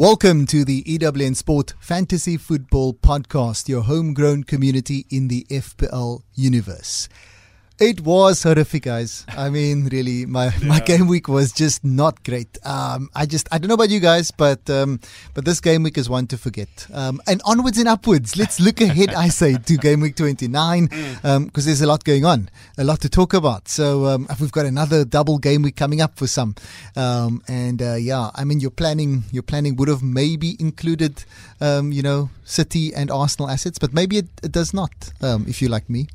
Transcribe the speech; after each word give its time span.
Welcome 0.00 0.46
to 0.46 0.64
the 0.64 0.82
EWN 0.84 1.36
Sport 1.36 1.74
Fantasy 1.78 2.38
Football 2.38 2.94
Podcast, 2.94 3.68
your 3.68 3.82
homegrown 3.82 4.44
community 4.44 5.04
in 5.10 5.28
the 5.28 5.44
FPL 5.50 6.22
universe. 6.34 7.06
It 7.80 8.02
was 8.02 8.42
horrific, 8.42 8.82
guys. 8.82 9.24
I 9.26 9.48
mean, 9.48 9.88
really, 9.90 10.26
my, 10.26 10.52
yeah. 10.60 10.68
my 10.68 10.80
game 10.80 11.06
week 11.06 11.28
was 11.28 11.50
just 11.50 11.82
not 11.82 12.22
great. 12.24 12.58
Um, 12.62 13.08
I 13.14 13.24
just 13.24 13.48
I 13.50 13.56
don't 13.56 13.68
know 13.68 13.74
about 13.74 13.88
you 13.88 14.00
guys, 14.00 14.30
but 14.30 14.68
um, 14.68 15.00
but 15.32 15.46
this 15.46 15.62
game 15.62 15.82
week 15.82 15.96
is 15.96 16.06
one 16.06 16.26
to 16.26 16.36
forget. 16.36 16.68
Um, 16.92 17.22
and 17.26 17.40
onwards 17.46 17.78
and 17.78 17.88
upwards. 17.88 18.36
Let's 18.36 18.60
look 18.60 18.82
ahead. 18.82 19.14
I 19.14 19.28
say 19.28 19.56
to 19.56 19.76
game 19.78 20.00
week 20.00 20.14
twenty 20.14 20.46
nine 20.46 20.88
because 20.88 21.24
um, 21.24 21.50
there's 21.54 21.80
a 21.80 21.86
lot 21.86 22.04
going 22.04 22.26
on, 22.26 22.50
a 22.76 22.84
lot 22.84 23.00
to 23.00 23.08
talk 23.08 23.32
about. 23.32 23.66
So 23.66 24.04
um, 24.04 24.28
we've 24.38 24.52
got 24.52 24.66
another 24.66 25.06
double 25.06 25.38
game 25.38 25.62
week 25.62 25.76
coming 25.76 26.02
up 26.02 26.18
for 26.18 26.26
some. 26.26 26.56
Um, 26.96 27.42
and 27.48 27.80
uh, 27.80 27.94
yeah, 27.94 28.30
I 28.34 28.44
mean, 28.44 28.60
your 28.60 28.72
planning 28.72 29.24
your 29.32 29.42
planning 29.42 29.76
would 29.76 29.88
have 29.88 30.02
maybe 30.02 30.54
included, 30.60 31.24
you 31.62 32.02
know, 32.02 32.28
City 32.50 32.92
and 32.94 33.10
Arsenal 33.10 33.48
assets, 33.48 33.78
but 33.78 33.94
maybe 33.94 34.18
it, 34.18 34.28
it 34.42 34.52
does 34.52 34.74
not. 34.74 34.90
if 35.22 35.62
you 35.62 35.68
like 35.68 35.88
me. 35.88 36.08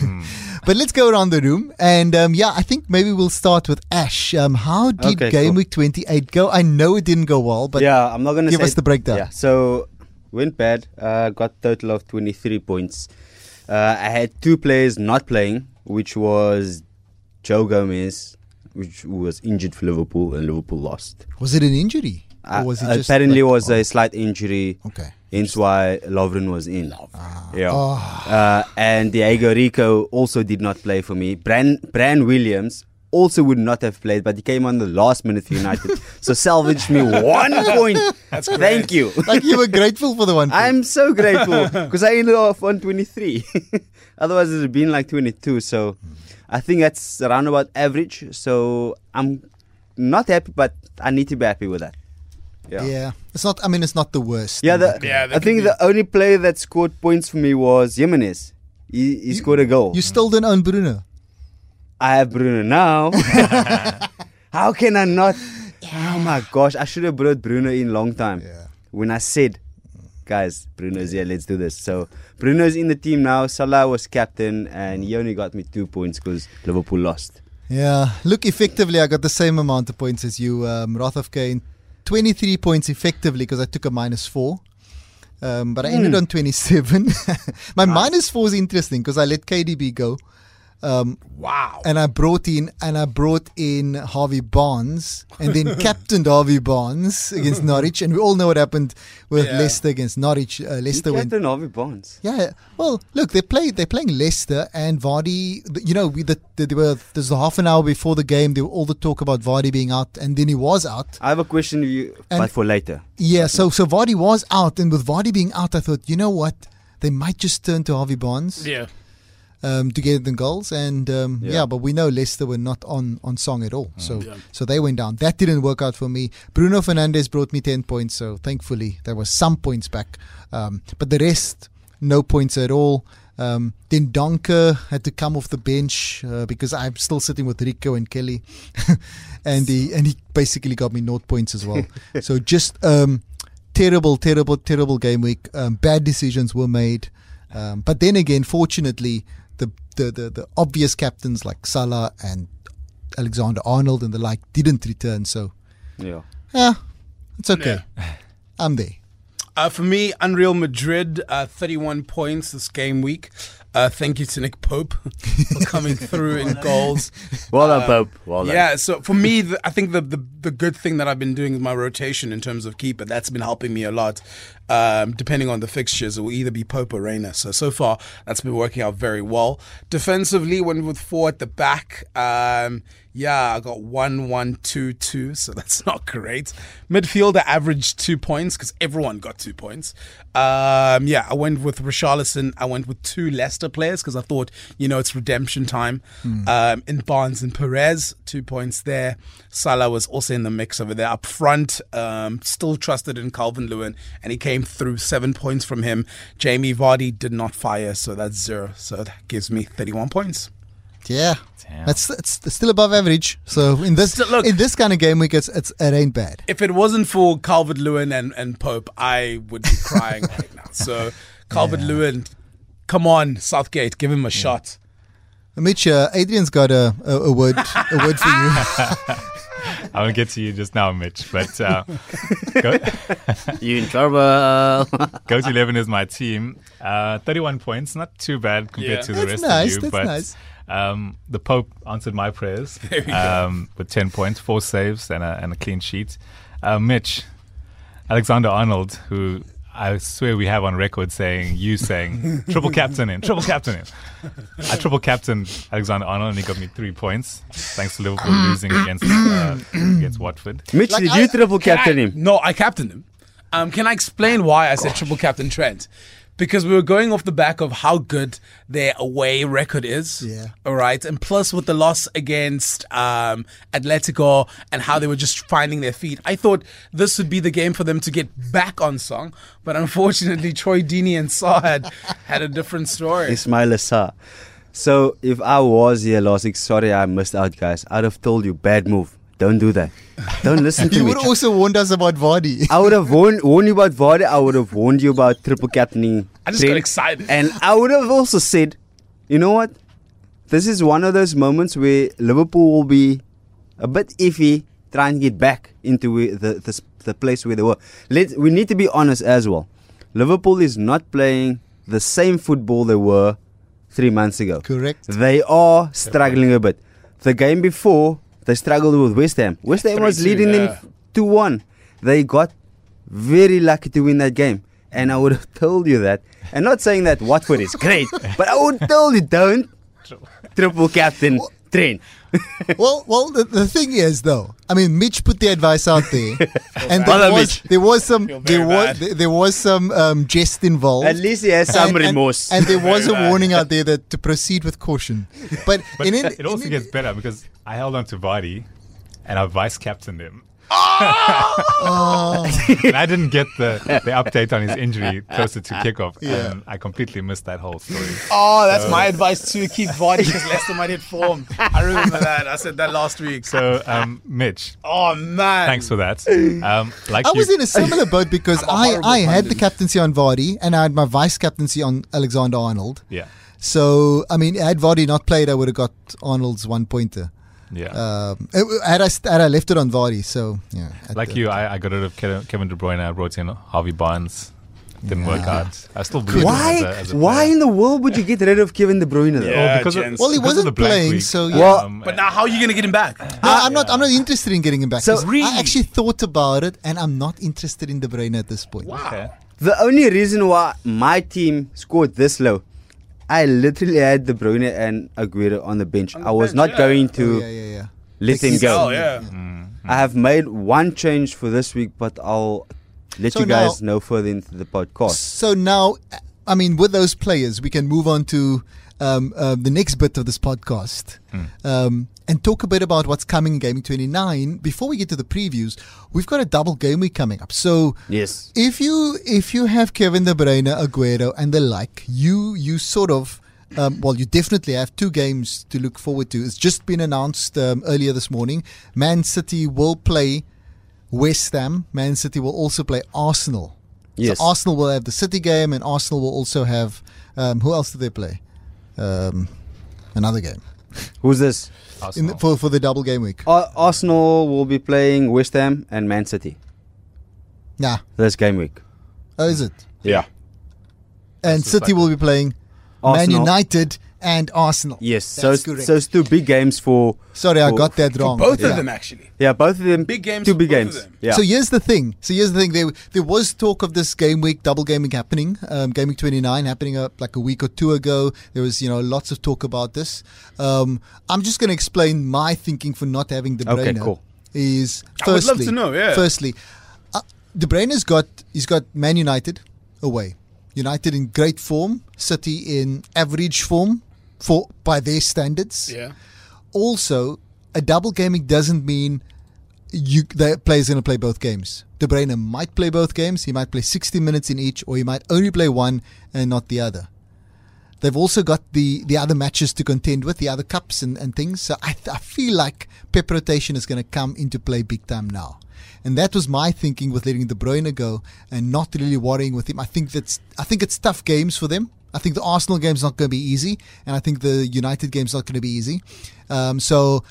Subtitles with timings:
[0.00, 0.24] Mm.
[0.66, 1.72] but let's go around the room.
[1.78, 4.34] And um, yeah, I think maybe we'll start with Ash.
[4.34, 5.56] Um, how did okay, Game cool.
[5.56, 6.50] Week 28 go?
[6.50, 8.82] I know it didn't go well, but yeah, I'm not going to give us the
[8.82, 9.18] breakdown.
[9.18, 9.88] Yeah, so
[10.32, 10.86] went bad.
[10.98, 13.08] Uh, got total of 23 points.
[13.68, 16.82] Uh, I had two players not playing, which was
[17.42, 18.36] Joe Gomez,
[18.74, 21.26] which was injured for Liverpool, and Liverpool lost.
[21.40, 22.26] Was it an injury?
[22.44, 23.74] Uh, was it apparently like, was oh.
[23.74, 24.78] a slight injury.
[24.86, 25.12] Okay.
[25.34, 26.94] Hence why Lovren was in.
[27.14, 27.50] Ah.
[27.54, 27.70] Yeah.
[27.72, 27.98] Oh.
[28.30, 31.34] Uh, and Diego Rico also did not play for me.
[31.34, 35.44] Bryan, Bryan Williams also would not have played, but he came on the last minute
[35.44, 35.98] for United.
[36.20, 37.02] so salvaged me
[37.38, 37.98] one point.
[38.30, 38.60] That's great.
[38.60, 39.10] Thank you.
[39.26, 40.62] like you were grateful for the one point.
[40.62, 43.44] I'm so grateful because I ended off on 23.
[44.18, 45.60] Otherwise, it would have been like 22.
[45.60, 45.96] So
[46.48, 48.34] I think that's around about average.
[48.34, 49.42] So I'm
[49.96, 51.96] not happy, but I need to be happy with that.
[52.68, 52.84] Yeah.
[52.84, 53.12] yeah.
[53.34, 54.64] It's not, I mean, it's not the worst.
[54.64, 58.52] Yeah, the, yeah I think the only player that scored points for me was Jimenez.
[58.90, 59.92] He, he you, scored a goal.
[59.94, 61.04] You still don't own Bruno?
[62.00, 63.10] I have Bruno now.
[64.52, 65.36] How can I not?
[65.80, 66.14] Yeah.
[66.14, 68.40] Oh my gosh, I should have brought Bruno in long time.
[68.44, 68.66] Yeah.
[68.90, 69.58] When I said,
[70.24, 71.76] guys, Bruno's here, let's do this.
[71.76, 73.46] So Bruno's in the team now.
[73.46, 77.40] Salah was captain, and he only got me two points because Liverpool lost.
[77.68, 80.66] Yeah, look, effectively, I got the same amount of points as you.
[80.66, 81.62] Um, Roth Kane
[82.04, 84.60] 23 points effectively because I took a minus four.
[85.42, 86.18] Um, but I ended mm.
[86.18, 87.04] on 27.
[87.76, 87.94] My nice.
[87.94, 90.16] minus four is interesting because I let KDB go.
[90.84, 91.80] Um, wow!
[91.86, 97.32] And I brought in and I brought in Harvey Barnes and then captained Harvey Barnes
[97.32, 98.94] against Norwich, and we all know what happened
[99.30, 99.58] with yeah.
[99.58, 100.60] Leicester against Norwich.
[100.60, 101.30] Uh, Leicester went.
[101.30, 102.20] Captain Harvey Barnes.
[102.22, 102.52] Yeah.
[102.76, 103.76] Well, look, they played.
[103.76, 105.62] They're playing Leicester and Vardy.
[105.88, 108.52] You know, we the, the, they were there's a half an hour before the game.
[108.52, 111.18] There were all the talk about Vardy being out, and then he was out.
[111.22, 113.00] I have a question for you, and, but for later.
[113.16, 113.46] Yeah.
[113.46, 116.66] So so Vardy was out, and with Vardy being out, I thought, you know what,
[117.00, 118.66] they might just turn to Harvey Barnes.
[118.68, 118.86] Yeah
[119.64, 120.70] um, to get the goals.
[120.70, 121.52] And um, yeah.
[121.52, 121.66] yeah.
[121.66, 123.86] but we know Leicester were not on, on song at all.
[123.86, 124.00] Mm.
[124.00, 124.34] So yeah.
[124.52, 125.16] so they went down.
[125.16, 126.30] That didn't work out for me.
[126.52, 128.14] Bruno Fernandes brought me 10 points.
[128.14, 130.18] So thankfully, there was some points back.
[130.52, 131.68] Um, but the rest,
[132.00, 133.04] no points at all.
[133.36, 137.60] Um, then Donker had to come off the bench uh, because I'm still sitting with
[137.60, 138.42] Rico and Kelly,
[139.44, 141.84] and he and he basically got me naught points as well.
[142.20, 143.24] so just um,
[143.72, 145.48] terrible, terrible, terrible game week.
[145.52, 147.08] Um, bad decisions were made,
[147.52, 149.24] um, but then again, fortunately,
[149.58, 152.48] the, the, the, the obvious captains like Salah and
[153.16, 155.24] Alexander Arnold and the like didn't return.
[155.24, 155.52] So,
[155.98, 156.22] yeah,
[156.52, 156.74] yeah,
[157.38, 157.78] it's okay.
[157.96, 158.14] Yeah.
[158.58, 158.96] I'm there.
[159.56, 163.30] Uh, for me, Unreal Madrid, uh, 31 points this game week.
[163.74, 167.10] Uh, thank you to Nick Pope for coming through in goals.
[167.50, 168.10] Well done, uh, Pope.
[168.24, 168.54] Well done.
[168.54, 171.34] Yeah, so for me, the, I think the, the, the good thing that I've been
[171.34, 173.04] doing is my rotation in terms of keeper.
[173.04, 174.20] That's been helping me a lot.
[174.68, 177.34] Um, depending on the fixtures, it will either be Pope or Reina.
[177.34, 179.60] So so far, that's been working out very well.
[179.90, 182.04] Defensively, when with four at the back.
[182.16, 182.82] Um,
[183.16, 186.52] yeah, I got one, one, two, two, so that's not great.
[186.90, 189.94] Midfielder averaged two points because everyone got two points.
[190.34, 192.52] Um, yeah, I went with Richarlison.
[192.58, 196.02] I went with two Leicester players because I thought, you know, it's redemption time.
[196.24, 196.48] Mm.
[196.48, 199.16] Um, in Barnes and Perez, two points there.
[199.48, 201.08] Salah was also in the mix over there.
[201.08, 203.94] Up front, um, still trusted in Calvert Lewin,
[204.24, 206.04] and he came through seven points from him.
[206.36, 208.72] Jamie Vardy did not fire, so that's zero.
[208.74, 210.50] So that gives me 31 points.
[211.08, 211.34] Yeah,
[211.86, 213.38] that's it's still above average.
[213.44, 216.14] So in this still, look, in this kind of game week, it's, it's it ain't
[216.14, 216.42] bad.
[216.46, 220.62] If it wasn't for Calvert Lewin and, and Pope, I would be crying right now.
[220.74, 221.12] So
[221.50, 221.86] Calvert yeah.
[221.86, 222.24] Lewin,
[222.88, 224.30] come on, Southgate, give him a yeah.
[224.30, 224.78] shot.
[225.56, 229.16] Mitch, uh, Adrian's got a, a, a word a word for you.
[229.94, 231.30] I will get to you just now, Mitch.
[231.30, 231.84] But uh,
[232.60, 232.76] go,
[233.60, 234.84] you in trouble.
[235.28, 236.58] go to eleven is my team.
[236.80, 239.02] Uh, Thirty-one points, not too bad compared yeah.
[239.02, 239.90] to the that's rest nice, of you.
[239.90, 240.36] That's but nice.
[240.68, 242.78] Um, the Pope answered my prayers
[243.12, 246.16] um, with 10 points, four saves, and a, and a clean sheet.
[246.62, 247.22] Uh, Mitch,
[248.08, 249.42] Alexander Arnold, who
[249.74, 253.84] I swear we have on record saying, you saying, triple captain in, triple captain in.
[254.70, 258.70] I triple captain Alexander Arnold and he got me three points thanks to Liverpool losing
[258.70, 260.62] against uh, against Watford.
[260.72, 262.12] Mitch, like did I, you triple captain I, him?
[262.14, 263.04] No, I captained him.
[263.52, 264.98] Um, can I explain why I said Gosh.
[264.98, 265.88] triple captain Trent?
[266.36, 270.22] Because we were going off the back of how good their away record is.
[270.22, 270.48] Yeah.
[270.66, 271.04] All right.
[271.04, 275.92] And plus with the loss against um, Atletico and how they were just finding their
[275.92, 279.32] feet, I thought this would be the game for them to get back on song.
[279.62, 281.86] But unfortunately, Troy Deeney and Sarr had,
[282.26, 283.28] had a different story.
[283.28, 284.12] Ismaila Sarr.
[284.72, 287.84] So if I was here last week, sorry I missed out, guys.
[287.92, 289.16] I'd have told you, bad move.
[289.38, 289.90] Don't do that.
[290.42, 291.10] Don't listen to you me.
[291.10, 292.66] You would also warned us about Vardy.
[292.70, 294.24] I would have warned, warned you about Vardy.
[294.24, 296.28] I would have warned you about triple captaining.
[296.46, 297.26] I just got excited.
[297.28, 298.76] And I would have also said,
[299.28, 299.72] you know what?
[300.48, 303.20] This is one of those moments where Liverpool will be
[303.78, 307.76] a bit iffy trying to get back into the, the, the place where they were.
[308.10, 309.68] Let, we need to be honest as well.
[310.12, 313.36] Liverpool is not playing the same football they were
[313.90, 314.60] three months ago.
[314.60, 315.06] Correct.
[315.08, 316.78] They are struggling a bit.
[317.20, 319.58] The game before, they struggled with West Ham.
[319.62, 320.66] West Ham was leading yeah.
[320.66, 321.62] them 2 1.
[322.02, 322.52] They got
[323.06, 324.62] very lucky to win that game.
[324.92, 326.22] And I would have told you that.
[326.52, 328.06] And not saying that Watford is great,
[328.36, 329.70] but I would tell you don't
[330.54, 331.40] triple captain
[331.74, 332.00] Trent.
[332.78, 336.36] well, well, the, the thing is though, I mean, Mitch put the advice out there,
[336.88, 341.06] and there was, there was some there was there, there, was some um, jest involved.
[341.06, 343.84] At least he has some and, remorse, and, and there was a warning out there
[343.84, 345.28] that to proceed with caution.
[345.64, 348.64] But, but in, in, it also in, gets better because I held on to Vardy,
[349.24, 352.64] and I vice captained him oh.
[352.84, 356.16] and I didn't get the, the update on his injury closer to kickoff.
[356.20, 356.52] Yeah.
[356.52, 358.06] And I completely missed that whole story.
[358.30, 361.46] Oh, that's so, my advice to keep Vardy because Leicester might hit form.
[361.58, 362.46] I remember that.
[362.46, 363.46] I said that last week.
[363.46, 364.76] So, um, Mitch.
[364.84, 365.66] Oh, man.
[365.66, 366.26] Thanks for that.
[366.28, 369.98] Um, like I you, was in a similar boat because I, I had the captaincy
[369.98, 373.02] on Vardy and I had my vice captaincy on Alexander Arnold.
[373.08, 373.26] Yeah.
[373.58, 377.32] So, I mean, had Vardy not played, I would have got Arnold's one pointer.
[377.76, 377.88] Yeah.
[377.88, 378.48] Um,
[378.84, 380.92] had I had I left it on Vardy, so yeah.
[381.14, 383.00] Like the, you, I, I got rid of Kevin De Bruyne.
[383.00, 384.52] I brought in Harvey Barnes.
[385.02, 385.36] Didn't yeah.
[385.36, 385.88] work out.
[385.94, 386.76] I still believe why.
[386.76, 389.06] As a, as a why in the world would you get rid of Kevin De
[389.06, 389.38] Bruyne?
[389.38, 389.46] Though?
[389.46, 391.22] Yeah, oh, because of, well, he wasn't playing, week.
[391.22, 391.58] so yeah.
[391.58, 393.18] Well, um, but now how are you going to get him back?
[393.18, 393.90] No, I'm not.
[393.90, 395.02] I'm not interested in getting him back.
[395.02, 395.42] So really?
[395.42, 398.86] I actually thought about it, and I'm not interested in De Bruyne at this point.
[398.86, 399.06] Wow.
[399.06, 399.28] Okay.
[399.58, 402.62] The only reason why my team scored this low
[403.28, 406.14] I literally had De Bruyne and Aguero on the bench.
[406.14, 406.76] On the I was bench, not yeah.
[406.78, 407.86] going to oh, yeah, yeah,
[408.20, 408.86] let him go.
[408.86, 409.18] Oh, yeah.
[409.18, 409.90] Mm-hmm.
[409.90, 412.66] I have made one change for this week, but I'll
[413.18, 415.12] let so you guys now, know further into the podcast.
[415.12, 415.96] So now,
[416.46, 418.62] I mean, with those players, we can move on to
[419.00, 421.48] um, uh, the next bit of this podcast mm.
[421.64, 424.58] um, and talk a bit about what's coming in Game week 29.
[424.58, 425.78] Before we get to the previews,
[426.12, 427.52] we've got a double game week coming up.
[427.52, 432.54] So yes, if you if you have Kevin De Bruyne, Aguero, and the like, you
[432.54, 433.40] you sort of
[433.76, 436.38] um, well, you definitely have two games to look forward to.
[436.38, 438.62] It's just been announced um, earlier this morning.
[438.94, 440.44] Man City will play
[441.10, 441.86] West Ham.
[441.92, 443.76] Man City will also play Arsenal.
[444.16, 444.38] Yes.
[444.38, 447.02] So Arsenal will have the City game, and Arsenal will also have.
[447.36, 448.40] Um, who else do they play?
[448.96, 449.48] Um,
[450.14, 450.60] another game.
[451.22, 451.70] Who's this?
[452.00, 453.42] The, for for the double game week.
[453.46, 456.56] Uh, Arsenal will be playing West Ham and Man City.
[457.78, 457.98] Yeah.
[458.16, 458.80] This game week.
[459.38, 459.72] Oh, is it?
[460.02, 460.26] Yeah.
[461.42, 462.54] And City will be playing
[463.02, 463.38] Arsenal.
[463.38, 464.96] Man United and Arsenal.
[465.00, 467.16] Yes, so so it's two big games for.
[467.34, 468.38] Sorry, for, I got that wrong.
[468.38, 468.70] both yeah.
[468.70, 469.30] of them actually.
[469.38, 470.04] Yeah, both of them.
[470.04, 470.46] Big games.
[470.46, 471.06] Two big games.
[471.20, 471.32] Yeah.
[471.32, 472.16] So here's the thing.
[472.20, 472.72] So here's the thing.
[472.72, 476.18] There there was talk of this game week, double game week happening, um, game week
[476.18, 478.32] 29 happening uh, like a week or two ago.
[478.54, 480.24] There was you know lots of talk about this.
[480.58, 483.88] Um, I'm just going to explain my thinking for not having De Bruyne.
[483.88, 484.22] Okay, cool.
[484.54, 485.92] Is firstly, I would love to know.
[485.92, 486.14] Yeah.
[486.14, 486.54] Firstly,
[487.12, 487.20] uh,
[487.56, 489.60] De Bruyne's got he's got Man United
[490.02, 490.36] away.
[490.74, 494.02] United in great form, City in average form
[494.44, 495.90] for by their standards.
[495.92, 496.12] Yeah.
[496.72, 497.38] Also,
[497.74, 499.22] a double game week doesn't mean
[499.90, 501.84] you the player's going to play both games.
[501.98, 503.44] De Bruyne might play both games.
[503.44, 506.02] He might play 60 minutes in each, or he might only play one
[506.34, 507.08] and not the other.
[508.00, 511.34] They've also got the, the other matches to contend with, the other cups and, and
[511.34, 511.62] things.
[511.62, 515.30] So I, I feel like pep rotation is going to come into play big time
[515.30, 515.58] now.
[516.04, 519.70] And that was my thinking with letting De Bruyne go and not really worrying with
[519.70, 519.80] him.
[519.80, 521.90] I think that's I think it's tough games for them.
[522.14, 525.10] I think the Arsenal game's not going to be easy, and I think the United
[525.10, 526.00] game's not going to be easy.
[526.48, 527.24] Um, so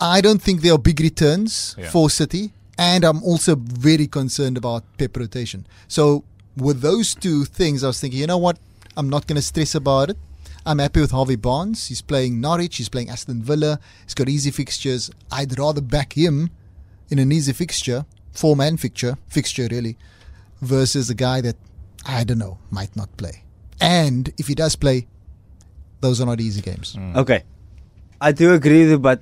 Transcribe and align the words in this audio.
I 0.00 0.20
don't 0.20 0.42
think 0.42 0.60
there 0.62 0.74
are 0.74 0.78
big 0.78 1.00
returns 1.00 1.76
yeah. 1.78 1.88
for 1.88 2.10
City, 2.10 2.52
and 2.76 3.04
I'm 3.04 3.22
also 3.22 3.54
very 3.56 4.06
concerned 4.06 4.56
about 4.56 4.82
pep 4.98 5.16
rotation. 5.16 5.66
So 5.88 6.24
with 6.56 6.80
those 6.80 7.14
two 7.14 7.44
things, 7.44 7.84
I 7.84 7.86
was 7.86 8.00
thinking, 8.00 8.20
you 8.20 8.26
know 8.26 8.38
what? 8.38 8.58
I'm 8.96 9.08
not 9.08 9.26
going 9.26 9.36
to 9.36 9.42
stress 9.42 9.74
about 9.74 10.10
it. 10.10 10.18
I'm 10.66 10.78
happy 10.78 11.00
with 11.00 11.10
Harvey 11.10 11.36
Barnes. 11.36 11.88
He's 11.88 12.00
playing 12.00 12.40
Norwich. 12.40 12.78
He's 12.78 12.88
playing 12.88 13.10
Aston 13.10 13.42
Villa. 13.42 13.78
He's 14.04 14.14
got 14.14 14.28
easy 14.28 14.50
fixtures. 14.50 15.10
I'd 15.30 15.58
rather 15.58 15.80
back 15.82 16.14
him 16.14 16.50
in 17.10 17.18
an 17.18 17.30
easy 17.32 17.52
fixture, 17.52 18.06
four 18.32 18.56
man 18.56 18.78
fixture, 18.78 19.18
fixture 19.28 19.68
really, 19.70 19.96
versus 20.62 21.10
a 21.10 21.14
guy 21.14 21.40
that 21.42 21.56
I 22.06 22.24
don't 22.24 22.38
know 22.38 22.58
might 22.70 22.96
not 22.96 23.14
play. 23.16 23.43
And 23.84 24.32
if 24.38 24.46
he 24.46 24.54
does 24.54 24.76
play, 24.76 25.06
those 26.00 26.20
are 26.20 26.26
not 26.26 26.40
easy 26.40 26.62
games. 26.62 26.96
Mm. 26.96 27.16
Okay, 27.16 27.44
I 28.20 28.32
do 28.32 28.54
agree 28.54 28.80
with 28.80 28.90
you, 28.90 28.98
but 28.98 29.20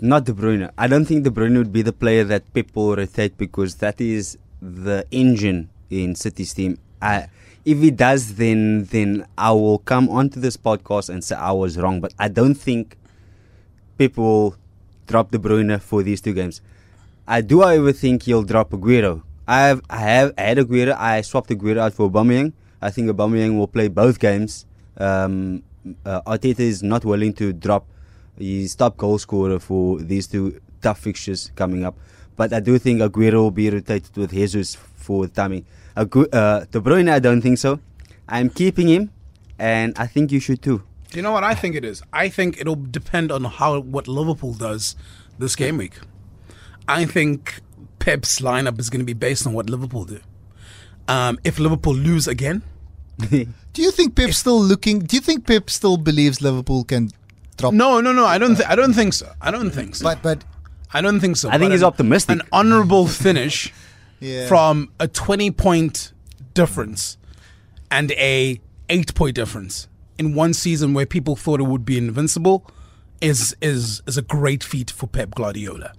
not 0.00 0.24
De 0.24 0.32
Bruyne. 0.32 0.70
I 0.76 0.88
don't 0.88 1.04
think 1.04 1.22
De 1.22 1.30
Bruyne 1.30 1.56
would 1.56 1.72
be 1.72 1.82
the 1.82 1.92
player 1.92 2.24
that 2.24 2.52
people 2.52 2.96
rotate 2.96 3.38
because 3.38 3.76
that 3.76 4.00
is 4.00 4.36
the 4.60 5.06
engine 5.12 5.70
in 5.90 6.16
City's 6.16 6.52
team. 6.54 6.78
I, 7.00 7.28
if 7.64 7.78
he 7.78 7.90
does, 7.92 8.34
then 8.34 8.84
then 8.86 9.26
I 9.38 9.52
will 9.52 9.78
come 9.78 10.08
onto 10.08 10.40
this 10.40 10.56
podcast 10.56 11.08
and 11.08 11.22
say 11.22 11.36
I 11.36 11.52
was 11.52 11.78
wrong. 11.78 12.00
But 12.00 12.12
I 12.18 12.28
don't 12.28 12.54
think 12.54 12.96
people 13.96 14.24
will 14.24 14.56
drop 15.06 15.30
De 15.30 15.38
Bruyne 15.38 15.80
for 15.80 16.02
these 16.02 16.20
two 16.20 16.32
games. 16.34 16.60
I 17.28 17.42
do, 17.42 17.60
however, 17.60 17.92
think 17.92 18.24
he'll 18.24 18.42
drop 18.42 18.70
Aguero. 18.70 19.22
I 19.46 19.60
have 19.68 19.82
I 19.88 19.98
have 19.98 20.34
I 20.36 20.42
had 20.42 20.58
Aguero. 20.58 20.96
I 20.98 21.20
swapped 21.20 21.50
Aguero 21.50 21.78
out 21.78 21.94
for 21.94 22.10
Aubameyang. 22.10 22.52
I 22.82 22.90
think 22.90 23.08
Aubameyang 23.10 23.56
will 23.58 23.68
play 23.68 23.88
both 23.88 24.18
games. 24.18 24.66
Um, 24.96 25.62
uh, 26.04 26.22
Arteta 26.22 26.60
is 26.60 26.82
not 26.82 27.04
willing 27.04 27.32
to 27.34 27.52
drop 27.52 27.86
his 28.38 28.74
top 28.74 28.96
goal 28.96 29.18
scorer 29.18 29.58
for 29.58 29.98
these 30.00 30.26
two 30.26 30.60
tough 30.82 30.98
fixtures 31.00 31.50
coming 31.56 31.84
up. 31.84 31.96
But 32.36 32.52
I 32.52 32.60
do 32.60 32.78
think 32.78 33.00
Aguero 33.00 33.34
will 33.34 33.50
be 33.50 33.68
rotated 33.70 34.16
with 34.16 34.30
Jesus 34.30 34.74
for 34.74 35.26
the 35.26 35.32
timing. 35.32 35.66
Agu- 35.96 36.28
uh, 36.32 36.64
De 36.70 36.80
Bruyne, 36.80 37.10
I 37.10 37.18
don't 37.18 37.42
think 37.42 37.58
so. 37.58 37.80
I'm 38.28 38.48
keeping 38.48 38.88
him, 38.88 39.10
and 39.58 39.92
I 39.98 40.06
think 40.06 40.32
you 40.32 40.40
should 40.40 40.62
too. 40.62 40.82
Do 41.10 41.18
you 41.18 41.22
know 41.22 41.32
what 41.32 41.44
I 41.44 41.54
think 41.54 41.74
it 41.74 41.84
is? 41.84 42.02
I 42.12 42.28
think 42.28 42.58
it'll 42.60 42.76
depend 42.76 43.32
on 43.32 43.44
how 43.44 43.80
what 43.80 44.06
Liverpool 44.06 44.54
does 44.54 44.94
this 45.38 45.56
game 45.56 45.76
week. 45.76 45.98
I 46.86 47.04
think 47.04 47.60
Pep's 47.98 48.40
lineup 48.40 48.78
is 48.78 48.88
going 48.88 49.00
to 49.00 49.04
be 49.04 49.12
based 49.12 49.46
on 49.46 49.52
what 49.52 49.68
Liverpool 49.68 50.04
do. 50.04 50.20
Um, 51.08 51.38
if 51.44 51.58
Liverpool 51.58 51.94
lose 51.94 52.28
again, 52.28 52.62
do 53.30 53.46
you 53.82 53.90
think 53.90 54.14
Pep's 54.14 54.38
still 54.38 54.60
looking? 54.60 55.00
Do 55.00 55.16
you 55.16 55.22
think 55.22 55.46
Pep 55.46 55.68
still 55.70 55.96
believes 55.96 56.40
Liverpool 56.40 56.84
can 56.84 57.10
drop? 57.56 57.74
No, 57.74 58.00
no, 58.00 58.12
no. 58.12 58.24
I 58.26 58.38
don't. 58.38 58.56
Th- 58.56 58.68
I 58.68 58.76
don't 58.76 58.94
think 58.94 59.12
so. 59.14 59.32
I 59.40 59.50
don't 59.50 59.70
think 59.70 59.96
so. 59.96 60.04
But 60.04 60.22
but 60.22 60.44
I 60.92 61.00
don't 61.00 61.20
think 61.20 61.36
so. 61.36 61.48
I 61.48 61.52
think 61.52 61.62
But 61.66 61.72
he's 61.72 61.82
an- 61.82 61.86
optimistic. 61.88 62.34
An 62.40 62.42
honourable 62.52 63.06
finish 63.08 63.72
Yeah. 64.20 64.46
from 64.48 64.90
a 65.00 65.08
twenty-point 65.08 66.12
difference 66.54 67.16
and 67.90 68.12
a 68.12 68.60
eight-point 68.88 69.34
difference 69.34 69.88
in 70.18 70.34
one 70.34 70.52
season 70.54 70.94
where 70.94 71.06
people 71.06 71.34
thought 71.36 71.60
it 71.60 71.64
would 71.64 71.84
be 71.84 71.96
invincible 71.98 72.70
is 73.20 73.54
is 73.60 74.02
is 74.06 74.16
a 74.16 74.22
great 74.22 74.62
feat 74.62 74.90
for 74.90 75.06
Pep 75.06 75.34
Guardiola. 75.34 75.92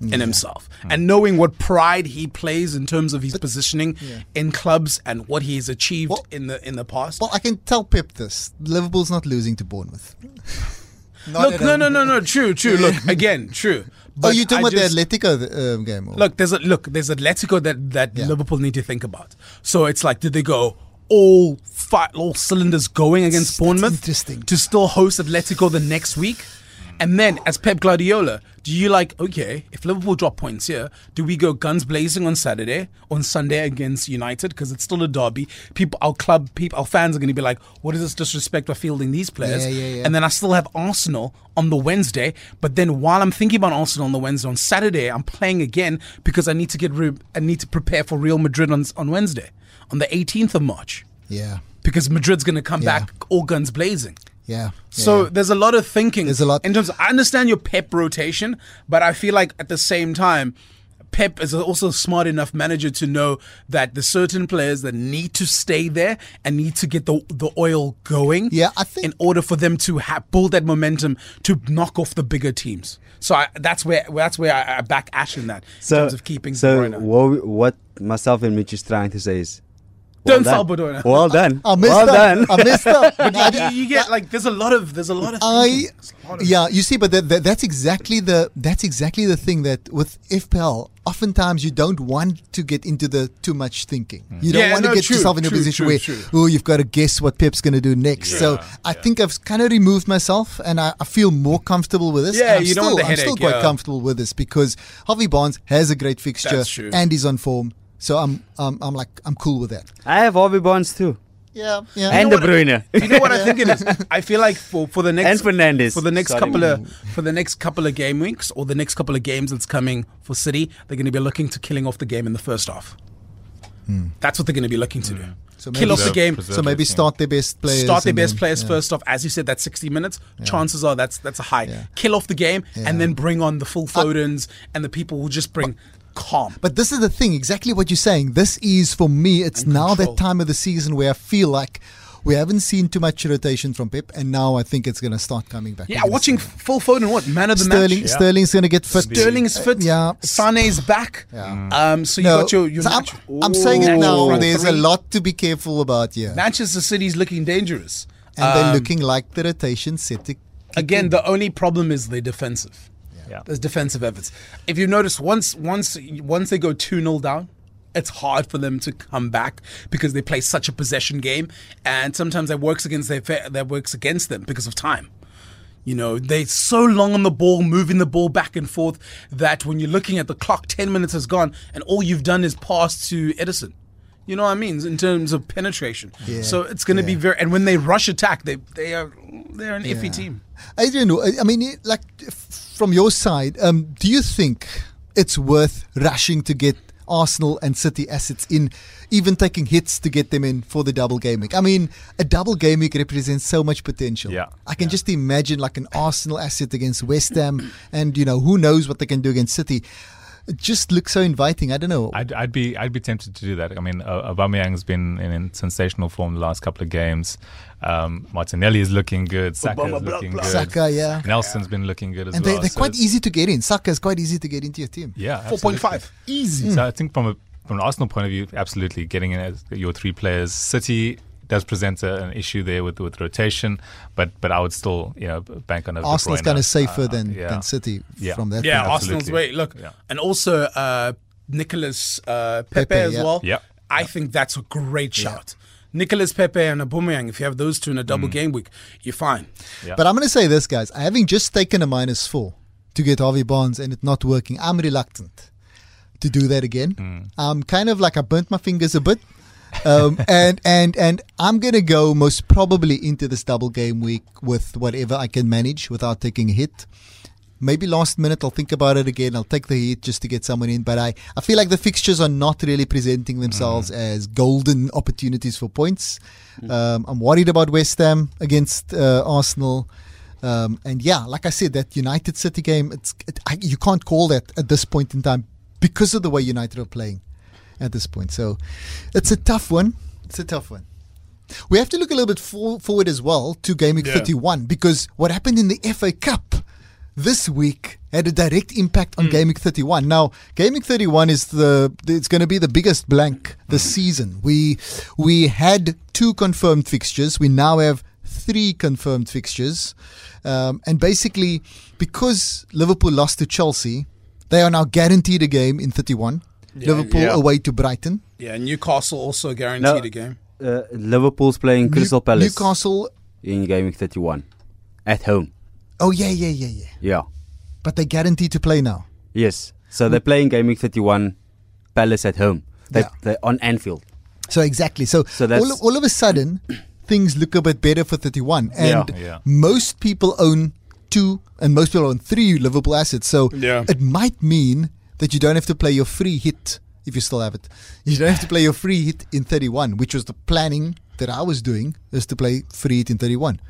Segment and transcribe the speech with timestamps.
[0.00, 3.96] In himself, and knowing what pride he plays in terms of his positioning
[4.34, 7.20] in clubs and what he has achieved Well- in the in the past.
[7.20, 10.16] well, I can tell Pep this: Liverpool's not losing to Bournemouth.
[11.28, 12.20] Look, no, no, no, no.
[12.20, 12.76] True, true.
[12.78, 13.84] Look, again, true.
[14.22, 16.08] Oh, you talking I about just- the Atletico um, game?
[16.08, 16.14] Or?
[16.14, 16.86] Look, there's a look.
[16.86, 18.26] There's Atletico that that Yeah.
[18.26, 19.36] Liverpool need to think about.
[19.62, 20.76] So it's like, did they go
[21.10, 24.42] all fi- all cylinders going against That's Bournemouth interesting.
[24.44, 26.44] to still host Atletico the next week?
[27.00, 29.64] And then, as Pep Guardiola, do you like okay?
[29.72, 34.06] If Liverpool drop points here, do we go guns blazing on Saturday, on Sunday against
[34.06, 35.48] United because it's still a derby?
[35.72, 38.66] People, our club, people, our fans are going to be like, "What is this disrespect
[38.66, 40.02] for fielding these players?" Yeah, yeah, yeah.
[40.04, 42.34] And then I still have Arsenal on the Wednesday.
[42.60, 46.00] But then while I'm thinking about Arsenal on the Wednesday, on Saturday I'm playing again
[46.22, 49.10] because I need to get re- I need to prepare for Real Madrid on on
[49.10, 49.48] Wednesday,
[49.90, 54.18] on the 18th of March, Yeah, because Madrid's going to come back all guns blazing.
[54.50, 54.70] Yeah.
[54.90, 55.28] So yeah.
[55.32, 56.26] there's a lot of thinking.
[56.26, 56.88] There's a lot- in terms.
[56.88, 58.56] Of, I understand your Pep rotation,
[58.88, 60.54] but I feel like at the same time.
[61.12, 65.34] Pep is also a smart enough manager to know that the certain players that need
[65.34, 68.48] to stay there and need to get the the oil going.
[68.52, 72.14] Yeah, I think- in order for them to ha- build that momentum to knock off
[72.14, 73.00] the bigger teams.
[73.18, 76.22] So I, that's where that's where I, I back Ash in that in terms of
[76.22, 79.62] keeping so what, what myself and Mitch is trying to say is,
[80.24, 81.02] Don't well sell done.
[81.04, 81.60] Well done.
[81.64, 82.16] I messed well up.
[82.16, 82.46] done.
[82.50, 83.16] I messed up.
[83.16, 85.90] But you, you get like there's a lot of there's a lot of I thinking.
[85.96, 89.24] There's a lot of- yeah, you see, but that, that, that's exactly the that's exactly
[89.24, 93.86] the thing that with FPL, oftentimes you don't want to get into the too much
[93.86, 94.24] thinking.
[94.30, 94.42] Mm.
[94.42, 96.22] You don't Yeah, want to no, get true, yourself in a position true, where true.
[96.34, 98.38] oh, you've got to guess what Pep's going to do next.
[98.38, 99.00] so I yeah.
[99.02, 102.38] think I've kind of removed myself, and I, I feel more comfortable with this.
[102.38, 103.62] Yeah, and I'm you don't still, want the I'm still quite yeah.
[103.62, 106.62] comfortable with this because Harvey Barnes has a great fixture
[106.92, 107.72] and he's on form.
[108.00, 109.84] So I'm I'm I'm like I'm cool with that.
[110.04, 111.16] I have Harvey Barnes too.
[111.52, 112.10] Yeah, yeah.
[112.10, 112.84] and know De what- Bruyne.
[112.92, 113.84] Do you know what I think it is?
[114.10, 115.94] I feel like for, for the next And Fernandes.
[115.94, 116.40] for the next Sorry.
[116.40, 119.50] couple of for the next couple of game weeks or the next couple of games
[119.50, 122.32] that's coming for City, they're going to be looking to killing off the game in
[122.32, 122.96] the first half.
[123.86, 124.08] Hmm.
[124.20, 125.22] That's what they're going to be looking to do.
[125.22, 125.30] Hmm.
[125.58, 126.40] So Kill off the game.
[126.40, 127.82] so maybe start their best players.
[127.82, 128.68] Start their best then- players yeah.
[128.68, 129.02] first off.
[129.06, 130.18] As you said, that's 60 minutes.
[130.44, 131.64] Chances are that's that's a high.
[131.64, 131.82] Yeah.
[131.96, 132.88] Kill off the game Yeah.
[132.88, 135.76] and then bring on the full Fodens and the people will just bring
[136.14, 136.54] calm.
[136.60, 138.32] But this is the thing, exactly what you're saying.
[138.32, 140.14] This is for me, it's And now control.
[140.14, 141.80] that time of the season where I feel like
[142.22, 145.18] we haven't seen too much rotation from Pep, and now I think it's going to
[145.18, 145.88] start coming back.
[145.88, 146.48] Yeah, watching see.
[146.58, 148.10] full Foden, what man of the Sterling, match?
[148.10, 148.16] Yeah.
[148.16, 149.04] Sterling's going to get fit.
[149.04, 149.80] Sterling's is fit.
[149.82, 150.12] Yeah.
[150.20, 151.26] Sane's back.
[151.32, 151.68] Yeah.
[151.72, 153.04] Um, so you No, got your, your so I'm,
[153.42, 154.26] I'm saying it now.
[154.26, 158.06] Front There's a lot to be careful about here, Manchester City's looking dangerous.
[158.36, 160.34] and they're Um, looking like the rotation set to
[160.76, 161.08] again.
[161.08, 162.90] The only problem is they're defensive.
[163.30, 163.42] Yeah.
[163.44, 164.32] There's defensive efforts.
[164.66, 167.48] If you notice, once once once they go two 0 down,
[167.94, 171.48] it's hard for them to come back because they play such a possession game,
[171.84, 175.10] and sometimes that works against their that works against them because of time.
[175.84, 178.98] You know, they're so long on the ball, moving the ball back and forth,
[179.32, 182.44] that when you're looking at the clock, 10 minutes has gone, and all you've done
[182.44, 183.72] is pass to Ederson.
[184.26, 184.86] You know what I mean?
[184.86, 186.12] In terms of penetration.
[186.26, 189.10] Yeah, So it's going to be very, and when they rush attack, they, they are,
[189.54, 190.10] they're an iffy Yeah.
[190.10, 190.40] team.
[190.78, 194.66] Adrian, I I mean, like f- from your side, um, do you think
[195.14, 198.70] it's worth rushing to get Arsenal and City assets in,
[199.10, 201.54] even taking hits to get them in for the double game week?
[201.54, 204.32] I mean, a double game week represents so much potential.
[204.32, 204.92] Yeah, I can yeah.
[204.92, 208.98] just imagine like an Arsenal asset against West Ham, and you know who knows what
[208.98, 209.84] they can do against City.
[210.48, 211.72] It just looks so inviting.
[211.72, 212.10] I don't know.
[212.14, 213.76] I'd, I'd be I'd be tempted to do that.
[213.76, 217.36] I mean, uh, Aubameyang's been in, in sensational form the last couple of games.
[217.82, 219.56] Um, Martinelli is looking good.
[219.56, 220.44] Saka is looking good.
[220.44, 221.22] Saka, yeah.
[221.24, 222.56] Nelson's been looking good as and well.
[222.56, 223.62] they, they're so quite easy to get in.
[223.62, 225.14] Saka is quite easy to get into your team.
[225.16, 226.10] Yeah, 4.5.
[226.28, 226.70] absolutely.
[226.74, 229.64] So I think from a from an Arsenal point of view, absolutely getting in as
[229.70, 230.52] your three players.
[230.52, 231.18] City
[231.50, 233.80] does present a, an issue there with with rotation,
[234.14, 237.06] but but I would still you know bank on a Arsenal's kind of safer uh,
[237.06, 237.48] than, yeah.
[237.48, 238.34] than City yeah.
[238.34, 238.64] from that.
[238.64, 239.52] Yeah, Arsenal's way.
[239.52, 239.92] Look, yeah.
[240.08, 241.12] and also uh,
[241.48, 243.40] Nicolas uh, Pepe, Pepe, as well.
[243.42, 243.58] Yeah,
[243.90, 245.54] I think that's a great shot.
[245.92, 248.32] Nicolas Pepe and Aubameyang, if you have those two in a double mm.
[248.32, 248.68] game week,
[249.02, 249.46] you're fine.
[249.84, 249.94] Yeah.
[249.96, 250.90] But I'm going to say this, guys.
[250.92, 252.54] I having just taken a minus four
[252.94, 255.50] to get Harvey Barnes and it not working, I'm reluctant
[256.20, 256.94] to do that again.
[256.94, 257.30] Mm.
[257.36, 259.18] I'm kind of like I burnt my fingers a bit.
[259.84, 264.76] um, and and and I'm gonna go most probably into this double game week with
[264.76, 266.86] whatever I can manage without taking a hit.
[267.60, 269.36] Maybe last minute I'll think about it again.
[269.36, 270.82] I'll take the heat just to get someone in.
[270.82, 273.94] But I, I feel like the fixtures are not really presenting themselves mm.
[273.94, 276.18] as golden opportunities for points.
[276.62, 276.70] Mm.
[276.70, 279.88] Um, I'm worried about West Ham against uh, Arsenal.
[280.42, 284.04] Um, and yeah, like I said, that United City game, it's it, I, you can't
[284.04, 285.44] call that at this point in time
[285.80, 287.20] because of the way United are playing
[287.78, 288.30] at this point.
[288.30, 288.58] So
[289.14, 289.94] it's a tough one.
[290.24, 290.86] It's a tough one.
[291.68, 294.14] We have to look a little bit for, forward as well to game week yeah.
[294.14, 296.54] 31 because what happened in the FA Cup
[297.24, 299.30] this week had a direct impact on mm.
[299.30, 300.08] Game week 31.
[300.08, 303.90] Now, Game week 31 is the it's going to be the biggest blank this mm.
[303.90, 304.38] season.
[304.42, 304.78] We
[305.16, 307.38] we had two confirmed fixtures.
[307.38, 309.94] We now have three confirmed fixtures,
[310.44, 311.62] um, and basically
[311.98, 314.06] because Liverpool lost to Chelsea,
[314.48, 316.42] they are now guaranteed a game in 31.
[316.74, 317.34] Yeah, Liverpool yeah.
[317.34, 318.22] away to Brighton.
[318.38, 320.38] Yeah, Newcastle also guaranteed no, a game.
[320.62, 322.44] Uh, Liverpool's playing Crystal New- Palace.
[322.44, 323.10] Newcastle
[323.42, 324.44] in Game week 31
[325.06, 325.52] at home.
[326.00, 326.86] Oh yeah, yeah, yeah, yeah.
[327.00, 327.22] Yeah.
[327.82, 329.06] But they guaranteed to play now.
[329.32, 329.72] Yes.
[329.88, 331.36] So they're playing Game week 31
[331.94, 332.62] Palace at home.
[332.90, 333.08] They, yeah.
[333.22, 334.04] They're on Anfield.
[334.48, 335.04] So exactly.
[335.04, 336.60] So, so all, of, all of a sudden,
[337.04, 338.72] things look a bit better for 31.
[338.76, 339.16] And yeah.
[339.16, 339.38] Yeah.
[339.44, 340.72] most people own
[341.10, 343.26] two and most people own three Liverpool assets.
[343.26, 343.84] So yeah.
[343.88, 347.40] it might mean that you don't have to play your free hit if you still
[347.40, 347.68] have it.
[348.04, 351.28] You don't have to play your free hit in 31, which was the planning that
[351.28, 353.60] I was doing, is to play free hit in 31.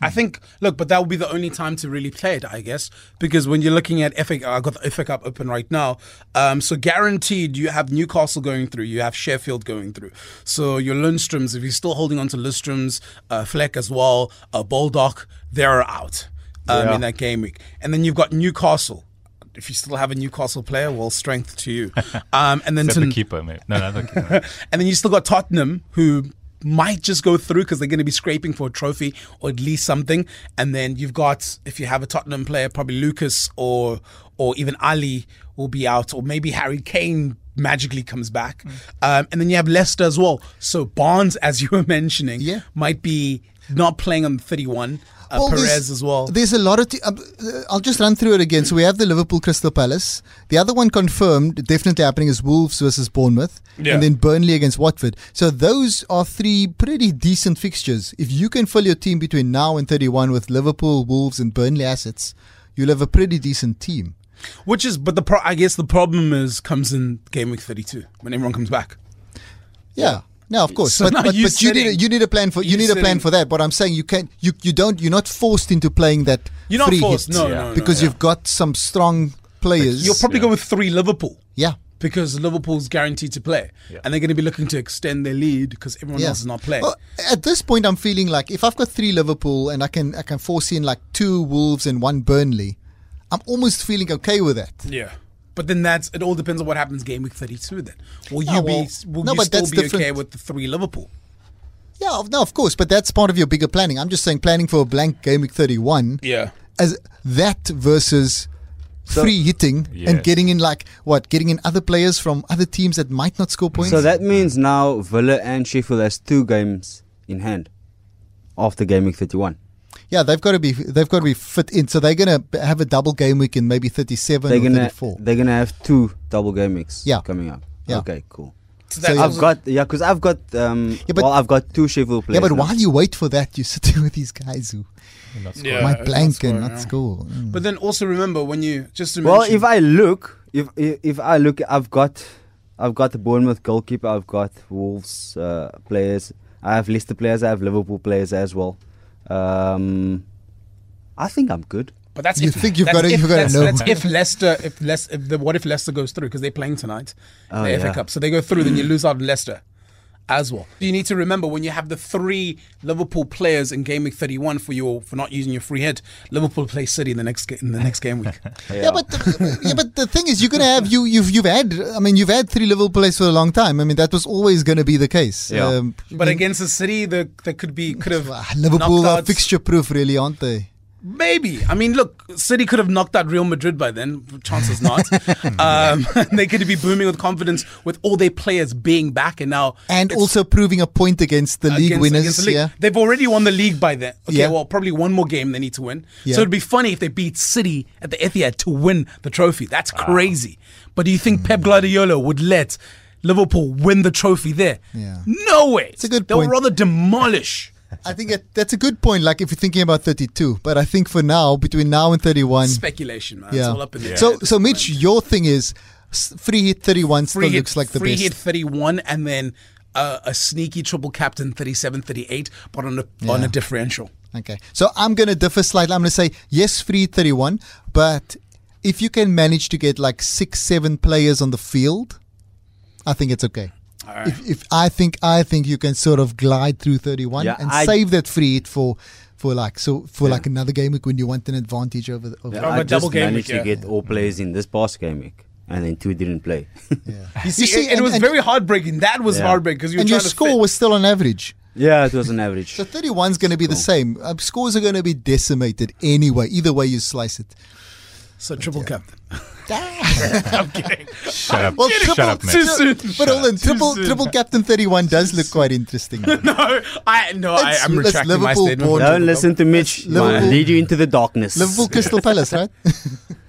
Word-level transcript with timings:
I 0.00 0.10
think, 0.10 0.40
look, 0.60 0.76
but 0.76 0.88
that 0.88 0.98
will 0.98 1.06
be 1.06 1.16
the 1.16 1.30
only 1.30 1.50
time 1.50 1.76
to 1.76 1.88
really 1.88 2.10
play 2.10 2.36
it, 2.36 2.44
I 2.44 2.60
guess, 2.60 2.90
because 3.18 3.46
when 3.46 3.62
you're 3.62 3.72
looking 3.72 4.02
at 4.02 4.14
FA, 4.26 4.34
I 4.48 4.60
got 4.60 4.80
the 4.82 4.90
FA 4.90 5.04
Cup 5.04 5.22
open 5.24 5.48
right 5.48 5.70
now. 5.70 5.98
Um, 6.34 6.60
so 6.60 6.76
guaranteed, 6.76 7.56
you 7.56 7.68
have 7.68 7.92
Newcastle 7.92 8.42
going 8.42 8.66
through, 8.66 8.84
you 8.84 9.00
have 9.00 9.14
Sheffield 9.14 9.64
going 9.64 9.92
through. 9.92 10.12
So 10.44 10.78
your 10.78 10.94
Lundstrams, 10.94 11.54
if 11.54 11.62
you're 11.62 11.72
still 11.72 11.94
holding 11.94 12.18
on 12.18 12.28
to 12.28 12.36
Lundstrams, 12.36 13.00
uh, 13.28 13.44
Fleck 13.44 13.76
as 13.76 13.90
well, 13.90 14.32
uh, 14.52 14.62
Baldock, 14.62 15.26
they're 15.52 15.82
out 15.88 16.28
um, 16.68 16.86
yeah. 16.86 16.94
in 16.94 17.00
that 17.02 17.16
game 17.16 17.42
week, 17.42 17.60
and 17.80 17.92
then 17.92 18.04
you've 18.04 18.14
got 18.14 18.32
Newcastle 18.32 19.04
if 19.56 19.68
you 19.68 19.74
still 19.74 19.96
have 19.96 20.10
a 20.10 20.14
Newcastle 20.14 20.62
player, 20.62 20.90
well, 20.92 21.10
strength 21.10 21.56
to 21.56 21.72
you. 21.72 21.92
Um, 22.32 22.62
and 22.64 22.78
then 22.78 22.86
to, 22.88 23.00
the 23.00 23.10
keeper, 23.10 23.42
mate. 23.42 23.60
No, 23.66 23.78
no, 23.78 23.92
the 23.92 24.02
keeper. 24.04 24.40
and 24.72 24.80
then 24.80 24.86
you 24.86 24.94
still 24.94 25.10
got 25.10 25.24
Tottenham, 25.24 25.82
who 25.92 26.30
might 26.64 27.02
just 27.02 27.22
go 27.22 27.36
through 27.36 27.62
because 27.62 27.78
they're 27.78 27.88
going 27.88 27.98
to 27.98 28.04
be 28.04 28.10
scraping 28.10 28.52
for 28.52 28.66
a 28.66 28.70
trophy 28.70 29.14
or 29.40 29.50
at 29.50 29.60
least 29.60 29.84
something. 29.84 30.26
And 30.58 30.74
then 30.74 30.96
you've 30.96 31.14
got, 31.14 31.58
if 31.64 31.80
you 31.80 31.86
have 31.86 32.02
a 32.02 32.06
Tottenham 32.06 32.44
player, 32.44 32.68
probably 32.68 33.00
Lucas 33.00 33.50
or 33.56 34.00
or 34.36 34.54
even 34.56 34.74
Alli 34.80 35.26
will 35.56 35.68
be 35.68 35.86
out, 35.86 36.14
or 36.14 36.22
maybe 36.22 36.50
Harry 36.52 36.80
Kane 36.80 37.36
magically 37.56 38.02
comes 38.02 38.30
back. 38.30 38.64
Mm. 38.64 38.70
Um, 39.02 39.28
and 39.30 39.40
then 39.40 39.50
you 39.50 39.56
have 39.56 39.68
Leicester 39.68 40.04
as 40.04 40.18
well. 40.18 40.40
So 40.58 40.86
Barnes, 40.86 41.36
as 41.36 41.60
you 41.60 41.68
were 41.70 41.82
mentioning, 41.86 42.40
yeah. 42.40 42.60
might 42.74 43.02
be 43.02 43.42
not 43.68 43.98
playing 43.98 44.24
on 44.24 44.38
the 44.38 44.42
31 44.42 44.98
uh, 44.98 45.19
well, 45.38 45.48
Perez 45.48 45.90
as 45.90 46.02
well. 46.02 46.26
There's 46.26 46.52
a 46.52 46.58
lot 46.58 46.80
of. 46.80 46.88
T- 46.88 47.00
uh, 47.04 47.12
I'll 47.70 47.80
just 47.80 48.00
run 48.00 48.16
through 48.16 48.34
it 48.34 48.40
again. 48.40 48.64
So 48.64 48.76
we 48.76 48.82
have 48.82 48.98
the 48.98 49.06
Liverpool 49.06 49.40
Crystal 49.40 49.70
Palace. 49.70 50.22
The 50.48 50.58
other 50.58 50.74
one 50.74 50.90
confirmed, 50.90 51.66
definitely 51.66 52.04
happening, 52.04 52.28
is 52.28 52.42
Wolves 52.42 52.80
versus 52.80 53.08
Bournemouth, 53.08 53.60
yeah. 53.78 53.94
and 53.94 54.02
then 54.02 54.14
Burnley 54.14 54.54
against 54.54 54.78
Watford. 54.78 55.16
So 55.32 55.50
those 55.50 56.04
are 56.10 56.24
three 56.24 56.66
pretty 56.66 57.12
decent 57.12 57.58
fixtures. 57.58 58.14
If 58.18 58.30
you 58.30 58.48
can 58.48 58.66
fill 58.66 58.86
your 58.86 58.94
team 58.94 59.18
between 59.18 59.50
now 59.50 59.76
and 59.76 59.88
31 59.88 60.30
with 60.30 60.50
Liverpool, 60.50 61.04
Wolves, 61.04 61.38
and 61.38 61.54
Burnley 61.54 61.84
assets, 61.84 62.34
you'll 62.74 62.88
have 62.88 63.02
a 63.02 63.06
pretty 63.06 63.38
decent 63.38 63.80
team. 63.80 64.14
Which 64.64 64.84
is, 64.84 64.96
but 64.96 65.14
the 65.14 65.22
pro- 65.22 65.40
I 65.44 65.54
guess 65.54 65.76
the 65.76 65.84
problem 65.84 66.32
is 66.32 66.60
comes 66.60 66.92
in 66.92 67.20
game 67.30 67.50
week 67.50 67.60
32 67.60 68.04
when 68.20 68.32
everyone 68.32 68.52
comes 68.52 68.70
back. 68.70 68.96
Yeah. 69.94 70.22
No, 70.50 70.64
of 70.64 70.74
course, 70.74 70.94
so 70.94 71.08
but, 71.08 71.24
but, 71.24 71.34
you, 71.34 71.44
but 71.44 71.62
you, 71.62 71.72
need 71.72 71.86
a, 71.86 71.94
you 71.94 72.08
need 72.08 72.22
a 72.22 72.28
plan 72.28 72.50
for 72.50 72.64
you, 72.64 72.76
need 72.76 72.90
a 72.90 72.96
plan 72.96 73.20
for 73.20 73.30
that. 73.30 73.48
But 73.48 73.60
I'm 73.60 73.70
saying 73.70 73.94
you 73.94 74.02
can 74.02 74.28
you 74.40 74.52
you 74.62 74.72
don't 74.72 75.00
you're 75.00 75.10
not 75.10 75.28
forced 75.28 75.70
into 75.70 75.90
playing 75.90 76.24
that. 76.24 76.50
You're 76.68 76.80
not 76.80 76.92
forced, 76.94 77.28
hit 77.28 77.36
no, 77.36 77.46
yeah. 77.46 77.54
no, 77.54 77.74
because 77.74 78.02
yeah. 78.02 78.08
you've 78.08 78.18
got 78.18 78.48
some 78.48 78.74
strong 78.74 79.32
players. 79.60 80.04
You'll 80.04 80.16
probably 80.16 80.38
yeah. 80.38 80.46
go 80.46 80.48
with 80.48 80.60
three 80.60 80.90
Liverpool. 80.90 81.38
Yeah, 81.54 81.74
because 82.00 82.40
Liverpool's 82.40 82.88
guaranteed 82.88 83.32
to 83.34 83.40
play, 83.40 83.70
and 84.02 84.12
they're 84.12 84.18
going 84.20 84.28
to 84.28 84.34
be 84.34 84.42
looking 84.42 84.66
to 84.68 84.78
extend 84.78 85.24
their 85.24 85.34
lead 85.34 85.70
because 85.70 85.96
everyone 86.02 86.20
else 86.20 86.40
is 86.40 86.46
not 86.46 86.62
playing. 86.62 86.82
Well, 86.82 86.96
at 87.30 87.44
this 87.44 87.62
point, 87.62 87.86
I'm 87.86 87.96
feeling 87.96 88.26
like 88.26 88.50
if 88.50 88.64
I've 88.64 88.74
got 88.74 88.88
three 88.88 89.12
Liverpool 89.12 89.70
and 89.70 89.84
I 89.84 89.88
can 89.88 90.16
I 90.16 90.22
can 90.22 90.38
force 90.38 90.72
in 90.72 90.82
like 90.82 90.98
two 91.12 91.42
Wolves 91.42 91.86
and 91.86 92.02
one 92.02 92.22
Burnley, 92.22 92.76
I'm 93.30 93.40
almost 93.46 93.84
feeling 93.84 94.10
okay 94.10 94.40
with 94.40 94.56
that. 94.56 94.72
Yeah. 94.84 95.12
But 95.54 95.66
then 95.66 95.82
that's 95.82 96.10
it. 96.14 96.22
All 96.22 96.34
depends 96.34 96.60
on 96.60 96.66
what 96.66 96.76
happens 96.76 97.02
game 97.02 97.22
week 97.22 97.32
thirty-two. 97.32 97.82
Then 97.82 97.94
will 98.30 98.42
you 98.42 98.50
oh, 98.50 98.62
well, 98.62 98.84
be 98.84 99.08
will 99.08 99.24
no, 99.24 99.34
you 99.34 99.44
still 99.44 99.62
be 99.62 99.76
different. 99.76 99.94
okay 99.94 100.12
with 100.12 100.30
the 100.30 100.38
three 100.38 100.66
Liverpool? 100.66 101.10
Yeah, 102.00 102.22
no, 102.30 102.40
of 102.40 102.54
course, 102.54 102.74
but 102.74 102.88
that's 102.88 103.10
part 103.10 103.28
of 103.28 103.36
your 103.36 103.46
bigger 103.46 103.68
planning. 103.68 103.98
I'm 103.98 104.08
just 104.08 104.24
saying 104.24 104.38
planning 104.38 104.66
for 104.66 104.80
a 104.80 104.84
blank 104.86 105.22
game 105.22 105.42
week 105.42 105.52
31. 105.52 106.20
Yeah. 106.22 106.50
As 106.78 106.98
that 107.26 107.68
versus 107.68 108.48
so, 109.04 109.22
free 109.22 109.42
hitting 109.42 109.86
yes. 109.92 110.08
and 110.08 110.22
getting 110.22 110.48
in 110.48 110.58
like 110.58 110.86
what 111.04 111.28
getting 111.28 111.50
in 111.50 111.60
other 111.62 111.82
players 111.82 112.18
from 112.18 112.44
other 112.48 112.64
teams 112.64 112.96
that 112.96 113.10
might 113.10 113.38
not 113.38 113.50
score 113.50 113.70
points. 113.70 113.90
So 113.90 114.00
that 114.00 114.22
means 114.22 114.56
now 114.56 115.00
Villa 115.00 115.40
and 115.42 115.68
Sheffield 115.68 116.00
has 116.00 116.18
two 116.18 116.46
games 116.46 117.02
in 117.28 117.40
hand 117.40 117.68
after 118.56 118.84
game 118.84 119.04
week 119.04 119.16
31. 119.16 119.58
Yeah, 120.10 120.24
they've 120.24 120.40
got 120.40 120.52
to 120.52 120.58
be 120.58 120.72
they've 120.72 121.08
got 121.08 121.18
to 121.18 121.24
be 121.24 121.34
fit 121.34 121.70
in. 121.70 121.86
So 121.88 122.00
they're 122.00 122.16
gonna 122.16 122.42
have 122.52 122.80
a 122.80 122.84
double 122.84 123.12
game 123.12 123.38
week 123.38 123.56
in 123.56 123.68
maybe 123.68 123.88
37 123.88 124.50
they're 124.50 124.60
gonna, 124.60 124.88
34. 124.90 125.16
They're 125.20 125.36
gonna 125.36 125.52
have 125.52 125.82
two 125.82 126.12
double 126.28 126.52
game 126.52 126.74
weeks. 126.74 127.04
Yeah. 127.06 127.20
coming 127.20 127.50
up. 127.50 127.62
Yeah. 127.86 127.98
Okay, 127.98 128.24
cool. 128.28 128.54
So 128.88 129.22
I've 129.22 129.38
got 129.38 129.66
yeah, 129.66 129.84
because 129.84 130.02
I've 130.02 130.20
got 130.20 130.38
um, 130.54 130.98
yeah, 131.06 131.14
but, 131.14 131.22
well, 131.22 131.32
I've 131.32 131.46
got 131.46 131.72
two 131.72 131.86
Sheffield 131.86 132.24
players. 132.24 132.36
Yeah, 132.36 132.40
but 132.40 132.54
now. 132.54 132.64
while 132.64 132.74
you 132.74 132.90
wait 132.90 133.14
for 133.14 133.28
that, 133.28 133.56
you're 133.56 133.64
sitting 133.64 134.02
with 134.04 134.14
these 134.14 134.32
guys 134.32 134.72
who 134.72 134.84
yeah, 135.62 135.82
might 135.82 136.04
blank 136.04 136.42
and 136.42 136.60
not 136.60 136.80
score. 136.80 137.18
Mm. 137.18 137.52
But 137.52 137.62
then 137.62 137.76
also 137.76 138.04
remember 138.04 138.42
when 138.42 138.62
you 138.62 138.88
just 138.92 139.14
to 139.14 139.22
well, 139.22 139.42
if 139.42 139.62
I 139.62 139.78
look, 139.78 140.44
if, 140.52 140.68
if 140.76 140.98
if 141.04 141.20
I 141.20 141.36
look, 141.36 141.60
I've 141.68 141.88
got 141.88 142.26
I've 142.78 142.94
got 142.94 143.12
the 143.12 143.18
Bournemouth 143.18 143.62
goalkeeper, 143.62 144.08
I've 144.08 144.26
got 144.26 144.50
Wolves 144.68 145.36
uh, 145.36 145.70
players, 145.86 146.32
I 146.60 146.74
have 146.74 146.88
Leicester 146.88 147.14
players, 147.14 147.44
I 147.44 147.50
have 147.50 147.62
Liverpool 147.62 148.00
players 148.00 148.32
as 148.32 148.56
well. 148.56 148.76
Um, 149.30 150.24
I 151.16 151.28
think 151.28 151.50
I'm 151.50 151.62
good. 151.62 151.92
But 152.14 152.24
that's 152.24 152.40
you 152.40 152.48
if, 152.48 152.54
think 152.54 152.76
you've 152.76 152.88
got 152.92 153.02
to 153.02 153.10
you've 153.10 153.28
got 153.28 153.48
to 153.48 153.52
know. 153.52 153.64
That's 153.64 153.82
if 153.82 154.04
Leicester 154.04 154.56
if 154.64 154.80
Leicester 154.80 155.14
if 155.14 155.28
the, 155.28 155.38
what 155.38 155.54
if 155.54 155.64
Leicester 155.64 155.92
goes 155.92 156.12
through 156.12 156.28
because 156.28 156.40
they're 156.40 156.50
playing 156.50 156.76
tonight, 156.76 157.14
oh, 157.52 157.62
the 157.62 157.70
yeah. 157.70 157.78
FA 157.78 157.94
Cup, 157.94 158.10
so 158.10 158.18
they 158.18 158.30
go 158.30 158.40
through, 158.40 158.64
then 158.64 158.76
you 158.76 158.82
lose 158.82 159.04
out 159.04 159.20
Leicester. 159.20 159.62
As 160.30 160.52
well. 160.52 160.66
You 160.78 160.92
need 160.92 161.06
to 161.06 161.16
remember 161.16 161.46
when 161.46 161.64
you 161.64 161.70
have 161.70 161.88
the 161.88 161.96
three 161.96 162.58
Liverpool 162.82 163.24
players 163.24 163.72
in 163.72 163.82
game 163.82 164.04
week 164.04 164.14
31 164.14 164.58
for 164.58 164.72
your 164.72 165.02
for 165.02 165.16
not 165.16 165.32
using 165.32 165.52
your 165.52 165.60
free 165.60 165.80
hit, 165.80 166.00
Liverpool 166.30 166.66
play 166.66 166.86
City 166.86 167.10
in 167.10 167.16
the 167.16 167.24
next 167.24 167.50
in 167.50 167.72
the 167.72 167.80
next 167.80 168.00
game 168.00 168.20
week. 168.20 168.38
yeah. 168.70 168.76
yeah. 168.82 168.90
but 168.90 169.08
the, 169.08 169.58
yeah, 169.62 169.74
but 169.74 169.94
the 169.96 170.06
thing 170.06 170.28
is, 170.28 170.40
you're 170.40 170.50
gonna 170.50 170.64
have 170.64 170.86
you 170.86 171.04
you've 171.04 171.30
you've 171.30 171.44
had 171.44 171.74
I 171.96 171.98
mean 171.98 172.16
you've 172.16 172.28
had 172.28 172.48
three 172.48 172.66
Liverpool 172.66 172.90
players 172.90 173.18
for 173.18 173.24
a 173.24 173.32
long 173.32 173.52
time. 173.52 173.80
I 173.80 173.84
mean 173.84 173.96
that 173.96 174.12
was 174.12 174.24
always 174.24 174.62
going 174.62 174.78
to 174.78 174.84
be 174.84 174.96
the 174.96 175.08
case. 175.08 175.50
Yeah. 175.50 175.66
Um, 175.66 175.94
but 176.10 176.28
I 176.28 176.30
mean, 176.30 176.36
against 176.36 176.60
the 176.60 176.68
City, 176.68 177.04
there 177.06 177.28
there 177.44 177.54
could 177.54 177.74
be 177.74 177.94
could 177.94 178.12
have 178.12 178.28
Liverpool 178.56 179.06
are 179.06 179.22
fixture 179.22 179.58
proof, 179.58 179.90
really, 179.90 180.16
aren't 180.16 180.40
they? 180.40 180.69
Maybe. 181.02 181.64
I 181.64 181.74
mean, 181.74 181.94
look, 181.94 182.24
City 182.36 182.66
could 182.66 182.78
have 182.78 182.90
knocked 182.90 183.16
out 183.16 183.26
Real 183.26 183.44
Madrid 183.44 183.78
by 183.78 183.90
then. 183.90 184.24
Chances 184.42 184.82
not. 184.82 185.10
um, 185.60 186.06
they 186.32 186.46
could 186.46 186.66
be 186.66 186.76
booming 186.76 187.06
with 187.06 187.18
confidence 187.18 187.64
with 187.84 187.98
all 188.02 188.16
their 188.16 188.30
players 188.30 188.74
being 188.74 189.12
back, 189.12 189.40
and 189.40 189.50
now 189.50 189.76
and 189.88 190.12
also 190.12 190.44
proving 190.44 190.80
a 190.80 190.86
point 190.86 191.20
against 191.20 191.62
the 191.62 191.70
league 191.70 191.98
winners. 191.98 192.20
Against 192.20 192.40
the 192.40 192.46
league. 192.46 192.54
Yeah, 192.54 192.68
they've 192.78 192.96
already 192.96 193.26
won 193.26 193.44
the 193.44 193.50
league 193.50 193.80
by 193.80 193.94
then. 193.94 194.14
Okay, 194.28 194.38
yeah. 194.38 194.50
well, 194.50 194.64
probably 194.64 194.92
one 194.92 195.12
more 195.12 195.24
game 195.24 195.52
they 195.52 195.58
need 195.58 195.74
to 195.74 195.82
win. 195.82 196.04
Yeah. 196.24 196.34
So 196.34 196.42
it'd 196.42 196.50
be 196.50 196.60
funny 196.60 196.92
if 196.92 196.98
they 197.00 197.08
beat 197.08 197.36
City 197.38 197.86
at 198.02 198.10
the 198.10 198.18
Etihad 198.18 198.56
to 198.56 198.70
win 198.70 199.06
the 199.22 199.30
trophy. 199.30 199.66
That's 199.66 199.90
crazy. 199.90 200.58
But 200.94 201.06
do 201.06 201.12
you 201.12 201.18
think 201.18 201.40
mm. 201.40 201.46
Pep 201.46 201.62
Guardiola 201.62 202.18
would 202.18 202.40
let 202.40 202.76
Liverpool 203.22 203.72
win 203.72 204.02
the 204.02 204.10
trophy 204.10 204.52
there? 204.52 204.80
Yeah. 204.92 205.22
No 205.26 205.70
way. 205.70 205.90
It's 205.92 206.04
a 206.04 206.08
good 206.08 206.28
They'll 206.28 206.38
point. 206.38 206.50
rather 206.50 206.70
demolish 206.70 207.72
I 208.04 208.12
think 208.12 208.30
it, 208.30 208.54
that's 208.54 208.72
a 208.72 208.76
good 208.76 209.00
point. 209.02 209.22
Like 209.24 209.40
if 209.40 209.50
you're 209.50 209.56
thinking 209.56 209.82
about 209.82 210.02
32, 210.02 210.60
but 210.62 210.78
I 210.78 210.84
think 210.84 211.08
for 211.08 211.22
now, 211.22 211.56
between 211.56 211.90
now 211.90 212.12
and 212.12 212.22
31, 212.22 212.68
speculation, 212.68 213.40
man. 213.40 213.50
Yeah. 213.52 213.60
It's 213.60 213.68
all 213.68 213.82
up 213.82 213.96
in 213.96 214.02
the 214.02 214.10
yeah. 214.10 214.14
So, 214.16 214.38
so 214.40 214.58
Mitch, 214.58 214.88
your 214.88 215.20
thing 215.20 215.44
is 215.44 215.74
free 216.10 216.62
hit 216.62 216.82
31 216.82 217.26
free 217.26 217.26
still 217.26 217.50
hit, 217.50 217.56
looks 217.58 217.76
like 217.76 217.88
the 217.88 217.98
free 217.98 218.12
best. 218.12 218.20
Free 218.20 218.24
hit 218.24 218.34
31, 218.34 219.00
and 219.00 219.26
then 219.26 219.54
uh, 219.94 220.20
a 220.24 220.34
sneaky 220.34 220.82
triple 220.82 221.10
captain 221.10 221.52
37, 221.52 222.02
38, 222.02 222.50
but 222.72 222.84
on 222.84 222.98
a 222.98 223.04
yeah. 223.20 223.32
on 223.32 223.42
a 223.42 223.48
differential. 223.48 224.10
Okay, 224.36 224.58
so 224.72 224.90
I'm 224.94 225.14
going 225.14 225.28
to 225.28 225.34
differ 225.34 225.62
slightly. 225.62 225.94
I'm 225.94 226.02
going 226.02 226.06
to 226.06 226.10
say 226.12 226.30
yes, 226.48 226.80
free 226.80 227.06
31, 227.06 227.60
but 227.92 228.36
if 228.82 229.02
you 229.02 229.10
can 229.10 229.34
manage 229.34 229.68
to 229.70 229.78
get 229.78 229.98
like 229.98 230.22
six, 230.22 230.60
seven 230.60 230.96
players 230.96 231.42
on 231.42 231.50
the 231.50 231.58
field, 231.58 232.18
I 233.04 233.12
think 233.12 233.32
it's 233.32 233.44
okay. 233.44 233.72
Right. 234.06 234.28
If, 234.28 234.48
if 234.48 234.64
I 234.70 234.88
think 234.88 235.18
I 235.22 235.42
think 235.42 235.66
you 235.66 235.78
can 235.78 235.94
sort 235.94 236.20
of 236.20 236.36
glide 236.36 236.78
through 236.78 236.98
31 236.98 237.44
yeah, 237.44 237.56
and 237.58 237.70
I, 237.70 237.84
save 237.84 238.10
that 238.10 238.26
free 238.26 238.54
hit 238.54 238.66
for 238.66 238.96
for 239.36 239.54
like 239.54 239.78
so 239.78 240.02
for 240.02 240.28
yeah. 240.28 240.34
like 240.34 240.46
another 240.46 240.72
game 240.72 240.92
week 240.92 241.06
when 241.06 241.18
you 241.18 241.26
want 241.26 241.48
an 241.48 241.54
advantage 241.54 242.10
over. 242.10 242.30
The, 242.30 242.36
over 242.44 242.56
yeah, 242.56 242.68
I 242.68 242.82
just 242.82 243.12
managed 243.12 243.52
week, 243.52 243.58
to 243.58 243.64
get 243.64 243.84
all 243.84 244.02
players 244.02 244.40
in 244.40 244.52
this 244.52 244.66
past 244.66 245.00
game 245.00 245.20
week. 245.20 245.46
And 245.68 245.84
then 245.84 245.94
two 245.94 246.14
didn't 246.14 246.40
play. 246.40 246.66
yeah. 247.06 247.26
you 247.44 247.50
see, 247.52 247.62
you 247.62 247.66
see 247.68 247.86
it, 247.86 247.90
and, 247.92 248.00
it 248.00 248.02
was 248.02 248.14
and, 248.14 248.20
very 248.20 248.40
heartbreaking. 248.40 249.00
That 249.00 249.20
was 249.20 249.38
heartbreaking 249.38 249.78
because 249.78 249.94
you 249.94 250.00
and 250.00 250.10
your 250.10 250.18
score 250.18 250.48
fit. 250.48 250.58
was 250.58 250.74
still 250.74 250.92
on 250.92 251.04
average. 251.04 251.54
Yeah, 251.76 252.06
it 252.06 252.12
was 252.12 252.28
an 252.28 252.40
average. 252.40 252.74
so 252.74 252.84
31 252.84 253.30
is 253.30 253.38
going 253.38 253.52
to 253.52 253.56
be 253.56 253.66
the 253.66 253.76
same. 253.76 254.18
Uh, 254.20 254.34
scores 254.38 254.74
are 254.74 254.80
going 254.80 254.94
to 254.94 255.02
be 255.04 255.14
decimated 255.14 255.94
anyway. 256.02 256.48
Either 256.48 256.72
way 256.72 256.86
you 256.86 256.98
slice 256.98 257.38
it. 257.38 257.54
So 258.38 258.56
triple 258.56 258.80
yeah. 258.82 258.98
captain. 258.98 259.18
I'm 260.52 260.70
kidding. 260.70 261.06
Shut 261.30 261.64
up. 261.64 261.76
Well, 261.76 261.88
triple, 261.88 262.14
Shut 262.14 262.28
up, 262.28 262.40
Too 262.40 262.64
soon. 262.64 262.96
But 263.18 263.28
hold 263.28 263.46
on, 263.46 263.56
triple 263.56 263.94
triple 263.94 264.26
captain 264.26 264.62
31 264.62 265.06
does 265.06 265.32
look 265.32 265.50
quite 265.50 265.72
interesting. 265.80 266.22
no, 266.22 266.80
I 267.06 267.32
no, 267.34 267.54
I, 267.54 267.76
am 267.84 267.96
retracting 267.96 268.28
Liverpool 268.28 268.44
my 268.44 268.54
statement. 268.54 268.98
Don't 269.00 269.26
listen 269.26 269.54
to 269.56 269.64
Mitch. 269.64 270.06
Liverpool, 270.06 270.48
lead 270.48 270.68
you 270.68 270.78
into 270.78 270.96
the 270.96 271.06
darkness. 271.06 271.56
Liverpool 271.56 271.88
Crystal 271.88 272.20
Palace, 272.20 272.52
right? 272.52 272.70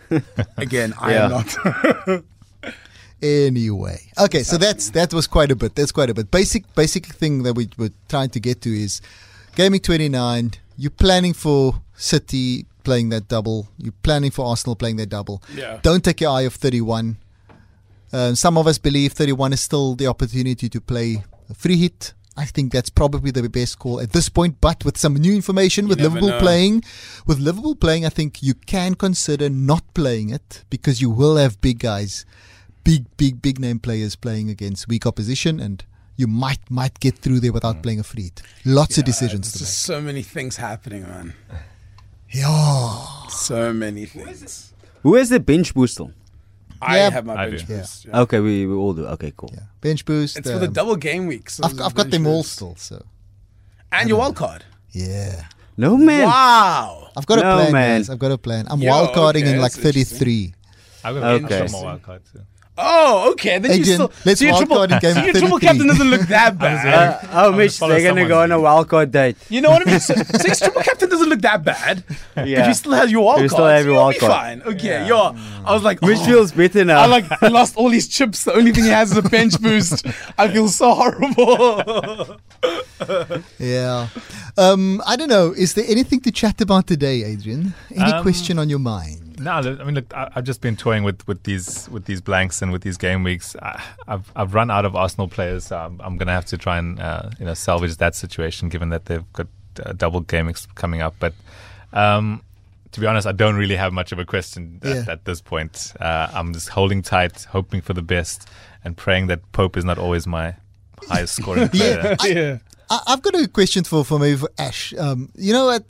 Again, 0.58 0.94
I 1.00 1.14
am 1.14 1.32
not. 1.32 2.24
anyway, 3.22 4.00
okay, 4.20 4.44
so 4.44 4.58
that's 4.58 4.92
that 4.92 5.14
was 5.14 5.28
quite 5.28 5.52
a 5.52 5.56
bit. 5.56 5.76
That's 5.76 5.92
quite 5.92 6.10
a 6.10 6.14
bit. 6.14 6.30
Basic 6.30 6.64
basic 6.76 7.06
thing 7.08 7.44
that 7.44 7.54
we 7.54 7.70
were 7.78 7.92
trying 8.10 8.30
to 8.30 8.40
get 8.40 8.62
to 8.62 8.70
is 8.70 9.02
game 9.56 9.72
week 9.72 9.84
29. 9.84 10.52
You're 10.78 10.92
planning 10.92 11.34
for 11.34 11.82
City 11.96 12.66
playing 12.84 13.10
that 13.10 13.28
double. 13.28 13.70
You're 13.78 13.94
planning 14.04 14.32
for 14.32 14.46
Arsenal 14.46 14.76
playing 14.76 14.98
that 14.98 15.10
double. 15.10 15.42
Yeah. 15.54 15.80
Don't 15.82 16.04
take 16.04 16.22
your 16.22 16.32
eye 16.32 16.46
off 16.46 16.56
31. 16.56 17.18
Uh, 18.14 18.36
some 18.36 18.58
of 18.58 18.68
us 18.68 18.78
believe 18.78 19.14
31 19.14 19.54
is 19.54 19.62
still 19.62 19.96
the 19.96 20.08
opportunity 20.08 20.70
to 20.70 20.82
play 20.82 21.24
a 21.50 21.54
free 21.54 21.78
hit. 21.78 22.14
I 22.38 22.46
think 22.46 22.72
that's 22.72 22.90
probably 22.90 23.32
the 23.32 23.48
best 23.50 23.78
call 23.80 24.00
at 24.00 24.14
this 24.14 24.30
point. 24.30 24.62
But 24.62 24.86
with 24.86 24.98
some 24.98 25.14
new 25.16 25.34
information, 25.34 25.88
with 25.88 26.00
Liverpool 26.00 26.30
know. 26.30 26.40
playing, 26.40 26.84
with 27.26 27.40
Liverpool 27.40 27.76
playing, 27.76 28.06
I 28.06 28.10
think 28.10 28.42
you 28.42 28.54
can 28.54 28.96
consider 28.96 29.50
not 29.50 29.94
playing 29.94 30.30
it 30.30 30.64
because 30.70 31.02
you 31.02 31.10
will 31.10 31.36
have 31.36 31.60
big 31.62 31.80
guys, 31.80 32.26
big, 32.84 33.06
big, 33.18 33.42
big 33.42 33.60
name 33.60 33.80
players 33.80 34.16
playing 34.16 34.50
against 34.50 34.88
weak 34.88 35.06
opposition, 35.06 35.60
and 35.60 35.84
you 36.16 36.28
might 36.28 36.60
might 36.70 37.00
get 37.00 37.18
through 37.18 37.42
there 37.42 37.52
without 37.52 37.78
mm. 37.78 37.84
playing 37.84 38.00
a 38.00 38.04
free 38.04 38.24
hit. 38.24 38.42
Lots 38.64 38.98
yeah, 38.98 39.02
of 39.02 39.06
decisions. 39.06 39.54
There's 39.54 39.70
so 39.70 40.00
many 40.02 40.24
things 40.24 40.56
happening, 40.56 41.04
man. 41.04 41.34
Yeah. 42.32 43.28
So 43.30 43.74
many 43.74 44.06
things. 44.06 44.74
Who 45.04 45.16
has 45.16 45.30
the 45.30 45.40
bench 45.40 45.74
booster? 45.74 46.06
I 46.82 46.98
yeah, 46.98 47.10
have 47.12 47.26
my 47.26 47.36
I 47.36 47.50
bench 47.50 47.68
do. 47.68 47.78
boost. 47.78 48.06
Yeah. 48.06 48.22
Okay, 48.22 48.40
we, 48.40 48.66
we 48.66 48.74
all 48.74 48.94
do. 48.94 49.06
Okay, 49.06 49.34
cool. 49.36 49.50
Yeah. 49.54 49.64
Bench 49.82 50.04
boost. 50.06 50.38
It's 50.38 50.48
um, 50.48 50.54
for 50.54 50.60
the 50.60 50.68
um, 50.68 50.74
double 50.74 50.96
game 50.96 51.28
week. 51.28 51.50
So 51.50 51.64
I've, 51.64 51.80
I've 51.80 51.94
got 51.94 52.10
them 52.10 52.26
all 52.26 52.44
still. 52.44 52.76
So. 52.76 53.04
And 53.92 54.10
your 54.10 54.20
wild 54.20 54.36
card. 54.36 54.66
Yeah. 54.92 55.46
No 55.78 55.98
man. 55.98 56.26
Wow. 56.28 57.10
I've 57.16 57.26
got 57.26 57.40
no, 57.40 57.42
a 57.42 57.56
plan, 57.56 57.72
man. 57.72 58.00
Guys. 58.00 58.10
I've 58.10 58.20
got 58.20 58.32
a 58.32 58.38
plan. 58.38 58.66
I'm 58.70 58.82
Yo, 58.82 58.90
wild 58.90 59.14
carding 59.14 59.44
okay, 59.44 59.54
in 59.54 59.62
like 59.62 59.72
33. 59.72 60.54
I've 61.04 61.16
got 61.16 61.44
okay. 61.44 61.68
a 61.68 61.84
wild 61.84 62.02
card 62.02 62.22
too. 62.32 62.42
Oh, 62.82 63.32
okay. 63.32 63.60
Then 63.60 63.72
Adrian, 63.72 63.80
you 63.80 63.94
still 63.94 64.12
let's 64.26 64.40
so 64.40 64.46
your 64.46 64.58
triple, 64.58 64.88
game 64.88 65.14
so 65.14 65.24
your 65.24 65.34
triple 65.34 65.60
captain 65.60 65.88
doesn't 65.88 66.10
look 66.10 66.22
that 66.22 66.58
bad. 66.60 67.26
Uh, 67.26 67.28
oh, 67.32 67.52
Mitch, 67.52 67.80
they're 67.80 68.02
gonna 68.02 68.28
go 68.28 68.42
on 68.42 68.52
a 68.52 68.60
wild 68.60 68.90
card 68.90 69.12
date. 69.12 69.38
You 69.50 69.62
know 69.62 69.70
what 69.70 69.88
I 69.88 69.92
mean? 69.92 70.00
So, 70.00 70.14
so 70.42 70.48
his 70.50 70.60
triple 70.60 70.82
captain 70.82 71.10
doesn't 71.10 71.30
look 71.30 71.42
that 71.42 71.64
bad. 71.64 72.04
Yeah. 72.36 72.62
If 72.62 72.68
you 72.68 72.74
still 72.74 72.94
have 72.94 73.10
your 73.10 73.24
wild 73.24 73.42
you 73.42 73.50
still 73.50 73.66
have 73.66 73.86
your 73.86 73.96
wild 73.96 74.18
card. 74.18 74.32
fine. 74.32 74.62
Okay, 74.64 75.06
yeah. 75.06 75.08
yo, 75.08 75.36
I 75.66 75.74
was 75.74 75.84
like, 75.84 76.02
Mitch 76.02 76.20
oh, 76.22 76.26
feels 76.26 76.52
better 76.52 76.84
now. 76.84 77.02
I 77.02 77.06
like 77.06 77.42
lost 77.42 77.78
all 77.78 77.90
his 77.90 78.08
chips. 78.08 78.46
The 78.46 78.54
only 78.54 78.72
thing 78.72 78.86
he 78.86 78.90
has 78.90 79.12
is 79.12 79.18
a 79.18 79.22
bench 79.22 79.62
boost. 79.62 80.06
I 80.38 80.48
feel 80.48 80.68
so 80.68 80.94
horrible. 80.94 82.38
yeah. 83.60 84.08
Um, 84.58 85.02
I 85.06 85.16
don't 85.16 85.30
know. 85.30 85.54
Is 85.56 85.74
there 85.76 85.86
anything 85.88 86.20
to 86.22 86.32
chat 86.32 86.60
about 86.62 86.88
today, 86.88 87.24
Adrian? 87.24 87.74
Any 87.94 88.12
um, 88.12 88.24
question 88.24 88.60
on 88.60 88.70
your 88.70 88.80
mind? 88.80 89.21
No, 89.42 89.52
I 89.54 89.84
mean, 89.84 89.96
look, 89.96 90.14
I, 90.14 90.30
have 90.36 90.44
just 90.44 90.62
been 90.62 90.78
toying 90.78 91.04
with, 91.04 91.28
with 91.28 91.44
these 91.44 91.90
with 91.90 92.06
these 92.06 92.22
blanks 92.22 92.62
and 92.62 92.72
with 92.72 92.84
these 92.84 92.98
game 92.98 93.24
weeks. 93.24 93.56
I, 93.62 93.82
have 94.08 94.32
I've 94.36 94.54
run 94.54 94.70
out 94.70 94.86
of 94.86 94.96
Arsenal 94.96 95.28
players. 95.28 95.66
So 95.66 95.78
I'm, 95.78 96.00
I'm 96.02 96.18
going 96.18 96.28
to 96.28 96.34
have 96.34 96.46
to 96.46 96.58
try 96.58 96.78
and 96.78 97.00
uh, 97.00 97.30
you 97.40 97.46
know 97.46 97.54
salvage 97.54 97.98
that 97.98 98.16
situation, 98.16 98.70
given 98.70 98.90
that 98.90 99.06
they've 99.06 99.34
got 99.34 99.48
uh, 99.84 99.94
double 99.94 100.22
game 100.22 100.46
weeks 100.46 100.68
coming 100.76 101.02
up. 101.02 101.16
But 101.20 101.34
um, 101.92 102.44
to 102.92 103.00
be 103.00 103.08
honest, 103.08 103.26
I 103.26 103.32
don't 103.32 103.56
really 103.56 103.76
have 103.76 103.94
much 103.94 104.12
of 104.12 104.20
a 104.20 104.26
question 104.26 104.80
at, 104.84 104.96
yeah. 104.96 105.12
at 105.12 105.26
this 105.26 105.42
point. 105.42 105.94
Uh, 106.00 106.30
I'm 106.34 106.54
just 106.54 106.70
holding 106.70 107.02
tight, 107.02 107.44
hoping 107.50 107.82
for 107.82 107.94
the 107.94 108.04
best, 108.04 108.48
and 108.84 108.96
praying 108.96 109.28
that 109.28 109.52
Pope 109.54 109.76
is 109.76 109.86
not 109.86 109.98
always 109.98 110.28
my 110.28 110.56
highest 111.08 111.36
scoring 111.36 111.68
player. 111.70 112.16
yeah, 112.26 112.58
I, 112.90 113.02
have 113.08 113.22
got 113.24 113.36
a 113.36 113.48
question 113.48 113.84
for 113.86 114.06
for 114.06 114.20
maybe 114.20 114.38
for 114.38 114.50
Ash. 114.58 114.94
Um, 114.98 115.30
you 115.36 115.52
know 115.52 115.66
what? 115.66 115.84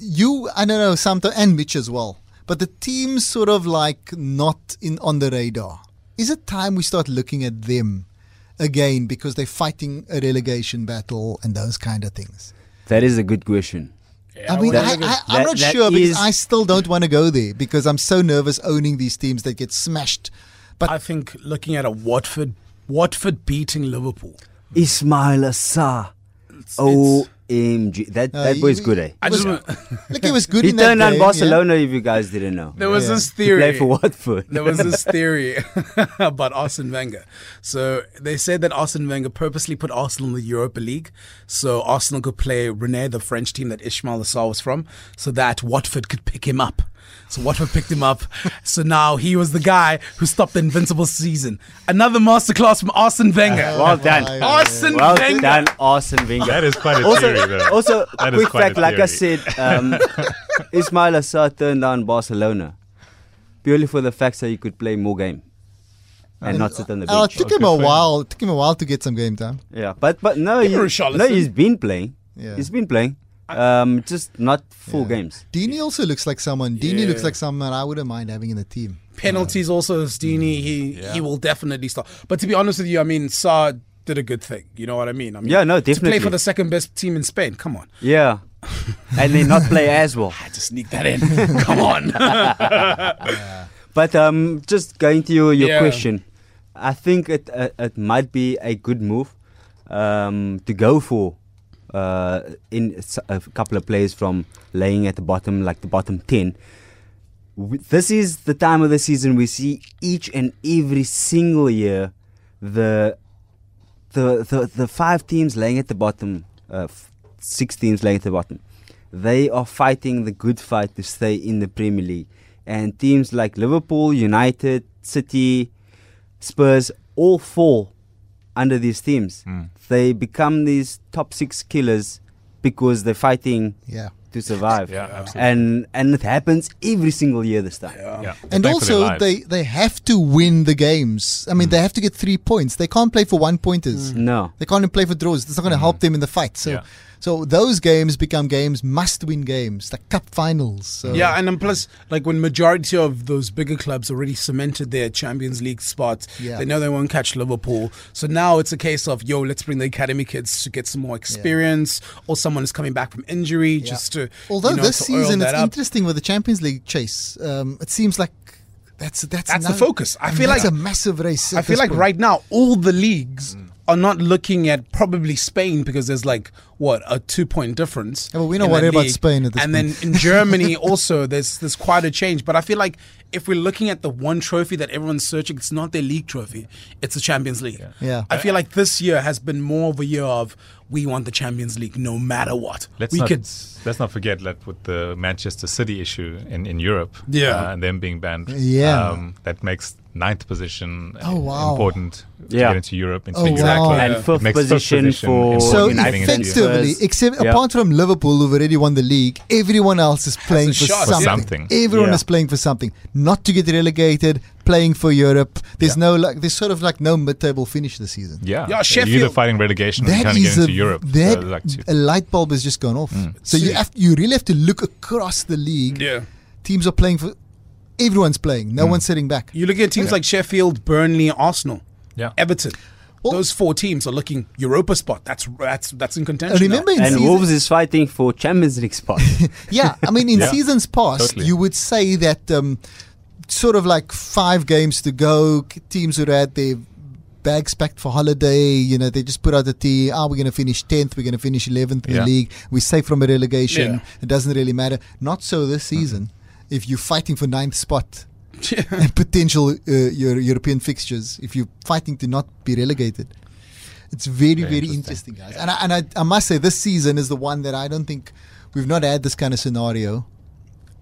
You, 0.00 0.48
I 0.54 0.64
don't 0.64 0.78
know, 0.78 0.92
Samto 0.92 1.32
and 1.36 1.56
Mitch 1.56 1.74
as 1.74 1.90
well 1.90 2.18
but 2.48 2.58
the 2.58 2.66
team's 2.66 3.26
sort 3.26 3.50
of 3.50 3.66
like 3.66 4.16
not 4.16 4.76
in 4.80 4.98
on 5.00 5.20
the 5.20 5.30
radar. 5.30 5.82
Is 6.16 6.30
it 6.30 6.46
time 6.46 6.74
we 6.74 6.82
start 6.82 7.06
looking 7.06 7.44
at 7.44 7.62
them 7.62 8.06
again 8.58 9.06
because 9.06 9.34
they're 9.36 9.46
fighting 9.46 10.06
a 10.10 10.18
relegation 10.20 10.86
battle 10.86 11.38
and 11.44 11.54
those 11.54 11.76
kind 11.76 12.02
of 12.04 12.12
things? 12.12 12.54
That 12.86 13.04
is 13.04 13.18
a 13.18 13.22
good 13.22 13.44
question. 13.44 13.92
Yeah, 14.34 14.54
I 14.54 14.60
mean, 14.60 14.74
I, 14.74 14.92
am 14.92 15.42
not 15.42 15.58
that 15.58 15.72
sure 15.72 15.90
because 15.90 16.16
I 16.16 16.30
still 16.30 16.64
don't 16.64 16.88
want 16.88 17.04
to 17.04 17.10
go 17.10 17.28
there 17.28 17.52
because 17.52 17.86
I'm 17.86 17.98
so 17.98 18.22
nervous 18.22 18.58
owning 18.60 18.96
these 18.96 19.18
teams 19.18 19.42
that 19.42 19.58
get 19.58 19.70
smashed. 19.70 20.30
But 20.78 20.90
I 20.90 20.96
think 20.96 21.36
looking 21.44 21.76
at 21.76 21.84
a 21.84 21.90
Watford, 21.90 22.54
Watford 22.88 23.44
beating 23.44 23.82
Liverpool, 23.82 24.36
Ismaila 24.74 25.50
Sarr. 25.50 26.12
Oh, 26.78 27.26
OMG. 27.48 28.08
That 28.08 28.34
uh, 28.34 28.44
that 28.44 28.60
boy's 28.60 28.80
good, 28.80 28.98
eh? 28.98 29.12
I 29.22 29.30
just 29.30 29.44
look, 29.44 30.24
he 30.24 30.30
was 30.30 30.46
good. 30.46 30.64
he 30.66 30.72
turned 30.72 31.02
on 31.02 31.18
Barcelona. 31.18 31.74
Yeah. 31.74 31.80
If 31.80 31.90
you 31.90 32.00
guys 32.00 32.30
didn't 32.30 32.54
know, 32.54 32.74
there 32.76 32.90
was 32.90 33.08
yeah. 33.08 33.14
this 33.14 33.30
theory. 33.30 33.58
He 33.58 33.72
played 33.72 33.78
for 33.78 33.86
Watford. 33.86 34.46
there 34.48 34.64
was 34.64 34.78
this 34.78 35.04
theory 35.16 35.56
about 36.18 36.52
Arsene 36.52 36.90
Wenger. 36.92 37.24
So 37.62 38.02
they 38.20 38.36
said 38.36 38.60
that 38.60 38.72
Arsene 38.72 39.08
Wenger 39.08 39.30
purposely 39.30 39.76
put 39.76 39.90
Arsenal 39.90 40.30
in 40.30 40.34
the 40.36 40.42
Europa 40.42 40.80
League, 40.80 41.10
so 41.46 41.82
Arsenal 41.82 42.20
could 42.20 42.36
play 42.36 42.68
Rennes, 42.68 43.10
the 43.10 43.20
French 43.20 43.52
team 43.52 43.70
that 43.70 43.80
Ismaila 43.80 44.24
Sarr 44.24 44.48
was 44.48 44.60
from, 44.60 44.86
so 45.16 45.30
that 45.30 45.62
Watford 45.62 46.08
could 46.08 46.24
pick 46.24 46.46
him 46.46 46.60
up. 46.60 46.82
So 47.28 47.42
Watford 47.42 47.70
picked 47.70 47.90
him 47.90 48.02
up. 48.02 48.22
So 48.62 48.82
now 48.82 49.16
he 49.16 49.36
was 49.36 49.52
the 49.52 49.60
guy 49.60 49.98
who 50.18 50.26
stopped 50.26 50.54
the 50.54 50.60
invincible 50.60 51.06
season. 51.06 51.60
Another 51.86 52.18
masterclass 52.18 52.80
from 52.80 52.90
Arsene 52.94 53.32
Wenger. 53.32 53.62
Uh, 53.62 53.78
well 53.78 53.96
done. 53.96 54.42
Arsene 54.42 54.94
well 54.96 55.14
Wenger. 55.14 55.40
done, 55.40 55.66
Arsene 55.78 56.26
Wenger. 56.26 56.46
That 56.46 56.64
is 56.64 56.74
quite 56.74 57.02
a 57.02 57.06
also, 57.06 57.20
theory, 57.20 57.46
though. 57.46 57.68
Also, 57.72 58.06
that 58.18 58.32
quick 58.32 58.50
fact, 58.50 58.76
like 58.76 58.98
I 58.98 59.06
said, 59.06 59.40
um, 59.58 59.92
Ismaila 60.72 61.22
Sarr 61.22 61.54
turned 61.54 61.82
down 61.82 62.04
Barcelona 62.04 62.76
purely 63.62 63.86
for 63.86 64.00
the 64.00 64.12
fact 64.12 64.40
that 64.40 64.48
he 64.48 64.56
could 64.56 64.78
play 64.78 64.96
more 64.96 65.16
game. 65.16 65.42
and, 66.40 66.50
and 66.50 66.58
not 66.58 66.72
sit 66.72 66.88
on 66.90 67.00
the 67.00 67.06
uh, 67.10 67.20
bench. 67.20 67.34
it 67.34 67.38
took 67.38 67.52
him 67.52 67.64
a 67.64 67.76
while. 67.76 68.20
It 68.20 68.30
took 68.30 68.42
him 68.42 68.48
a 68.48 68.54
while 68.54 68.74
to 68.74 68.84
get 68.84 69.02
some 69.02 69.14
game 69.14 69.36
time. 69.36 69.60
Yeah, 69.70 69.94
but 69.98 70.20
but 70.20 70.38
no, 70.38 70.60
he, 70.60 70.68
no, 70.68 71.28
he's 71.28 71.48
been 71.48 71.76
playing. 71.78 72.16
Yeah. 72.36 72.56
He's 72.56 72.70
been 72.70 72.86
playing. 72.86 73.16
Um, 73.48 74.02
just 74.04 74.38
not 74.38 74.62
full 74.70 75.02
yeah. 75.02 75.08
games. 75.08 75.46
Deeney 75.52 75.80
also 75.80 76.04
looks 76.04 76.26
like 76.26 76.40
someone. 76.40 76.76
Deeney 76.76 77.00
yeah. 77.00 77.06
looks 77.06 77.24
like 77.24 77.34
someone 77.34 77.72
I 77.72 77.84
wouldn't 77.84 78.06
mind 78.06 78.30
having 78.30 78.50
in 78.50 78.56
the 78.56 78.64
team. 78.64 78.98
Penalties 79.16 79.68
yeah. 79.68 79.74
also 79.74 80.02
as 80.02 80.18
Deeney. 80.18 80.60
He 80.60 80.92
he 81.12 81.20
will 81.20 81.38
definitely 81.38 81.88
start. 81.88 82.06
But 82.28 82.40
to 82.40 82.46
be 82.46 82.54
honest 82.54 82.78
with 82.78 82.88
you, 82.88 83.00
I 83.00 83.04
mean, 83.04 83.28
Sarr 83.28 83.80
did 84.04 84.18
a 84.18 84.22
good 84.22 84.42
thing. 84.42 84.64
You 84.76 84.86
know 84.86 84.96
what 84.96 85.08
I 85.08 85.12
mean? 85.12 85.36
I 85.36 85.40
mean, 85.40 85.50
yeah, 85.50 85.64
no, 85.64 85.80
definitely. 85.80 86.12
To 86.12 86.16
play 86.16 86.24
for 86.24 86.30
the 86.30 86.38
second 86.38 86.70
best 86.70 86.94
team 86.96 87.14
in 87.16 87.22
Spain. 87.22 87.54
Come 87.54 87.76
on. 87.76 87.88
Yeah. 88.00 88.38
and 89.18 89.32
then 89.32 89.48
not 89.48 89.62
play 89.62 89.88
as 89.88 90.16
well. 90.16 90.30
I 90.30 90.44
had 90.44 90.54
to 90.54 90.60
sneak 90.60 90.90
that 90.90 91.06
in. 91.06 91.20
Come 91.60 91.80
on. 91.80 92.10
but 93.94 94.14
um, 94.14 94.62
just 94.66 94.98
going 94.98 95.22
to 95.24 95.32
your, 95.32 95.52
your 95.52 95.78
question, 95.78 96.24
I 96.74 96.92
think 96.92 97.28
it 97.28 97.50
uh, 97.52 97.70
it 97.78 97.96
might 97.96 98.32
be 98.32 98.58
a 98.60 98.74
good 98.74 99.00
move 99.00 99.36
um, 99.88 100.60
to 100.66 100.74
go 100.74 101.00
for 101.00 101.36
uh, 101.94 102.40
in 102.70 103.00
a 103.28 103.40
couple 103.40 103.76
of 103.76 103.86
players 103.86 104.14
from 104.14 104.44
laying 104.72 105.06
at 105.06 105.16
the 105.16 105.22
bottom, 105.22 105.62
like 105.62 105.80
the 105.80 105.86
bottom 105.86 106.20
10. 106.20 106.56
This 107.56 108.10
is 108.10 108.38
the 108.38 108.54
time 108.54 108.82
of 108.82 108.90
the 108.90 108.98
season 108.98 109.34
we 109.34 109.46
see 109.46 109.82
each 110.00 110.30
and 110.32 110.52
every 110.64 111.02
single 111.02 111.68
year 111.68 112.12
the 112.62 113.16
the 114.12 114.44
the, 114.44 114.70
the 114.74 114.88
five 114.88 115.26
teams 115.26 115.56
laying 115.56 115.78
at 115.78 115.88
the 115.88 115.94
bottom, 115.94 116.44
uh, 116.70 116.88
six 117.40 117.76
teams 117.76 118.02
laying 118.02 118.16
at 118.16 118.22
the 118.22 118.30
bottom. 118.30 118.60
They 119.12 119.50
are 119.50 119.66
fighting 119.66 120.24
the 120.24 120.32
good 120.32 120.60
fight 120.60 120.94
to 120.96 121.02
stay 121.02 121.34
in 121.34 121.58
the 121.58 121.68
Premier 121.68 122.04
League, 122.04 122.28
and 122.66 122.98
teams 122.98 123.32
like 123.32 123.56
Liverpool, 123.56 124.12
United, 124.12 124.84
City, 125.02 125.70
Spurs 126.40 126.90
all 127.16 127.38
fall 127.38 127.92
under 128.58 128.78
these 128.78 129.00
teams. 129.00 129.44
Mm. 129.46 129.70
They 129.88 130.12
become 130.12 130.64
these 130.64 131.00
top 131.12 131.32
six 131.32 131.62
killers 131.62 132.20
because 132.60 133.04
they're 133.04 133.22
fighting 133.28 133.76
yeah. 133.86 134.08
to 134.32 134.42
survive. 134.42 134.90
yeah, 134.90 135.26
And 135.34 135.86
and 135.94 136.06
it 136.12 136.22
happens 136.22 136.68
every 136.82 137.12
single 137.12 137.44
year 137.44 137.62
this 137.62 137.78
time. 137.78 137.96
Yeah. 137.96 138.22
yeah. 138.22 138.34
And 138.50 138.66
also 138.66 139.16
they, 139.18 139.36
they 139.54 139.64
have 139.64 140.04
to 140.10 140.18
win 140.18 140.64
the 140.64 140.74
games. 140.74 141.46
I 141.50 141.54
mean 141.54 141.68
mm. 141.68 141.70
they 141.72 141.82
have 141.86 141.94
to 141.98 142.00
get 142.00 142.14
three 142.14 142.38
points. 142.52 142.76
They 142.76 142.88
can't 142.88 143.12
play 143.12 143.24
for 143.24 143.38
one 143.38 143.58
pointers. 143.58 144.12
Mm. 144.12 144.16
No. 144.32 144.52
They 144.58 144.66
can't 144.66 144.80
even 144.80 144.90
play 144.90 145.04
for 145.04 145.14
draws. 145.14 145.44
It's 145.44 145.56
not 145.56 145.62
gonna 145.62 145.76
mm. 145.76 145.88
help 145.88 146.00
them 146.00 146.14
in 146.14 146.20
the 146.20 146.32
fight. 146.38 146.56
So 146.56 146.70
yeah. 146.70 146.82
So 147.20 147.44
those 147.44 147.80
games 147.80 148.16
become 148.16 148.48
games, 148.48 148.84
must-win 148.84 149.42
games, 149.42 149.90
the 149.90 149.98
cup 150.08 150.28
finals. 150.30 150.86
So. 150.86 151.12
Yeah, 151.12 151.34
and 151.36 151.46
then 151.46 151.58
plus, 151.58 151.88
like 152.10 152.26
when 152.26 152.40
majority 152.40 152.96
of 152.96 153.26
those 153.26 153.50
bigger 153.50 153.76
clubs 153.76 154.10
already 154.10 154.34
cemented 154.34 154.90
their 154.90 155.10
Champions 155.10 155.60
League 155.60 155.80
spots, 155.80 156.26
yeah. 156.40 156.58
they 156.58 156.64
know 156.64 156.78
they 156.80 156.88
won't 156.88 157.10
catch 157.10 157.34
Liverpool. 157.34 157.92
So 158.12 158.26
now 158.26 158.58
it's 158.58 158.72
a 158.72 158.76
case 158.76 159.08
of 159.08 159.22
yo, 159.22 159.40
let's 159.40 159.62
bring 159.62 159.78
the 159.78 159.86
academy 159.86 160.24
kids 160.24 160.62
to 160.62 160.70
get 160.70 160.86
some 160.86 161.02
more 161.02 161.16
experience, 161.16 162.00
yeah. 162.02 162.20
or 162.28 162.36
someone 162.36 162.64
is 162.64 162.72
coming 162.72 162.92
back 162.92 163.12
from 163.12 163.24
injury 163.28 163.72
yeah. 163.72 163.86
just 163.86 164.12
to. 164.12 164.28
Although 164.48 164.70
you 164.70 164.76
know, 164.76 164.82
this 164.82 164.98
season 164.98 165.42
it's 165.42 165.52
up. 165.52 165.64
interesting 165.64 166.04
with 166.04 166.14
the 166.14 166.22
Champions 166.22 166.62
League 166.62 166.84
chase. 166.84 167.38
Um, 167.40 167.78
it 167.80 167.90
seems 167.90 168.18
like 168.18 168.32
that's 168.98 169.22
that's 169.22 169.50
that's 169.50 169.66
the 169.66 169.74
focus. 169.74 170.16
I 170.20 170.30
feel 170.32 170.48
like 170.48 170.64
a 170.64 170.70
massive 170.70 171.20
race. 171.20 171.52
I 171.52 171.62
feel 171.62 171.78
like 171.78 171.90
point. 171.90 172.00
right 172.00 172.16
now 172.16 172.42
all 172.50 172.76
the 172.76 172.92
leagues. 172.92 173.56
Mm 173.56 173.67
are 173.88 173.96
not 173.96 174.18
looking 174.18 174.68
at 174.68 174.92
probably 174.92 175.34
Spain 175.34 175.82
because 175.82 176.06
there's 176.06 176.26
like 176.26 176.52
what 176.76 177.02
a 177.08 177.18
two 177.18 177.46
point 177.46 177.74
difference. 177.74 178.30
Yeah, 178.32 178.40
well, 178.40 178.48
we 178.48 178.58
know 178.58 178.68
what 178.68 178.84
about 178.84 179.06
Spain 179.06 179.46
at 179.46 179.54
this 179.54 179.64
And 179.64 179.72
point. 179.72 179.94
then 179.94 180.12
in 180.12 180.14
Germany 180.14 180.76
also 180.88 181.26
there's 181.26 181.58
there's 181.58 181.74
quite 181.74 182.04
a 182.04 182.10
change. 182.10 182.44
But 182.44 182.54
I 182.54 182.60
feel 182.60 182.78
like 182.78 182.98
if 183.32 183.48
we're 183.48 183.60
looking 183.60 183.88
at 183.90 184.02
the 184.02 184.10
one 184.10 184.40
trophy 184.40 184.76
that 184.76 184.90
everyone's 184.90 185.26
searching, 185.26 185.56
it's 185.56 185.72
not 185.72 185.92
their 185.92 186.02
league 186.02 186.26
trophy, 186.26 186.68
it's 187.02 187.14
the 187.14 187.20
Champions 187.20 187.62
League. 187.62 187.80
Yeah. 187.80 187.92
yeah. 188.00 188.24
I 188.30 188.36
feel 188.38 188.54
like 188.54 188.70
this 188.70 189.00
year 189.00 189.22
has 189.22 189.38
been 189.38 189.60
more 189.60 189.90
of 189.90 190.00
a 190.00 190.04
year 190.04 190.24
of 190.24 190.56
we 190.90 191.04
want 191.06 191.24
the 191.24 191.30
Champions 191.30 191.78
League 191.78 191.98
no 191.98 192.18
matter 192.18 192.54
what. 192.54 192.88
Let's 192.98 193.12
we 193.12 193.20
not, 193.20 193.28
could 193.28 193.48
let's 193.84 193.98
not 193.98 194.10
forget 194.10 194.40
that 194.40 194.66
with 194.66 194.82
the 194.84 195.16
Manchester 195.16 195.66
City 195.66 196.00
issue 196.00 196.38
in, 196.48 196.66
in 196.66 196.78
Europe, 196.78 197.16
yeah, 197.26 197.68
uh, 197.68 197.72
and 197.72 197.82
them 197.82 198.00
being 198.00 198.20
banned, 198.20 198.50
yeah, 198.50 199.10
um, 199.10 199.34
that 199.44 199.62
makes 199.62 199.96
ninth 200.18 200.46
position 200.46 201.16
oh, 201.22 201.38
wow. 201.38 201.70
important 201.70 202.24
to 202.50 202.56
yeah. 202.56 202.68
get 202.68 202.76
into 202.76 202.96
Europe. 202.96 203.28
Into 203.28 203.40
oh, 203.40 203.46
exactly. 203.46 203.88
Wow. 203.88 204.04
And 204.04 204.16
fifth 204.16 204.52
position, 204.52 205.04
position, 205.04 205.28
for 205.28 205.60
so 205.60 205.88
effectively, 205.90 206.94
except 207.00 207.40
yeah. 207.40 207.50
apart 207.50 207.72
from 207.72 207.90
Liverpool, 207.90 208.38
who've 208.38 208.52
already 208.52 208.76
won 208.76 208.94
the 208.94 209.02
league, 209.02 209.40
everyone 209.50 210.00
else 210.00 210.26
is 210.26 210.36
playing 210.36 210.72
for 210.72 210.86
something. 210.86 211.20
something. 211.20 211.68
Everyone 211.70 212.08
yeah. 212.08 212.14
is 212.14 212.22
playing 212.22 212.48
for 212.48 212.56
something, 212.56 212.92
not 213.14 213.44
to 213.44 213.52
get 213.52 213.68
relegated, 213.68 214.40
playing 214.64 214.94
for 214.94 215.10
Europe. 215.12 215.58
There's 215.78 215.96
no 215.96 216.16
like, 216.16 216.40
there's 216.40 216.54
sort 216.54 216.70
of 216.70 216.82
like 216.82 217.00
no 217.00 217.16
mid-table 217.16 217.64
finish 217.66 217.98
this 217.98 218.12
season. 218.12 218.40
Yeah, 218.42 218.66
yeah. 218.68 218.82
Sheffield, 218.82 219.08
You're 219.08 219.24
either 219.26 219.34
fighting 219.34 219.58
relegation 219.58 220.06
or 220.06 220.08
trying 220.08 220.34
to 220.34 220.40
get 220.40 220.56
into 220.58 220.72
Europe. 220.72 221.02
That 221.06 221.34
so 221.34 221.40
like 221.40 221.64
a 221.88 221.94
light 221.94 222.30
bulb 222.30 222.50
has 222.50 222.62
just 222.62 222.80
gone 222.80 222.96
off. 222.96 223.12
Mm. 223.12 223.34
So 223.42 223.56
See. 223.56 223.64
you 223.66 223.74
have 223.74 223.90
you 223.94 224.14
really 224.14 224.32
have 224.32 224.44
to 224.46 224.54
look 224.54 224.82
across 224.82 225.44
the 225.44 225.56
league. 225.56 226.00
Yeah, 226.00 226.20
teams 226.64 226.86
are 226.86 226.92
playing 226.92 227.18
for 227.18 227.32
everyone's 227.98 228.38
playing. 228.38 228.74
No 228.74 228.86
mm. 228.86 228.90
one's 228.90 229.04
sitting 229.04 229.28
back. 229.28 229.50
You 229.52 229.66
look 229.66 229.78
at 229.78 229.92
teams 229.92 230.08
yeah. 230.08 230.12
like 230.12 230.24
Sheffield, 230.24 230.84
Burnley, 230.84 231.30
Arsenal, 231.30 231.82
yeah, 232.16 232.32
Everton. 232.36 232.72
Well, 233.22 233.32
Those 233.32 233.50
four 233.50 233.74
teams 233.74 234.06
are 234.06 234.12
looking 234.12 234.46
Europa 234.58 234.94
spot. 234.94 235.24
That's 235.24 235.46
that's 235.58 235.90
that's 235.92 236.16
in 236.16 236.24
contention. 236.24 236.60
Remember, 236.60 236.92
in 236.92 237.00
and 237.00 237.14
season, 237.14 237.28
Wolves 237.28 237.50
is 237.50 237.66
fighting 237.66 238.06
for 238.06 238.32
Champions 238.32 238.80
League 238.80 238.94
spot. 238.94 239.20
yeah, 239.70 239.96
I 240.06 240.10
mean, 240.10 240.28
in 240.28 240.38
yeah, 240.38 240.50
seasons 240.50 240.86
past, 240.86 241.30
totally. 241.30 241.46
you 241.46 241.56
would 241.56 241.74
say 241.74 242.14
that 242.16 242.48
um, 242.50 242.78
sort 243.48 243.74
of 243.74 243.84
like 243.84 244.12
five 244.12 244.66
games 244.66 245.02
to 245.02 245.12
go, 245.12 245.66
teams 245.88 246.16
who 246.16 246.26
had 246.26 246.54
their 246.54 246.76
bags 247.42 247.74
packed 247.74 247.98
for 247.98 248.12
holiday. 248.12 248.74
You 248.74 248.98
know, 248.98 249.10
they 249.10 249.24
just 249.24 249.42
put 249.42 249.52
out 249.52 249.64
the 249.64 249.72
tea. 249.72 250.12
Ah, 250.12 250.24
oh, 250.24 250.28
we're 250.28 250.36
going 250.36 250.46
to 250.46 250.52
finish 250.52 250.84
10th. 250.84 251.16
We're 251.16 251.24
going 251.24 251.32
to 251.32 251.38
finish 251.38 251.68
11th 251.68 252.06
in 252.06 252.14
yeah. 252.14 252.20
the 252.20 252.26
league. 252.26 252.52
We're 252.70 252.80
safe 252.80 253.06
from 253.06 253.22
a 253.22 253.26
relegation. 253.26 253.94
Yeah. 253.94 254.00
It 254.22 254.28
doesn't 254.28 254.54
really 254.54 254.72
matter. 254.72 254.98
Not 255.20 255.42
so 255.42 255.66
this 255.66 255.84
season. 255.84 256.24
Mm-hmm 256.26 256.37
if 256.70 256.88
you're 256.88 256.98
fighting 256.98 257.36
for 257.36 257.46
ninth 257.46 257.74
spot 257.74 258.26
and 258.90 259.14
potential 259.14 259.70
uh, 259.70 259.76
your 259.86 260.38
European 260.38 260.80
fixtures, 260.80 261.38
if 261.42 261.54
you're 261.54 261.68
fighting 261.84 262.16
to 262.18 262.26
not 262.26 262.46
be 262.64 262.74
relegated. 262.74 263.34
It's 264.10 264.26
very, 264.26 264.54
very, 264.54 264.80
very 264.80 264.94
interesting. 264.94 265.34
interesting. 265.34 265.34
guys. 265.34 265.56
And, 265.56 265.70
I, 265.70 265.78
and 265.82 265.92
I, 265.92 266.20
I 266.20 266.22
must 266.22 266.46
say, 266.46 266.56
this 266.56 266.78
season 266.78 267.18
is 267.18 267.28
the 267.28 267.36
one 267.36 267.60
that 267.62 267.74
I 267.74 267.88
don't 267.88 268.06
think 268.06 268.32
we've 268.74 268.86
not 268.86 269.02
had 269.02 269.22
this 269.22 269.34
kind 269.34 269.52
of 269.52 269.60
scenario 269.60 270.26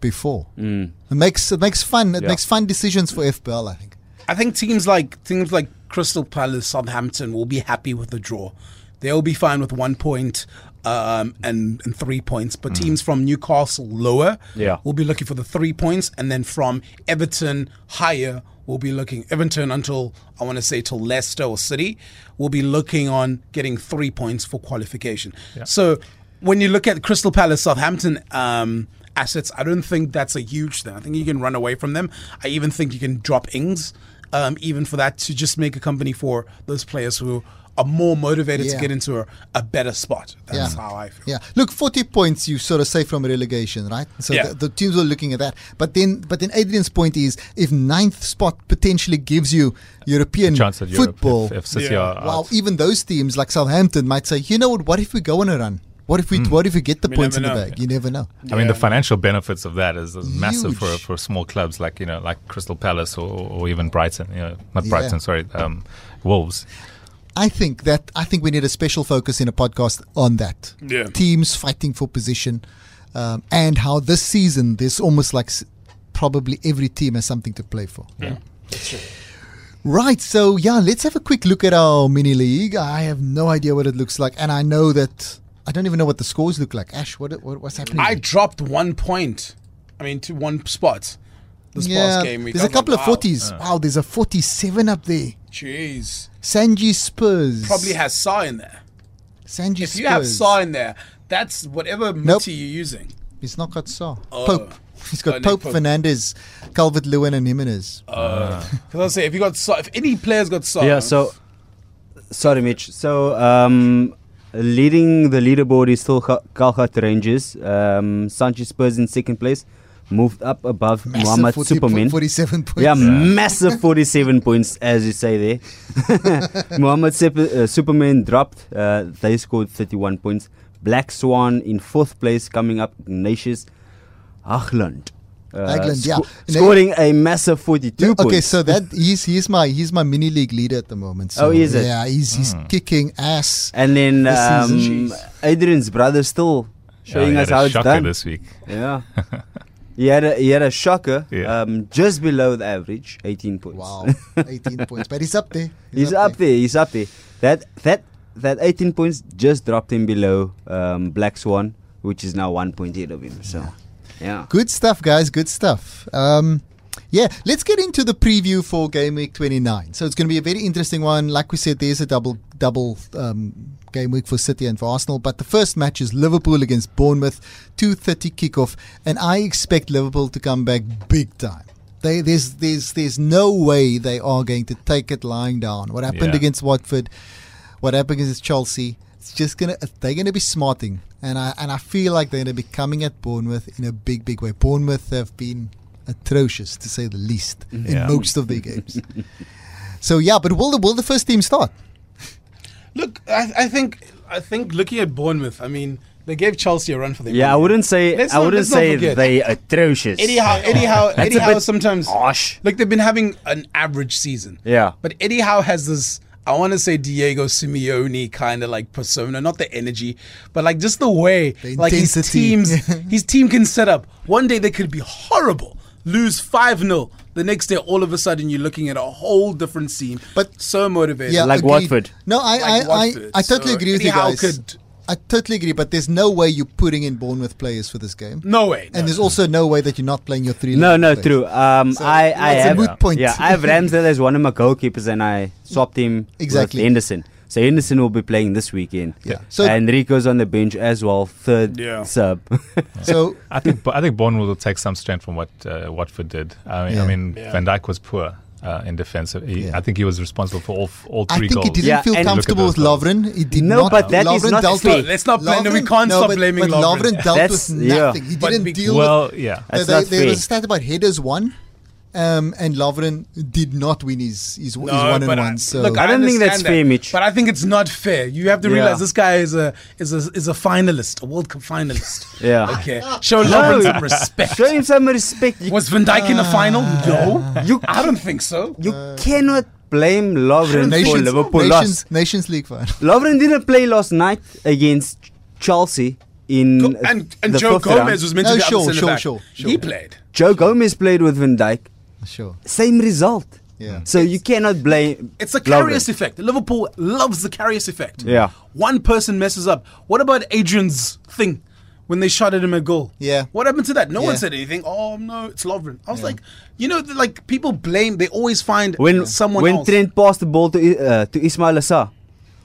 before. 0.00 0.46
Mm. 0.58 0.92
It 1.10 1.14
makes 1.14 1.52
it 1.52 1.60
makes 1.60 1.82
fun. 1.82 2.14
It 2.14 2.22
yeah. 2.22 2.28
makes 2.28 2.44
fun 2.44 2.66
decisions 2.66 3.12
for 3.12 3.22
FPL. 3.22 3.70
I 3.70 3.74
think. 3.74 3.96
I 4.28 4.34
think 4.34 4.56
teams 4.56 4.86
like 4.86 5.22
teams 5.24 5.52
like 5.52 5.68
Crystal 5.88 6.24
Palace, 6.24 6.66
Southampton 6.66 7.32
will 7.32 7.46
be 7.46 7.60
happy 7.60 7.94
with 7.94 8.10
the 8.10 8.20
draw. 8.20 8.52
They'll 9.00 9.22
be 9.22 9.34
fine 9.34 9.60
with 9.60 9.72
one 9.72 9.94
point 9.94 10.46
um, 10.86 11.34
and, 11.42 11.82
and 11.84 11.94
three 11.94 12.20
points. 12.20 12.56
But 12.56 12.72
mm. 12.72 12.82
teams 12.82 13.02
from 13.02 13.24
Newcastle 13.24 13.86
lower 13.86 14.38
yeah. 14.54 14.78
will 14.84 14.92
be 14.92 15.04
looking 15.04 15.26
for 15.26 15.34
the 15.34 15.44
three 15.44 15.72
points, 15.72 16.10
and 16.16 16.30
then 16.30 16.44
from 16.44 16.80
Everton 17.06 17.68
higher 17.88 18.42
will 18.66 18.78
be 18.78 18.92
looking 18.92 19.26
Everton 19.30 19.70
until 19.70 20.14
I 20.40 20.44
want 20.44 20.56
to 20.56 20.62
say 20.62 20.80
till 20.80 20.98
Leicester 20.98 21.44
or 21.44 21.58
City 21.58 21.98
will 22.38 22.48
be 22.48 22.62
looking 22.62 23.08
on 23.08 23.42
getting 23.52 23.76
three 23.76 24.10
points 24.10 24.44
for 24.44 24.58
qualification. 24.58 25.34
Yeah. 25.54 25.64
So 25.64 25.98
when 26.40 26.60
you 26.60 26.68
look 26.68 26.86
at 26.86 27.02
Crystal 27.02 27.32
Palace, 27.32 27.62
Southampton. 27.62 28.22
Um, 28.30 28.88
assets, 29.16 29.50
I 29.56 29.64
don't 29.64 29.80
think 29.80 30.12
that's 30.12 30.36
a 30.36 30.42
huge 30.42 30.82
thing. 30.82 30.92
I 30.94 31.00
think 31.00 31.16
you 31.16 31.24
can 31.24 31.40
run 31.40 31.54
away 31.54 31.74
from 31.74 31.94
them. 31.94 32.10
I 32.44 32.48
even 32.48 32.70
think 32.70 32.92
you 32.92 33.00
can 33.00 33.20
drop 33.20 33.54
Ings, 33.54 33.94
um, 34.34 34.58
even 34.60 34.84
for 34.84 34.98
that, 34.98 35.16
to 35.18 35.34
just 35.34 35.56
make 35.56 35.74
a 35.74 35.80
company 35.80 36.12
for 36.12 36.44
those 36.66 36.84
players 36.84 37.16
who 37.16 37.42
are 37.78 37.84
more 37.84 38.16
motivated 38.16 38.66
yeah. 38.66 38.72
to 38.72 38.80
get 38.80 38.90
into 38.90 39.20
a, 39.20 39.26
a 39.54 39.62
better 39.62 39.92
spot. 39.92 40.34
That's 40.46 40.74
yeah. 40.74 40.80
how 40.80 40.94
I 40.94 41.10
feel. 41.10 41.24
Yeah. 41.26 41.38
Look, 41.54 41.70
40 41.70 42.04
points 42.04 42.48
you 42.48 42.58
sort 42.58 42.80
of 42.80 42.88
say 42.88 43.04
from 43.04 43.24
relegation, 43.24 43.86
right? 43.88 44.06
So 44.18 44.34
yeah. 44.34 44.48
the, 44.48 44.54
the, 44.54 44.68
teams 44.68 44.96
were 44.96 45.02
looking 45.02 45.32
at 45.32 45.38
that. 45.40 45.54
But 45.78 45.94
then 45.94 46.20
but 46.20 46.40
then 46.40 46.50
Adrian's 46.54 46.88
point 46.88 47.16
is 47.16 47.36
if 47.56 47.72
ninth 47.72 48.22
spot 48.22 48.56
potentially 48.68 49.18
gives 49.18 49.52
you 49.52 49.74
European 50.06 50.56
football. 50.56 51.48
Europe, 51.48 51.64
if, 51.64 51.76
if 51.76 51.90
yeah. 51.90 52.24
well, 52.24 52.46
even 52.50 52.76
those 52.76 53.02
teams 53.04 53.36
like 53.36 53.50
Southampton 53.50 54.06
might 54.06 54.26
say, 54.26 54.38
you 54.38 54.58
know 54.58 54.70
what, 54.70 54.86
what 54.86 55.00
if 55.00 55.12
we 55.12 55.20
go 55.20 55.40
on 55.40 55.48
a 55.48 55.58
run? 55.58 55.80
What 56.06 56.20
if 56.20 56.30
we 56.30 56.38
mm. 56.38 56.50
what 56.50 56.66
if 56.66 56.74
we 56.74 56.80
get 56.80 57.02
the 57.02 57.08
we 57.08 57.16
points 57.16 57.36
in 57.36 57.42
the 57.42 57.48
bag? 57.48 57.80
You 57.80 57.88
never 57.88 58.10
know. 58.10 58.28
I 58.52 58.54
mean, 58.54 58.68
the 58.68 58.74
financial 58.74 59.16
benefits 59.16 59.64
of 59.64 59.74
that 59.74 59.96
is, 59.96 60.14
is 60.14 60.28
massive 60.28 60.76
for 60.76 60.86
for 60.98 61.16
small 61.16 61.44
clubs 61.44 61.80
like 61.80 61.98
you 61.98 62.06
know 62.06 62.20
like 62.20 62.38
Crystal 62.46 62.76
Palace 62.76 63.18
or, 63.18 63.28
or 63.28 63.68
even 63.68 63.88
Brighton. 63.88 64.28
You 64.30 64.36
know, 64.36 64.56
not 64.72 64.84
Brighton, 64.84 65.18
sorry, 65.18 65.46
um, 65.54 65.84
Wolves. 66.22 66.64
I 67.36 67.48
think 67.50 67.84
that 67.84 68.10
I 68.16 68.24
think 68.24 68.42
we 68.42 68.50
need 68.50 68.64
a 68.64 68.68
special 68.68 69.04
focus 69.04 69.40
in 69.40 69.48
a 69.48 69.52
podcast 69.52 70.02
on 70.16 70.36
that. 70.38 70.74
Yeah. 70.80 71.04
Teams 71.04 71.54
fighting 71.54 71.92
for 71.92 72.08
position, 72.08 72.64
um, 73.14 73.42
and 73.52 73.78
how 73.78 74.00
this 74.00 74.22
season 74.22 74.76
there's 74.76 74.98
almost 74.98 75.34
like 75.34 75.50
probably 76.14 76.58
every 76.64 76.88
team 76.88 77.14
has 77.14 77.26
something 77.26 77.52
to 77.52 77.62
play 77.62 77.86
for. 77.86 78.06
Yeah, 78.18 78.38
that's 78.70 78.88
true. 78.88 78.98
Right, 79.84 80.20
so 80.20 80.56
yeah, 80.56 80.80
let's 80.80 81.04
have 81.04 81.14
a 81.14 81.20
quick 81.20 81.44
look 81.44 81.62
at 81.62 81.72
our 81.72 82.08
mini 82.08 82.34
league. 82.34 82.74
I 82.74 83.02
have 83.02 83.20
no 83.20 83.48
idea 83.48 83.74
what 83.74 83.86
it 83.86 83.94
looks 83.94 84.18
like, 84.18 84.34
and 84.36 84.50
I 84.50 84.62
know 84.62 84.92
that 84.92 85.38
I 85.66 85.72
don't 85.72 85.86
even 85.86 85.98
know 85.98 86.06
what 86.06 86.18
the 86.18 86.24
scores 86.24 86.58
look 86.58 86.74
like. 86.74 86.92
Ash, 86.94 87.18
what, 87.20 87.32
what 87.42 87.60
what's 87.60 87.76
happening? 87.76 88.00
I 88.00 88.14
dropped 88.14 88.60
one 88.60 88.94
point. 88.94 89.54
I 90.00 90.04
mean, 90.04 90.20
to 90.20 90.34
one 90.34 90.64
spot. 90.66 91.16
This 91.76 91.88
yeah, 91.88 91.98
past 91.98 92.24
game 92.24 92.44
week. 92.44 92.54
There's 92.54 92.64
a 92.64 92.72
couple 92.72 92.94
like, 92.94 93.06
of 93.06 93.20
40s. 93.20 93.52
Uh. 93.52 93.58
Wow, 93.60 93.78
there's 93.78 93.96
a 93.96 94.02
47 94.02 94.88
up 94.88 95.04
there. 95.04 95.32
Jeez. 95.50 96.28
Sanji 96.40 96.94
Spurs. 96.94 97.66
Probably 97.66 97.92
has 97.92 98.14
Sarr 98.14 98.48
in 98.48 98.56
there. 98.58 98.80
Sanji 99.44 99.82
if 99.82 99.90
Spurs. 99.90 100.00
you 100.00 100.06
have 100.08 100.22
Sarr 100.22 100.62
in 100.62 100.72
there, 100.72 100.94
that's 101.28 101.66
whatever 101.66 102.12
nope. 102.12 102.46
you're 102.46 102.56
using. 102.56 103.12
He's 103.40 103.58
not 103.58 103.70
got 103.70 103.86
Sarr. 103.86 104.18
Oh. 104.32 104.46
Pope. 104.46 104.74
He's 105.10 105.22
got 105.22 105.42
Pope, 105.42 105.62
Pope, 105.62 105.74
Fernandes, 105.74 106.34
Calvert 106.74 107.06
Lewin, 107.06 107.34
and 107.34 107.46
Jimenez. 107.46 108.02
Because 108.06 108.94
uh, 108.94 109.04
I 109.04 109.08
say, 109.08 109.26
if 109.26 109.34
you 109.34 109.40
got 109.40 109.52
Sarr, 109.52 109.80
if 109.80 109.90
any 109.94 110.16
player's 110.16 110.48
got 110.48 110.62
Sarr. 110.62 110.84
Yeah, 110.84 110.98
so. 111.00 111.32
Sorry, 112.30 112.60
Mitch. 112.60 112.90
So, 112.90 113.36
um, 113.36 114.16
leading 114.52 115.30
the 115.30 115.38
leaderboard 115.38 115.88
is 115.88 116.00
still 116.00 116.20
Calcutta 116.20 117.00
Rangers. 117.02 117.54
Um, 117.56 118.28
Sanchez 118.28 118.68
Spurs 118.70 118.98
in 118.98 119.06
second 119.06 119.38
place 119.38 119.64
moved 120.10 120.42
up 120.42 120.64
above 120.64 121.06
massive 121.06 121.26
Muhammad 121.26 121.54
40 121.54 121.74
Superman. 121.74 122.10
47 122.10 122.62
points. 122.62 122.82
Yeah, 122.82 122.94
yeah, 122.94 123.10
massive 123.10 123.80
47 123.86 124.40
points, 124.40 124.76
as 124.76 125.06
you 125.06 125.12
say 125.12 125.36
there. 125.36 126.78
Muhammad 126.78 127.14
uh, 127.22 127.66
Superman 127.66 128.24
dropped. 128.24 128.66
Uh, 128.74 129.04
they 129.20 129.36
scored 129.36 129.68
31 129.68 130.18
points. 130.18 130.48
Black 130.82 131.10
Swan 131.10 131.60
in 131.62 131.80
fourth 131.80 132.20
place, 132.20 132.48
coming 132.48 132.80
up 132.80 132.94
Ignatius 133.00 133.66
Achland. 134.46 135.10
Uh, 135.52 135.94
sco- 135.94 136.08
yeah. 136.08 136.18
Scoring 136.48 136.94
a 136.98 137.12
massive 137.12 137.60
42 137.60 138.10
Okay, 138.10 138.22
points. 138.22 138.46
so 138.46 138.62
that 138.62 138.82
he's 138.92 139.24
he's 139.24 139.48
my 139.48 139.68
he's 139.68 139.92
my 139.92 140.02
mini 140.02 140.28
league 140.28 140.52
leader 140.52 140.76
at 140.76 140.88
the 140.88 140.96
moment. 140.96 141.32
So 141.32 141.46
oh, 141.46 141.50
is 141.50 141.74
it? 141.74 141.86
Yeah, 141.86 142.06
he's 142.06 142.34
he's 142.34 142.54
mm. 142.54 142.68
kicking 142.68 143.12
ass. 143.16 143.72
And 143.74 143.96
then 143.96 144.26
um, 144.26 145.12
Adrian's 145.42 145.88
brother 145.88 146.22
still 146.22 146.68
showing 147.04 147.36
us 147.36 147.48
how 147.48 147.64
it's 147.64 147.74
done 147.74 148.02
this 148.02 148.24
week. 148.24 148.42
Yeah. 148.68 149.02
He 149.96 150.08
had 150.08 150.24
a 150.24 150.34
he 150.34 150.50
had 150.50 150.62
a 150.62 150.70
shocker, 150.70 151.26
yeah. 151.30 151.62
um, 151.62 151.88
just 151.90 152.20
below 152.20 152.54
the 152.54 152.66
average, 152.66 153.18
18 153.24 153.58
points. 153.58 153.78
Wow, 153.78 154.06
18 154.36 154.86
points, 154.86 155.08
but 155.08 155.22
he's 155.22 155.34
up 155.34 155.48
there. 155.50 155.70
He's, 155.90 156.10
he's 156.10 156.12
up, 156.12 156.32
up 156.32 156.36
there. 156.36 156.48
there. 156.48 156.56
He's 156.56 156.76
up 156.76 156.90
there. 156.90 157.06
That 157.40 157.64
that 157.82 158.04
that 158.36 158.58
18 158.60 158.92
points 158.92 159.22
just 159.34 159.64
dropped 159.64 159.92
him 159.92 160.04
below 160.04 160.52
um, 160.66 161.10
Black 161.10 161.36
Swan, 161.38 161.74
which 162.02 162.24
is 162.24 162.34
now 162.34 162.50
one 162.50 162.72
point 162.72 162.96
ahead 162.96 163.10
of 163.10 163.22
him. 163.22 163.42
So, 163.42 163.60
yeah. 163.60 163.70
yeah. 164.20 164.46
Good 164.50 164.70
stuff, 164.70 165.00
guys. 165.00 165.30
Good 165.30 165.48
stuff. 165.48 166.06
Um, 166.12 166.60
yeah, 167.10 167.28
let's 167.44 167.62
get 167.62 167.78
into 167.78 168.04
the 168.04 168.14
preview 168.14 168.64
for 168.64 168.88
game 168.88 169.14
week 169.14 169.32
29. 169.34 169.94
So 169.94 170.04
it's 170.06 170.14
going 170.14 170.26
to 170.26 170.32
be 170.32 170.38
a 170.38 170.42
very 170.42 170.60
interesting 170.60 171.02
one. 171.02 171.28
Like 171.28 171.52
we 171.52 171.58
said, 171.58 171.78
there's 171.78 172.00
a 172.00 172.06
double 172.06 172.38
double 172.58 172.98
um, 173.14 173.76
game 173.92 174.10
week 174.10 174.26
for 174.26 174.38
City 174.38 174.66
and 174.66 174.78
for 174.78 174.86
Arsenal. 174.86 175.18
But 175.18 175.38
the 175.38 175.44
first 175.44 175.76
match 175.76 176.00
is 176.00 176.12
Liverpool 176.12 176.62
against 176.62 176.94
Bournemouth, 176.96 177.40
2:30 177.76 178.32
kickoff, 178.34 178.76
and 179.04 179.18
I 179.18 179.38
expect 179.38 179.90
Liverpool 179.90 180.28
to 180.28 180.40
come 180.40 180.64
back 180.64 180.82
big 181.08 181.36
time. 181.38 181.64
They, 182.02 182.20
there's 182.20 182.54
there's 182.54 182.92
there's 182.92 183.18
no 183.18 183.52
way 183.52 183.98
they 183.98 184.20
are 184.20 184.44
going 184.44 184.64
to 184.66 184.74
take 184.74 185.10
it 185.10 185.24
lying 185.24 185.60
down. 185.60 185.92
What 185.92 186.04
happened 186.04 186.34
yeah. 186.34 186.36
against 186.36 186.62
Watford? 186.62 187.08
What 187.80 187.94
happened 187.94 188.20
against 188.20 188.44
Chelsea? 188.44 188.98
It's 189.18 189.32
just 189.32 189.58
gonna 189.58 189.76
they're 190.00 190.14
gonna 190.14 190.32
be 190.32 190.40
smarting, 190.40 191.00
and 191.22 191.38
I 191.38 191.54
and 191.58 191.72
I 191.72 191.78
feel 191.78 192.12
like 192.12 192.30
they're 192.30 192.44
gonna 192.44 192.54
be 192.54 192.62
coming 192.62 193.02
at 193.02 193.20
Bournemouth 193.22 193.78
in 193.78 193.84
a 193.84 193.92
big 193.92 194.24
big 194.24 194.42
way. 194.42 194.52
Bournemouth 194.52 195.10
have 195.10 195.36
been 195.36 195.70
atrocious 196.06 196.76
to 196.78 196.88
say 196.88 197.06
the 197.06 197.16
least 197.16 197.66
yeah. 197.70 198.06
in 198.06 198.14
most 198.14 198.36
of 198.36 198.48
their 198.48 198.60
games. 198.60 199.00
so 200.00 200.18
yeah, 200.18 200.38
but 200.42 200.52
will 200.52 200.70
the 200.70 200.78
will 200.78 200.94
the 200.94 201.02
first 201.02 201.26
team 201.26 201.42
start? 201.42 201.70
Look, 202.94 203.20
I, 203.28 203.52
I 203.58 203.68
think 203.68 204.08
I 204.28 204.40
think 204.40 204.74
looking 204.74 204.98
at 205.00 205.14
Bournemouth, 205.14 205.60
I 205.60 205.68
mean. 205.68 205.98
They 206.26 206.34
gave 206.34 206.56
Chelsea 206.56 206.92
a 206.92 206.98
run 206.98 207.14
for 207.14 207.22
their 207.22 207.30
money. 207.30 207.38
yeah, 207.38 207.46
money. 207.46 207.52
I 207.52 207.56
wouldn't 207.62 207.84
say 207.84 208.16
let's 208.16 208.34
I 208.34 208.38
not, 208.38 208.44
wouldn't 208.46 208.66
say 208.66 208.96
they 208.96 209.42
atrocious. 209.42 210.20
Eddie 210.20 210.38
Howe, 210.38 210.56
Eddie 210.56 210.84
Howe, 210.84 211.06
Eddie 211.16 211.38
Howe 211.38 211.60
sometimes 211.60 212.08
harsh. 212.08 212.58
Like 212.64 212.78
they've 212.78 212.88
been 212.88 212.98
having 212.98 213.36
an 213.46 213.68
average 213.76 214.16
season. 214.16 214.58
Yeah, 214.64 214.94
but 215.02 215.14
Eddie 215.20 215.38
Howe 215.38 215.60
has 215.60 215.86
this 215.86 216.20
I 216.46 216.56
want 216.56 216.72
to 216.74 216.78
say 216.78 216.96
Diego 216.96 217.46
Simeone 217.46 218.30
kind 218.30 218.62
of 218.62 218.70
like 218.70 218.92
persona, 218.92 219.40
not 219.40 219.58
the 219.58 219.72
energy, 219.72 220.16
but 220.52 220.62
like 220.62 220.78
just 220.78 221.00
the 221.00 221.10
way 221.10 221.50
the 221.50 221.74
like 221.74 221.92
his 221.92 222.14
teams, 222.30 222.70
his 223.10 223.24
team 223.24 223.48
can 223.48 223.64
set 223.64 223.88
up. 223.88 224.06
One 224.26 224.46
day 224.46 224.60
they 224.60 224.70
could 224.70 224.90
be 224.90 225.00
horrible, 225.00 225.75
lose 226.06 226.40
5 226.40 226.78
0. 226.78 227.10
The 227.34 227.44
next 227.44 227.66
day, 227.66 227.76
all 227.76 228.02
of 228.02 228.14
a 228.14 228.18
sudden, 228.18 228.48
you're 228.48 228.60
looking 228.60 228.88
at 228.88 228.96
a 228.96 229.02
whole 229.02 229.52
different 229.52 229.90
scene. 229.90 230.18
But 230.34 230.62
so 230.62 230.88
motivated. 230.88 231.34
Yeah, 231.34 231.44
like 231.44 231.58
agreed. 231.58 231.70
Watford. 231.70 232.10
No, 232.24 232.40
I, 232.40 232.56
like 232.56 232.62
I, 232.62 232.88
Watford. 232.88 233.30
I, 233.34 233.38
I, 233.38 233.42
totally 233.42 233.72
so 233.72 233.76
agree 233.76 233.92
with 233.92 234.04
you 234.04 234.12
guys. 234.12 234.40
Could, 234.40 234.76
I 235.08 235.14
totally 235.14 235.56
agree, 235.56 235.72
but 235.72 235.90
there's 235.90 236.08
no 236.08 236.30
way 236.30 236.48
you're 236.48 236.64
putting 236.64 237.02
in 237.02 237.16
Bournemouth 237.16 237.58
players 237.58 237.90
for 237.90 237.98
this 237.98 238.14
game. 238.14 238.40
No 238.42 238.68
way. 238.68 238.88
No, 238.92 238.98
and 238.98 239.06
there's 239.06 239.18
no. 239.18 239.24
also 239.24 239.46
no 239.46 239.66
way 239.66 239.80
that 239.82 239.98
you're 239.98 240.06
not 240.06 240.24
playing 240.24 240.44
your 240.44 240.54
three. 240.54 240.76
No, 240.76 240.96
no, 240.96 241.12
players. 241.14 241.26
true. 241.26 241.46
Um, 241.46 241.92
so 241.92 242.04
I, 242.04 242.34
I 242.36 242.52
have. 242.54 242.78
A 242.78 242.80
moot 242.80 242.98
point. 242.98 243.20
Yeah, 243.20 243.34
I 243.38 243.50
have 243.50 243.60
Ramsdale 243.60 244.04
as 244.04 244.18
one 244.18 244.34
of 244.34 244.42
my 244.42 244.50
goalkeepers, 244.50 245.06
and 245.06 245.22
I 245.22 245.52
swapped 245.64 245.96
him 245.96 246.26
exactly. 246.38 246.78
with 246.78 246.84
Henderson. 246.84 247.24
So 247.48 247.62
Henderson 247.62 248.00
will 248.00 248.10
be 248.10 248.22
playing 248.22 248.54
this 248.54 248.72
weekend. 248.72 249.14
Yeah. 249.24 249.38
So 249.48 249.64
and 249.64 249.88
Rico's 249.88 250.26
on 250.26 250.38
the 250.38 250.46
bench 250.46 250.74
as 250.74 251.04
well, 251.04 251.26
third 251.26 251.78
yeah. 251.78 252.02
sub. 252.02 252.40
so 253.02 253.36
I 253.50 253.60
think 253.60 253.86
I 253.86 254.00
think 254.00 254.16
Bournemouth 254.16 254.48
will 254.48 254.56
take 254.56 254.78
some 254.78 254.94
strength 254.94 255.24
from 255.24 255.36
what 255.36 255.50
uh, 255.64 255.86
Watford 255.88 256.28
did. 256.28 256.54
I 256.66 256.86
mean, 256.86 256.96
yeah. 256.96 257.02
I 257.02 257.06
mean 257.06 257.34
yeah. 257.36 257.52
Van 257.52 257.64
Dijk 257.64 257.88
was 257.88 257.98
poor. 257.98 258.36
Uh, 258.62 258.82
in 258.84 258.96
defense, 258.96 259.34
he, 259.44 259.70
I 259.70 259.80
think 259.80 259.96
he 259.96 260.02
was 260.02 260.18
responsible 260.18 260.60
for 260.60 260.74
all 260.74 260.90
all 261.08 261.24
three 261.26 261.46
goals. 261.46 261.58
I 261.58 261.68
think 261.68 261.76
he 261.76 261.82
didn't 261.82 262.02
feel 262.02 262.24
comfortable 262.24 262.66
with 262.66 262.76
Lovren. 262.76 263.32
He 263.32 263.44
did 263.44 263.62
no, 263.62 263.82
not. 263.82 263.92
but 263.92 264.08
that 264.08 264.26
Lovren 264.26 264.36
is 264.36 264.50
not 264.50 264.62
dealt 264.62 264.82
with, 264.82 265.06
Let's 265.06 265.26
not 265.26 265.40
blame. 265.40 265.62
Lovren, 265.62 265.72
we 265.72 265.82
can't 265.82 266.08
no, 266.08 266.16
stop 266.16 266.30
but, 266.30 266.36
blaming 266.36 266.68
but 266.68 266.70
Lovren. 266.70 267.12
Lovren 267.12 267.22
dealt 267.22 267.36
That's, 267.36 267.68
with 267.68 267.78
nothing. 267.78 268.24
He 268.24 268.34
didn't 268.34 268.64
but 268.64 268.74
deal 268.74 268.96
well, 268.96 269.22
with. 269.24 269.32
Well, 269.32 269.40
yeah. 269.40 269.62
That's 269.70 269.88
uh, 269.88 270.00
there 270.08 270.26
was 270.26 270.38
a 270.38 270.42
stat 270.42 270.64
about 270.64 270.82
headers 270.82 271.20
one 271.20 271.54
um, 272.16 272.54
and 272.58 272.74
Lovren 272.74 273.26
did 273.50 273.74
not 273.74 274.02
win 274.02 274.20
his 274.20 274.56
his, 274.56 274.76
no, 274.76 274.84
his 274.84 274.92
one 274.92 275.22
and 275.22 275.40
one. 275.40 275.58
So 275.58 275.82
look, 275.82 275.98
I, 275.98 276.04
I 276.04 276.06
don't 276.06 276.24
think 276.24 276.38
that's 276.38 276.62
that, 276.62 276.68
fair, 276.68 276.84
Mitch. 276.84 277.12
But 277.12 277.22
I 277.22 277.30
think 277.30 277.48
it's 277.48 277.64
not 277.64 277.88
fair. 277.88 278.26
You 278.26 278.48
have 278.48 278.62
to 278.62 278.70
realize 278.70 278.98
yeah. 278.98 279.04
this 279.04 279.12
guy 279.12 279.36
is 279.36 279.54
a 279.54 279.74
is 279.98 280.12
a 280.12 280.30
is 280.32 280.48
a 280.48 280.52
finalist, 280.52 281.22
a 281.22 281.26
World 281.26 281.48
Cup 281.48 281.62
finalist. 281.62 282.40
yeah. 282.50 282.78
Okay. 282.78 283.00
Show 283.20 283.42
no. 283.42 283.50
Lovren 283.50 283.82
some 283.82 284.02
respect. 284.02 284.56
Show 284.56 284.66
him 284.66 284.82
some 284.82 285.06
respect. 285.06 285.60
Was 285.70 285.88
Van 285.88 286.04
Dijk 286.04 286.22
uh, 286.22 286.30
in 286.32 286.36
the 286.38 286.44
final? 286.44 286.82
No. 286.82 287.54
You, 287.64 287.80
I 287.86 288.02
don't 288.02 288.16
think 288.16 288.40
so. 288.42 288.74
You 288.78 288.92
uh, 288.92 289.16
cannot 289.18 289.66
blame 289.90 290.34
Lovren 290.34 290.88
Nations, 290.88 291.12
for 291.12 291.18
Liverpool 291.18 291.60
Nations, 291.60 292.04
loss. 292.04 292.10
Nations 292.10 292.48
League 292.48 292.66
final. 292.66 292.86
Lovren 293.10 293.38
didn't 293.38 293.66
play 293.66 293.86
last 293.86 294.12
night 294.12 294.40
against 294.64 295.30
Chelsea 295.60 296.16
in 296.48 296.78
Go, 296.78 296.94
and 297.06 297.36
and 297.42 297.58
Joe 297.58 297.78
Gomez 297.78 297.98
round. 297.98 298.10
was 298.10 298.34
meant 298.34 298.46
no, 298.46 298.52
to 298.52 298.58
be 298.58 298.62
sure, 298.62 298.92
sure, 298.92 299.18
sure, 299.18 299.40
sure, 299.54 299.70
He 299.70 299.76
played. 299.76 300.16
Joe 300.32 300.54
Gomez 300.54 300.94
played 300.94 301.22
with 301.22 301.36
Van 301.36 301.56
Dijk. 301.56 301.80
Sure. 302.26 302.56
Same 302.64 302.98
result. 302.98 303.60
Yeah. 303.78 304.00
So 304.04 304.20
you 304.20 304.40
cannot 304.40 304.82
blame. 304.82 305.32
It's 305.38 305.54
a 305.54 305.60
Karius 305.60 306.08
effect. 306.08 306.38
Liverpool 306.38 306.88
loves 306.96 307.42
the 307.42 307.50
Karius 307.50 307.88
effect. 307.88 308.22
Yeah. 308.22 308.50
One 308.72 309.02
person 309.02 309.38
messes 309.38 309.68
up. 309.68 309.86
What 310.06 310.20
about 310.20 310.44
Adrian's 310.50 311.16
thing 311.28 311.62
when 312.06 312.20
they 312.20 312.28
shot 312.28 312.54
at 312.54 312.64
him 312.64 312.72
a 312.72 312.80
goal? 312.80 313.12
Yeah. 313.18 313.44
What 313.52 313.66
happened 313.66 313.86
to 313.86 313.94
that? 313.94 314.10
No 314.10 314.20
yeah. 314.20 314.26
one 314.28 314.36
said 314.38 314.54
anything. 314.54 314.82
Oh 314.84 315.18
no, 315.18 315.46
it's 315.46 315.64
Lovren. 315.64 315.98
I 316.06 316.12
was 316.12 316.20
yeah. 316.20 316.26
like, 316.26 316.40
you 316.78 316.88
know, 316.88 317.00
like 317.14 317.46
people 317.46 317.72
blame. 317.72 318.16
They 318.16 318.28
always 318.28 318.62
find 318.62 318.96
when 318.96 319.26
someone 319.26 319.62
when 319.62 319.76
else. 319.76 319.88
Trent 319.88 320.14
passed 320.14 320.40
the 320.40 320.46
ball 320.46 320.70
to 320.70 320.78
uh, 320.98 321.26
to 321.26 321.38
Ismaila 321.38 321.82
Sarr. 321.84 322.10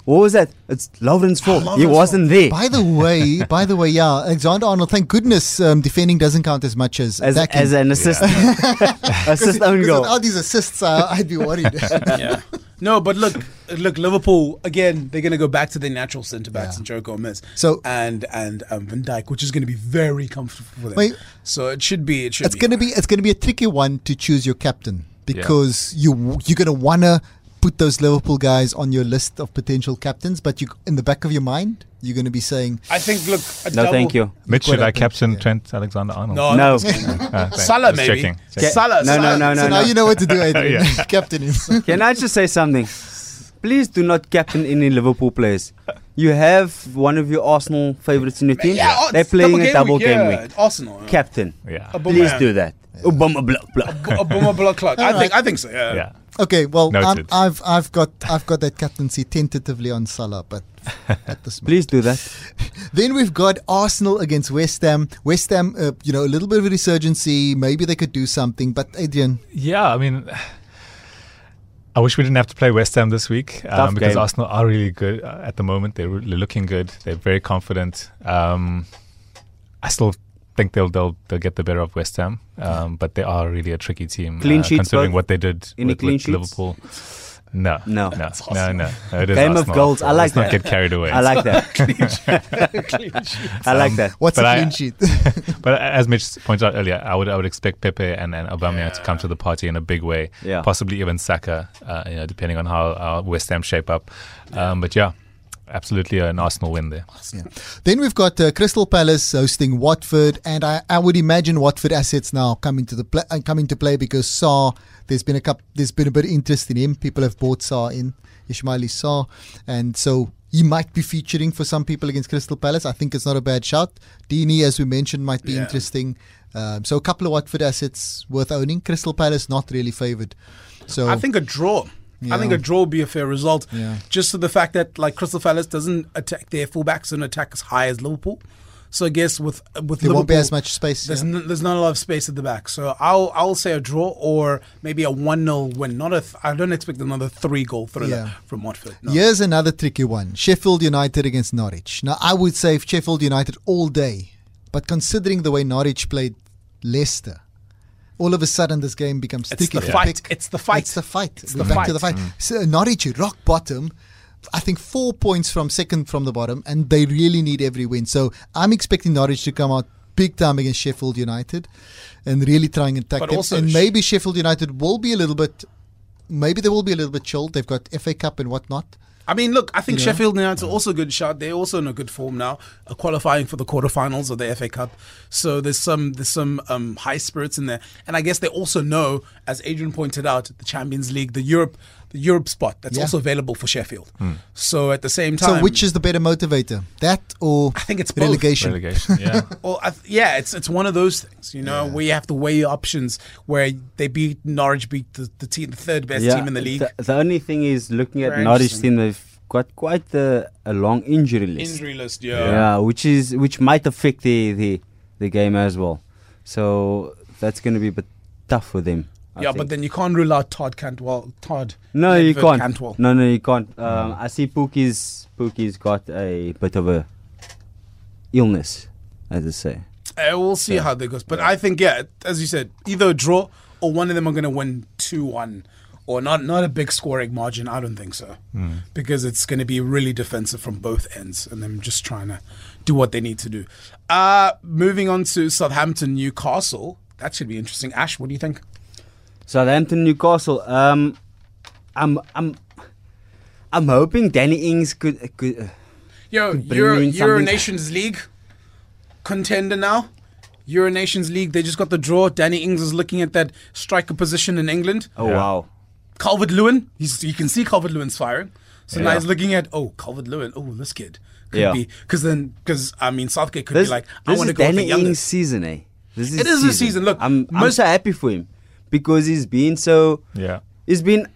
What 0.06 0.18
was 0.18 0.34
that? 0.34 0.50
It's 0.68 0.90
Lovren's 1.00 1.40
fault. 1.40 1.64
Oh, 1.68 1.78
he 1.78 1.86
wasn't 1.86 2.30
there. 2.30 2.50
By 2.50 2.68
the 2.68 2.84
way, 2.84 3.44
by 3.50 3.66
the 3.66 3.76
way, 3.76 3.90
yeah, 3.90 4.22
Alexander 4.22 4.66
Arnold. 4.66 4.90
Thank 4.90 5.08
goodness 5.08 5.60
um, 5.60 5.82
defending 5.82 6.18
doesn't 6.18 6.44
count 6.44 6.64
as 6.64 6.76
much 6.76 7.00
as 7.00 7.22
as, 7.22 7.38
as 7.38 7.74
an 7.74 7.92
assist. 7.92 8.22
Yeah. 8.22 8.94
assist 9.28 9.62
own 9.62 9.84
goal. 9.84 10.06
All 10.06 10.20
these 10.20 10.36
assists, 10.36 10.82
uh, 10.82 11.08
I'd 11.10 11.28
be 11.28 11.38
worried. 11.38 11.70
yeah. 12.08 12.42
No, 12.80 13.00
but 13.00 13.16
look, 13.16 13.36
look, 13.78 14.00
Liverpool 14.00 14.60
again. 14.64 15.10
They're 15.10 15.22
going 15.22 15.34
to 15.34 15.38
go 15.38 15.48
back 15.48 15.70
to 15.72 15.80
their 15.80 15.92
natural 15.92 16.24
centre 16.24 16.50
backs 16.50 16.76
yeah. 16.76 16.78
and 16.78 16.86
Joe 16.86 17.02
Gomez. 17.02 17.44
So 17.56 17.80
and 17.86 18.26
and 18.34 18.64
um, 18.72 18.88
Van 18.88 19.04
Dijk, 19.04 19.30
which 19.30 19.44
is 19.44 19.52
going 19.52 19.62
to 19.62 19.68
be 19.68 19.76
very 19.76 20.28
comfortable 20.28 20.70
for 20.82 20.90
them. 20.90 20.98
Wait, 20.98 21.16
so 21.44 21.68
it 21.68 21.84
should 21.84 22.06
be. 22.06 22.26
It 22.26 22.34
should. 22.34 22.48
It's 22.48 22.56
going 22.56 22.72
to 22.72 22.78
be. 22.78 22.88
It's 22.88 23.06
going 23.06 23.20
to 23.20 23.24
be 23.24 23.30
a 23.30 23.36
tricky 23.36 23.68
one 23.68 24.00
to 24.00 24.16
choose 24.16 24.48
your 24.48 24.56
captain 24.56 25.06
because 25.26 25.94
yeah. 25.94 26.10
you 26.10 26.40
you're 26.46 26.56
going 26.56 26.66
to 26.66 26.74
wanna 26.74 27.22
put 27.62 27.78
those 27.78 28.02
Liverpool 28.02 28.38
guys 28.38 28.74
on 28.74 28.92
your 28.92 29.04
list 29.04 29.40
of 29.40 29.54
potential 29.54 29.96
captains, 29.96 30.42
but 30.42 30.60
you 30.62 30.68
in 30.88 30.96
the 30.96 31.04
back 31.04 31.24
of 31.24 31.32
your 31.32 31.42
mind, 31.42 31.86
you're 32.02 32.16
going 32.16 32.26
to 32.26 32.32
be 32.32 32.40
saying, 32.40 32.82
"I 32.90 33.00
think, 33.00 33.26
look, 33.28 33.42
no, 33.74 33.92
thank 33.92 34.14
you." 34.14 34.32
Mitch, 34.48 34.66
should 34.66 34.82
I 34.82 34.92
captain 34.92 35.34
yeah. 35.34 35.40
Trent 35.40 35.74
Alexander-Arnold? 35.74 36.36
No, 36.36 36.56
no. 36.56 36.76
uh, 36.76 37.50
Salah 37.52 37.94
maybe. 37.94 38.22
Checking. 38.22 38.40
Checking. 38.52 38.70
Salah. 38.70 39.04
No, 39.06 39.18
no, 39.18 39.38
no, 39.38 39.54
no. 39.54 39.62
So 39.62 39.70
no. 39.70 39.82
now 39.82 39.82
you 39.82 39.94
know 39.94 40.06
what 40.06 40.20
to 40.20 40.26
do, 40.26 40.42
Adrian. 40.50 40.84
captain 41.08 41.44
him. 41.44 41.82
Can 41.84 42.02
I 42.02 42.14
just 42.14 42.34
say 42.34 42.48
something? 42.48 42.88
Please 43.62 43.88
do 43.88 44.02
not 44.04 44.30
captain 44.32 44.66
any 44.66 44.90
Liverpool 44.90 45.30
players. 45.30 45.72
You 46.16 46.32
have 46.32 46.96
one 46.96 47.18
of 47.18 47.30
your 47.30 47.46
Arsenal 47.46 47.94
favourites 47.94 48.42
in 48.42 48.50
your 48.50 48.58
team. 48.58 48.76
Yeah, 48.76 49.10
They're 49.12 49.24
playing 49.24 49.52
double 49.52 49.70
a 49.70 49.74
double 49.74 50.00
game, 50.00 50.18
game 50.18 50.42
week. 50.42 50.52
Arsenal. 50.58 51.02
Captain. 51.08 51.54
Yeah. 51.68 51.92
Please 51.92 52.34
do 52.40 52.54
that. 52.54 52.74
Obama 53.04 53.46
block 53.46 53.74
block. 53.74 53.96
Obama 54.20 54.56
block 54.56 54.78
clock. 54.78 55.00
I 55.00 55.18
think 55.18 55.34
I 55.34 55.42
think 55.42 55.58
so. 55.60 55.70
Yeah. 55.70 56.14
Yeah. 56.38 56.44
Okay, 56.44 56.66
well, 56.66 56.92
i 56.96 57.44
have 57.44 57.62
I've 57.66 57.92
got 57.92 58.10
I've 58.30 58.46
got 58.46 58.62
that 58.62 58.78
captaincy 58.78 59.24
tentatively 59.24 59.92
on 59.92 60.06
Salah, 60.06 60.46
but 60.48 60.64
at 61.28 61.44
this 61.44 61.60
please 61.70 61.86
do 61.86 62.02
that. 62.02 62.20
then 62.94 63.14
we've 63.14 63.34
got 63.34 63.60
Arsenal 63.68 64.20
against 64.20 64.52
West 64.52 64.82
Ham. 64.82 65.10
West 65.24 65.50
Ham, 65.50 65.76
uh, 65.78 65.92
you 66.04 66.14
know, 66.14 66.24
a 66.24 66.32
little 66.32 66.48
bit 66.48 66.60
of 66.60 66.66
a 66.66 66.70
resurgency. 66.70 67.56
Maybe 67.56 67.86
they 67.86 67.96
could 67.96 68.12
do 68.12 68.26
something, 68.26 68.74
but 68.74 68.88
Adrian. 68.98 69.40
Yeah, 69.52 69.94
I 69.94 69.98
mean. 69.98 70.30
I 71.94 72.00
wish 72.00 72.18
we 72.18 72.24
didn't 72.24 72.38
have 72.38 72.48
to 72.48 72.56
play 72.56 72.72
West 72.72 72.96
Ham 72.96 73.10
this 73.10 73.28
week 73.28 73.66
um, 73.66 73.94
because 73.94 74.14
game. 74.14 74.18
Arsenal 74.18 74.46
are 74.48 74.66
really 74.66 74.92
good 74.92 75.22
uh, 75.24 75.42
at 75.44 75.58
the 75.58 75.64
moment. 75.64 75.96
They're 75.96 76.08
really 76.08 76.38
looking 76.38 76.66
good. 76.66 76.88
They're 77.04 77.16
very 77.16 77.42
confident. 77.42 78.10
Um, 78.24 78.86
I 79.84 79.90
still 79.90 80.14
think 80.62 80.74
they'll 80.74 80.90
they'll 80.90 81.16
they'll 81.28 81.40
get 81.40 81.56
the 81.56 81.64
better 81.64 81.80
of 81.80 81.96
West 81.96 82.18
Ham, 82.18 82.40
um, 82.58 82.96
but 82.96 83.16
they 83.16 83.24
are 83.24 83.50
really 83.50 83.72
a 83.72 83.78
tricky 83.78 84.08
team. 84.08 84.40
Clean 84.40 84.60
uh, 84.60 84.64
sheets, 84.64 84.80
considering 84.80 85.12
what 85.12 85.28
they 85.28 85.38
did 85.38 85.74
Any 85.78 85.94
with, 85.94 86.00
clean 86.00 86.14
with 86.14 86.28
Liverpool. 86.28 86.78
No, 87.54 87.80
no, 87.86 88.10
no, 88.10 88.28
awesome. 88.28 88.54
no, 88.54 88.72
no. 88.72 88.92
no 89.12 89.26
Game 89.26 89.52
Arsenal. 89.52 89.60
of 89.60 89.74
goals. 89.74 90.02
I 90.02 90.12
like 90.12 90.18
Let's 90.18 90.34
that. 90.36 90.42
Not 90.42 90.52
get 90.52 90.64
carried 90.64 90.94
away. 90.94 91.12
I 91.12 91.20
like 91.20 91.44
that. 91.44 91.74
clean 92.88 93.12
I 93.66 93.74
like 93.74 93.96
that. 93.98 94.12
What's 94.20 94.38
a 94.38 94.42
clean 94.42 94.68
I, 94.68 94.70
sheet? 94.70 94.94
but 95.62 95.82
as 95.82 96.08
Mitch 96.08 96.38
pointed 96.46 96.66
out 96.66 96.76
earlier, 96.76 97.02
I 97.04 97.14
would 97.14 97.28
I 97.28 97.36
would 97.36 97.46
expect 97.46 97.82
Pepe 97.82 98.06
and, 98.06 98.34
and 98.34 98.48
Aubameyang 98.48 98.78
yeah. 98.78 98.90
to 98.92 99.02
come 99.02 99.18
to 99.18 99.28
the 99.28 99.36
party 99.36 99.68
in 99.68 99.76
a 99.76 99.82
big 99.82 100.02
way. 100.02 100.30
Yeah. 100.42 100.62
Possibly 100.62 101.02
even 101.02 101.18
Saka, 101.18 101.68
uh, 101.86 102.04
you 102.08 102.16
know, 102.16 102.26
depending 102.26 102.58
on 102.58 102.66
how, 102.68 102.96
how 102.96 103.22
West 103.22 103.50
Ham 103.50 103.64
shape 103.64 103.90
up. 103.90 104.12
Um, 104.54 104.80
but 104.80 104.96
yeah, 104.96 105.12
absolutely 105.68 106.20
an 106.20 106.40
Arsenal 106.40 106.72
win 106.72 106.90
there. 106.90 107.06
Yeah. 107.34 107.44
Then 107.84 108.00
we've 108.00 108.16
got 108.16 108.40
uh, 108.40 108.52
Crystal 108.52 108.86
Palace 108.86 109.32
hosting 109.32 109.80
Watford, 109.80 110.40
and 110.46 110.64
I, 110.64 110.82
I 110.90 111.00
would 111.00 111.18
imagine 111.18 111.60
Watford 111.60 111.92
assets 111.92 112.34
now 112.34 112.56
coming 112.56 112.86
to 112.88 112.96
the 112.96 113.04
play, 113.04 113.24
uh, 113.30 113.40
coming 113.44 113.68
to 113.68 113.76
play 113.76 113.96
because 113.98 114.28
Sarr. 114.28 114.76
There's 115.08 115.24
been 115.24 115.36
a 115.36 115.42
couple, 115.42 115.66
there's 115.76 115.92
been 115.92 116.08
a 116.08 116.12
bit 116.12 116.26
of 116.26 116.32
interest 116.32 116.70
in 116.72 116.78
him. 116.78 116.96
People 116.96 117.24
have 117.24 117.38
bought 117.38 117.60
Sarr 117.60 117.94
in 117.94 118.14
Ismaila 118.50 118.86
Sarr, 118.86 119.28
and 119.68 119.98
so 119.98 120.32
he 120.52 120.64
might 120.64 120.94
be 120.94 121.02
featuring 121.02 121.52
for 121.52 121.64
some 121.64 121.86
people 121.86 122.10
against 122.10 122.30
Crystal 122.30 122.58
Palace. 122.58 122.86
I 122.86 122.92
think 122.92 123.16
it's 123.16 123.26
not 123.26 123.38
a 123.38 123.42
bad 123.42 123.64
shout. 123.64 124.00
Deeney, 124.30 124.64
as 124.64 124.80
we 124.80 124.86
mentioned, 124.86 125.26
might 125.26 125.44
be 125.44 125.54
yeah. 125.54 125.62
interesting. 125.62 126.18
Um, 126.54 126.84
so 126.84 126.98
a 126.98 127.02
couple 127.02 127.28
of 127.28 127.32
Watford 127.32 127.62
assets 127.62 128.26
worth 128.30 128.52
owning. 128.52 128.82
Crystal 128.82 129.14
Palace 129.14 129.48
not 129.48 129.72
really 129.72 129.92
favoured. 129.92 130.36
So 130.88 131.08
I 131.08 131.16
think 131.16 131.36
a 131.36 131.42
draw. 131.42 131.86
Yeah. 132.22 132.36
I 132.36 132.38
think 132.38 132.54
a 132.54 132.58
draw 132.58 132.82
would 132.82 132.90
be 132.90 133.02
a 133.02 133.08
fair 133.08 133.26
result. 133.26 133.66
Yeah. 133.72 133.98
Just 134.10 134.32
to 134.32 134.38
the 134.38 134.50
fact 134.50 134.74
that 134.74 134.98
like 135.00 135.16
Crystal 135.16 135.40
Palace 135.40 135.66
doesn't 135.66 136.08
attack 136.16 136.50
their 136.52 136.68
fullbacks 136.68 137.12
and 137.12 137.24
attack 137.24 137.50
as 137.54 137.62
high 137.62 137.88
as 137.88 138.02
Liverpool. 138.02 138.42
So 138.94 139.06
I 139.06 139.10
guess 139.10 139.40
with 139.40 139.62
with 139.76 140.02
there 140.02 140.10
Liverpool, 140.10 140.16
won't 140.16 140.28
be 140.28 140.36
as 140.36 140.52
much 140.52 140.74
space. 140.74 141.08
There's, 141.08 141.24
yeah. 141.24 141.42
there's 141.46 141.62
not 141.62 141.78
a 141.78 141.80
lot 141.80 141.92
of 141.92 141.98
space 141.98 142.28
at 142.28 142.36
the 142.36 142.44
back. 142.44 142.68
So 142.68 142.94
I'll 143.00 143.32
I'll 143.34 143.56
say 143.56 143.72
a 143.72 143.80
draw 143.80 144.10
or 144.18 144.62
maybe 144.84 145.04
a 145.04 145.10
one 145.10 145.46
0 145.46 145.72
win. 145.78 145.98
Not 145.98 146.14
a 146.14 146.20
th- 146.20 146.36
I 146.44 146.54
don't 146.54 146.74
expect 146.74 147.00
another 147.00 147.30
three 147.30 147.64
goal 147.64 147.88
thriller 147.88 148.10
yeah. 148.10 148.30
from 148.46 148.64
Watford. 148.64 148.98
No. 149.02 149.14
Here's 149.14 149.40
another 149.40 149.72
tricky 149.72 150.04
one: 150.04 150.34
Sheffield 150.34 150.84
United 150.84 151.26
against 151.26 151.54
Norwich. 151.54 152.04
Now 152.04 152.18
I 152.20 152.34
would 152.34 152.56
say 152.56 152.78
Sheffield 152.80 153.22
United 153.24 153.56
all 153.66 153.88
day, 153.88 154.32
but 154.74 154.88
considering 154.88 155.44
the 155.44 155.52
way 155.52 155.64
Norwich 155.64 156.10
played 156.10 156.36
Leicester, 156.84 157.40
all 158.22 158.34
of 158.36 158.42
a 158.44 158.48
sudden 158.48 158.82
this 158.82 158.96
game 158.96 159.20
becomes 159.20 159.52
it's 159.52 159.66
sticky. 159.66 159.86
The 159.86 159.92
fight. 159.92 160.22
It's 160.30 160.48
the 160.50 160.60
fight. 160.60 160.84
It's 160.84 160.94
the 160.94 161.02
fight. 161.02 161.44
It's 161.44 161.56
We're 161.56 161.64
the 161.64 161.70
back 161.70 161.76
fight. 161.76 161.88
to 161.88 161.94
the 161.94 162.00
fight. 162.00 162.16
Mm. 162.16 162.32
So 162.38 162.64
Norwich 162.64 163.06
rock 163.18 163.38
bottom. 163.46 163.92
I 164.54 164.60
think 164.60 164.80
four 164.80 165.14
points 165.14 165.52
from 165.52 165.70
second 165.70 166.10
from 166.10 166.24
the 166.26 166.32
bottom, 166.32 166.64
and 166.66 166.90
they 166.90 167.06
really 167.06 167.42
need 167.44 167.62
every 167.62 167.86
win. 167.86 168.06
So 168.08 168.32
I'm 168.56 168.74
expecting 168.74 169.14
Norwich 169.14 169.44
to 169.44 169.52
come 169.52 169.72
out 169.72 169.88
big 170.16 170.36
time 170.36 170.58
against 170.60 170.80
Sheffield 170.80 171.18
United, 171.18 171.68
and 172.26 172.48
really 172.48 172.68
trying 172.68 172.98
and 172.98 173.06
attack 173.06 173.22
but 173.22 173.30
them. 173.30 173.64
And 173.64 173.74
maybe 173.74 174.02
Sheffield 174.02 174.38
United 174.38 174.82
will 174.82 174.98
be 174.98 175.14
a 175.14 175.18
little 175.18 175.36
bit, 175.36 175.64
maybe 176.28 176.60
they 176.62 176.70
will 176.70 176.84
be 176.84 176.94
a 176.94 176.96
little 176.96 177.12
bit 177.12 177.24
chilled. 177.24 177.54
They've 177.54 177.72
got 177.76 177.88
FA 178.00 178.14
Cup 178.14 178.40
and 178.40 178.50
whatnot. 178.50 178.98
I 179.28 179.34
mean, 179.34 179.52
look, 179.52 179.72
I 179.74 179.82
think 179.82 180.00
yeah. 180.00 180.06
Sheffield 180.06 180.36
United 180.36 180.66
are 180.66 180.70
also 180.70 180.92
a 180.92 180.94
good 180.94 181.14
shot. 181.14 181.40
They're 181.40 181.52
also 181.52 181.78
in 181.78 181.88
a 181.88 181.94
good 181.94 182.10
form 182.10 182.38
now, 182.38 182.60
uh, 182.88 182.94
qualifying 182.94 183.46
for 183.46 183.56
the 183.56 183.66
quarterfinals 183.66 184.32
of 184.32 184.38
the 184.38 184.56
FA 184.56 184.70
Cup. 184.70 184.92
So 185.30 185.62
there's 185.62 185.78
some 185.78 186.14
there's 186.14 186.30
some 186.30 186.62
um, 186.70 186.96
high 186.98 187.18
spirits 187.18 187.58
in 187.58 187.66
there, 187.66 187.80
and 188.08 188.18
I 188.18 188.22
guess 188.22 188.40
they 188.40 188.48
also 188.48 188.82
know, 188.82 189.24
as 189.48 189.62
Adrian 189.66 189.92
pointed 189.92 190.26
out, 190.26 190.46
the 190.58 190.66
Champions 190.66 191.12
League, 191.12 191.34
the 191.34 191.42
Europe 191.42 191.78
the 192.12 192.20
Europe 192.20 192.50
spot 192.50 192.78
that's 192.82 192.98
yeah. 192.98 193.04
also 193.04 193.18
available 193.18 193.56
for 193.56 193.68
Sheffield. 193.68 194.12
Hmm. 194.18 194.34
So 194.54 194.92
at 194.92 195.02
the 195.02 195.10
same 195.10 195.38
time, 195.38 195.58
so 195.58 195.64
which 195.64 195.84
is 195.84 195.94
the 195.94 196.00
better 196.00 196.20
motivator, 196.20 196.84
that 197.00 197.22
or 197.40 197.72
I 197.76 197.82
think 197.82 198.00
it's 198.00 198.14
relegation? 198.16 198.72
Relegation, 198.72 199.18
yeah. 199.20 199.42
well, 199.62 199.80
th- 199.82 199.96
yeah, 200.06 200.38
it's 200.38 200.54
it's 200.54 200.70
one 200.70 200.86
of 200.86 200.94
those 200.94 201.22
things, 201.22 201.54
you 201.54 201.62
know, 201.62 201.86
yeah. 201.86 201.92
where 201.92 202.04
you 202.04 202.12
have 202.12 202.28
to 202.28 202.34
weigh 202.34 202.58
your 202.58 202.70
options. 202.70 203.20
Where 203.46 203.72
they 203.98 204.08
beat 204.08 204.40
Norwich, 204.46 204.90
beat 204.90 205.12
the, 205.14 205.30
the 205.40 205.48
team, 205.48 205.72
the 205.72 205.78
third 205.78 206.08
best 206.08 206.24
yeah, 206.24 206.36
team 206.36 206.48
in 206.48 206.54
the 206.54 206.62
league. 206.62 206.80
The, 206.80 206.94
the 206.98 207.14
only 207.14 207.40
thing 207.40 207.64
is 207.64 207.92
looking 207.92 208.24
at 208.24 208.38
Norwich 208.40 208.80
team, 208.80 208.96
they've 208.96 209.40
got 209.50 209.76
quite 209.76 210.10
the, 210.10 210.50
a 210.66 210.74
long 210.74 211.02
injury 211.04 211.48
list. 211.48 211.74
Injury 211.74 211.94
list, 211.94 212.24
yeah. 212.24 212.52
Yeah, 212.52 212.78
which 212.78 213.06
is 213.06 213.36
which 213.36 213.60
might 213.60 213.86
affect 213.86 214.22
the 214.22 214.54
the, 214.54 214.82
the 215.20 215.30
game 215.30 215.56
as 215.56 215.78
well. 215.78 216.02
So 216.44 217.16
that's 217.40 217.60
going 217.60 217.74
to 217.76 217.80
be 217.80 217.90
a 217.90 217.92
bit 217.92 218.06
tough 218.48 218.68
for 218.68 218.82
them. 218.82 219.10
I 219.36 219.44
yeah, 219.44 219.50
think. 219.50 219.58
but 219.58 219.70
then 219.70 219.82
you 219.84 219.90
can't 219.90 220.14
rule 220.14 220.34
out 220.34 220.52
Todd 220.52 220.76
Cantwell. 220.76 221.32
Todd. 221.40 221.76
No, 221.94 222.16
you 222.16 222.36
can't. 222.36 222.60
Cantwell. 222.60 222.96
No, 222.98 223.14
no, 223.14 223.28
you 223.28 223.40
can't. 223.40 223.68
Um, 223.80 224.16
I 224.20 224.28
see 224.28 224.48
Pukki's 224.48 225.28
Pukki's 225.38 225.78
got 225.78 226.10
a 226.10 226.52
bit 226.54 226.76
of 226.76 226.88
a 226.90 227.06
illness, 228.34 228.88
as 229.30 229.48
I 229.48 229.52
say. 229.52 229.82
Uh, 230.18 230.38
we'll 230.38 230.56
see 230.56 230.78
so, 230.78 230.84
how 230.84 230.94
that 230.94 231.08
goes. 231.08 231.24
But 231.24 231.40
yeah. 231.40 231.48
I 231.48 231.56
think, 231.56 231.80
yeah, 231.80 232.04
as 232.26 232.42
you 232.42 232.48
said, 232.48 232.72
either 232.86 233.10
a 233.10 233.14
draw 233.14 233.48
or 233.80 233.92
one 233.92 234.10
of 234.10 234.16
them 234.16 234.28
are 234.28 234.32
going 234.32 234.44
to 234.44 234.50
win 234.50 234.86
2 234.98 235.24
1 235.24 235.66
or 236.08 236.22
not 236.22 236.44
not 236.44 236.64
a 236.64 236.70
big 236.70 236.92
scoring 236.92 237.34
margin. 237.34 237.68
I 237.68 237.80
don't 237.80 237.96
think 237.96 238.14
so, 238.14 238.36
mm. 238.56 238.80
because 238.94 239.24
it's 239.24 239.46
going 239.46 239.60
to 239.60 239.66
be 239.66 239.80
really 239.80 240.14
defensive 240.14 240.60
from 240.60 240.80
both 240.80 241.08
ends, 241.16 241.48
and 241.48 241.62
them 241.62 241.80
just 241.80 242.04
trying 242.04 242.28
to 242.28 242.42
do 242.86 242.94
what 242.96 243.12
they 243.12 243.22
need 243.22 243.40
to 243.40 243.50
do. 243.50 243.66
Uh 244.10 244.54
moving 244.62 245.10
on 245.10 245.24
to 245.26 245.50
Southampton, 245.50 246.16
Newcastle. 246.16 246.98
That 247.18 247.36
should 247.36 247.48
be 247.48 247.58
interesting. 247.58 247.94
Ash, 247.94 248.20
what 248.20 248.30
do 248.30 248.34
you 248.34 248.40
think? 248.40 248.62
Southampton, 249.52 250.06
Newcastle. 250.06 250.62
Um, 250.62 251.18
I'm 251.94 252.18
I'm 252.36 252.56
I'm 253.74 253.90
hoping 253.90 254.30
Danny 254.30 254.72
Ings 254.72 254.94
could 254.94 255.20
could. 255.36 255.60
Uh, 255.60 255.68
Yo, 256.30 256.54
could 256.54 256.74
Euro, 256.74 257.00
Euro 257.00 257.40
Nations 257.40 257.92
League 257.92 258.18
contender 259.26 259.76
now. 259.76 260.08
Euro 260.68 260.90
Nations 260.90 261.30
League, 261.30 261.52
they 261.52 261.62
just 261.62 261.78
got 261.78 261.90
the 261.90 261.98
draw. 261.98 262.30
Danny 262.30 262.60
Ings 262.60 262.82
is 262.82 262.94
looking 262.94 263.22
at 263.22 263.34
that 263.34 263.52
striker 263.74 264.14
position 264.14 264.58
in 264.58 264.70
England. 264.70 265.10
Oh 265.18 265.28
yeah. 265.28 265.36
wow. 265.36 265.66
Calvert 266.18 266.52
Lewin, 266.52 266.90
he's 266.98 267.22
you 267.22 267.34
can 267.34 267.50
see 267.50 267.66
Calvert 267.66 267.92
Lewin's 267.92 268.16
firing. 268.16 268.54
So 268.88 269.00
yeah. 269.00 269.08
now 269.08 269.14
he's 269.16 269.26
looking 269.26 269.54
at 269.54 269.68
oh 269.74 269.94
Calvert 269.98 270.30
Lewin, 270.30 270.54
oh 270.56 270.72
this 270.76 270.94
kid 270.94 271.20
could 271.50 271.60
yeah. 271.60 271.74
be 271.74 271.90
because 272.04 272.24
then 272.24 272.56
because 272.64 272.94
I 273.02 273.12
mean 273.12 273.28
Southgate 273.28 273.66
could 273.66 273.76
this, 273.76 273.90
be 273.90 273.92
like 273.92 274.06
I 274.26 274.38
want 274.38 274.48
to 274.48 274.54
go 274.54 274.64
Danny 274.64 274.90
for 274.90 274.98
Ings 274.98 275.20
season, 275.20 275.66
eh? 275.66 275.80
This 276.16 276.32
is 276.32 276.40
it 276.40 276.48
is 276.48 276.62
season. 276.62 276.70
a 276.70 276.74
season. 276.74 277.04
Look, 277.04 277.18
I'm, 277.20 277.50
I'm 277.54 277.72
so 277.72 277.84
happy 277.84 278.14
for 278.14 278.32
him 278.32 278.48
because 278.92 279.26
he's 279.26 279.48
been 279.48 279.76
so 279.76 280.22
yeah 280.36 280.60
he's 280.86 281.02
been 281.02 281.28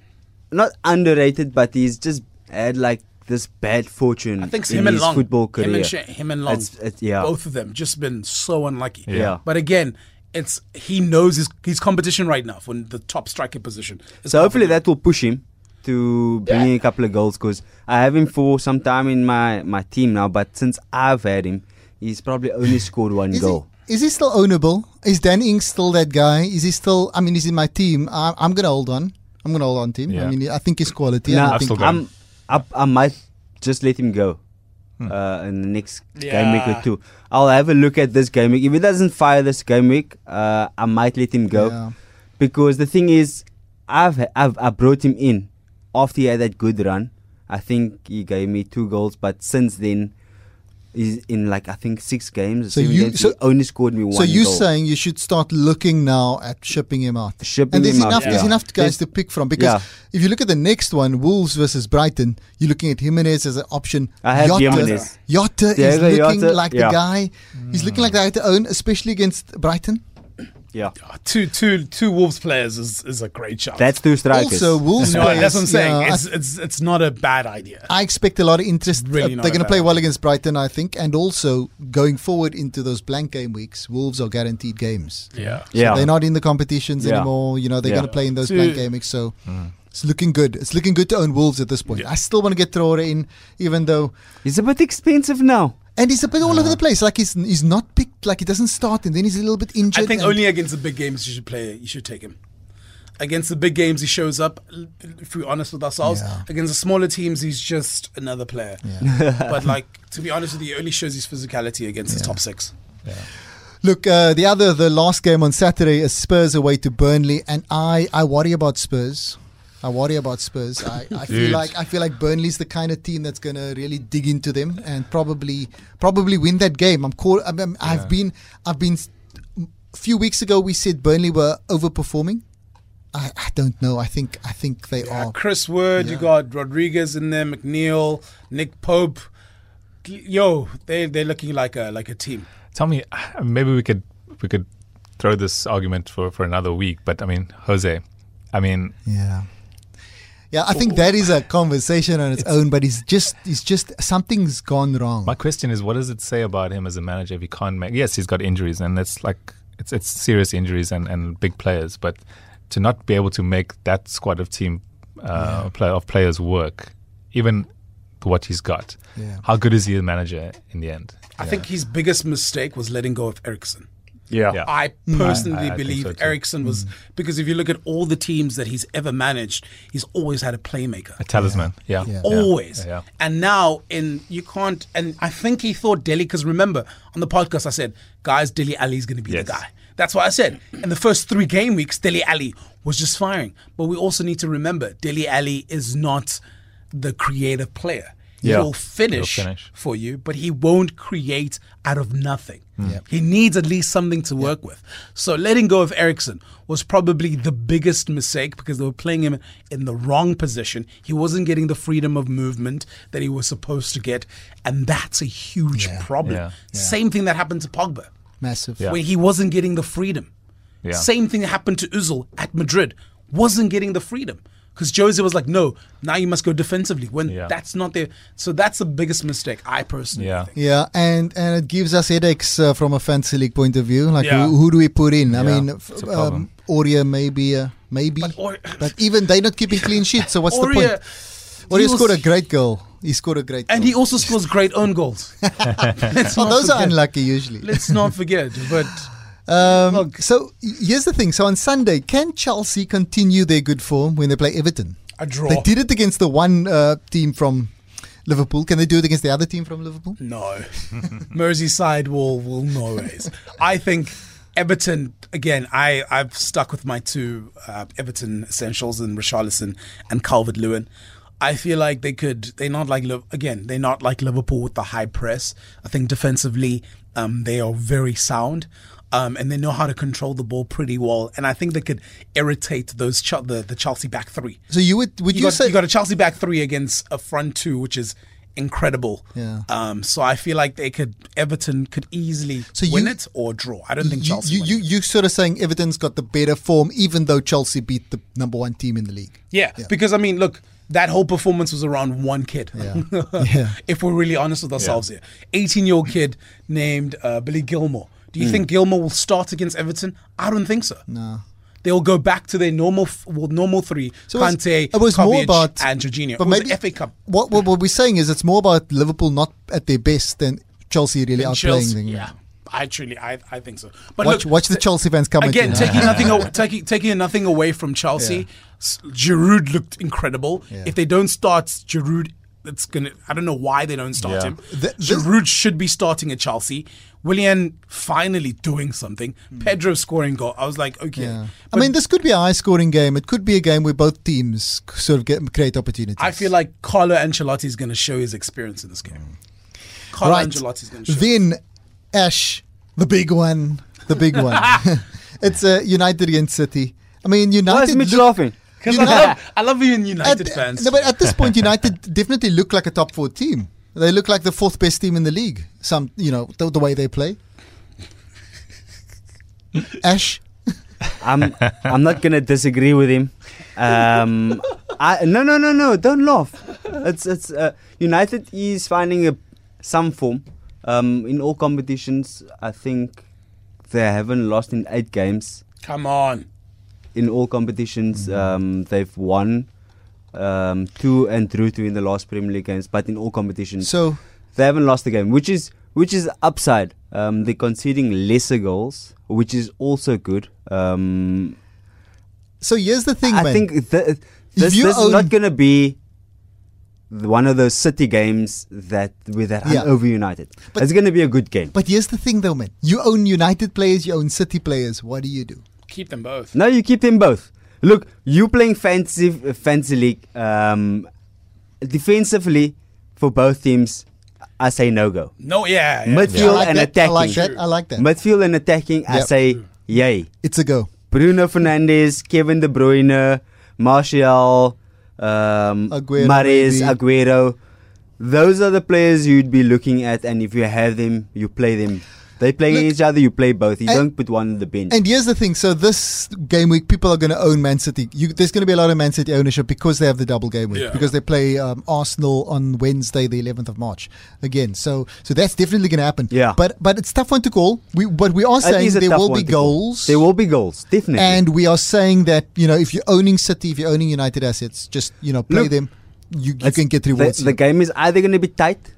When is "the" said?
12.74-13.00, 35.62-35.68, 42.78-42.88, 60.48-60.56, 66.88-66.92, 68.14-68.20, 86.34-86.42, 96.68-96.78, 100.72-100.78, 103.48-103.56, 106.72-106.76, 112.18-112.24, 114.34-114.48, 114.74-114.90, 122.58-122.66, 170.80-170.90, 178.06-178.16, 187.22-187.28, 189.46-189.52, 190.90-190.96, 196.92-197.14, 207.36-207.52, 209.86-209.96, 211.68-211.76, 219.76-219.84, 223.94-224.02, 228.80-228.86, 240.60-240.66, 251.06-251.14, 256.20-256.28, 259.24-259.30, 274.74-274.84, 280.34-280.44, 283.44-283.62, 283.62-283.76, 296.16-296.24, 298.12-298.20, 299.06-299.14, 316.70-316.78, 324.68-324.76, 334.74-334.96, 352.96-353.08, 354.08-354.16, 364.44-364.52, 365.24-365.32, 366.58-366.70, 366.70-366.80, 391.94-392.02, 403.06-403.16, 412.08-412.18, 438.72-438.82, 444.60-444.66, 445.26-445.36, 450.18-450.26, 453.28-453.42, 467.04-467.14, 467.44-467.54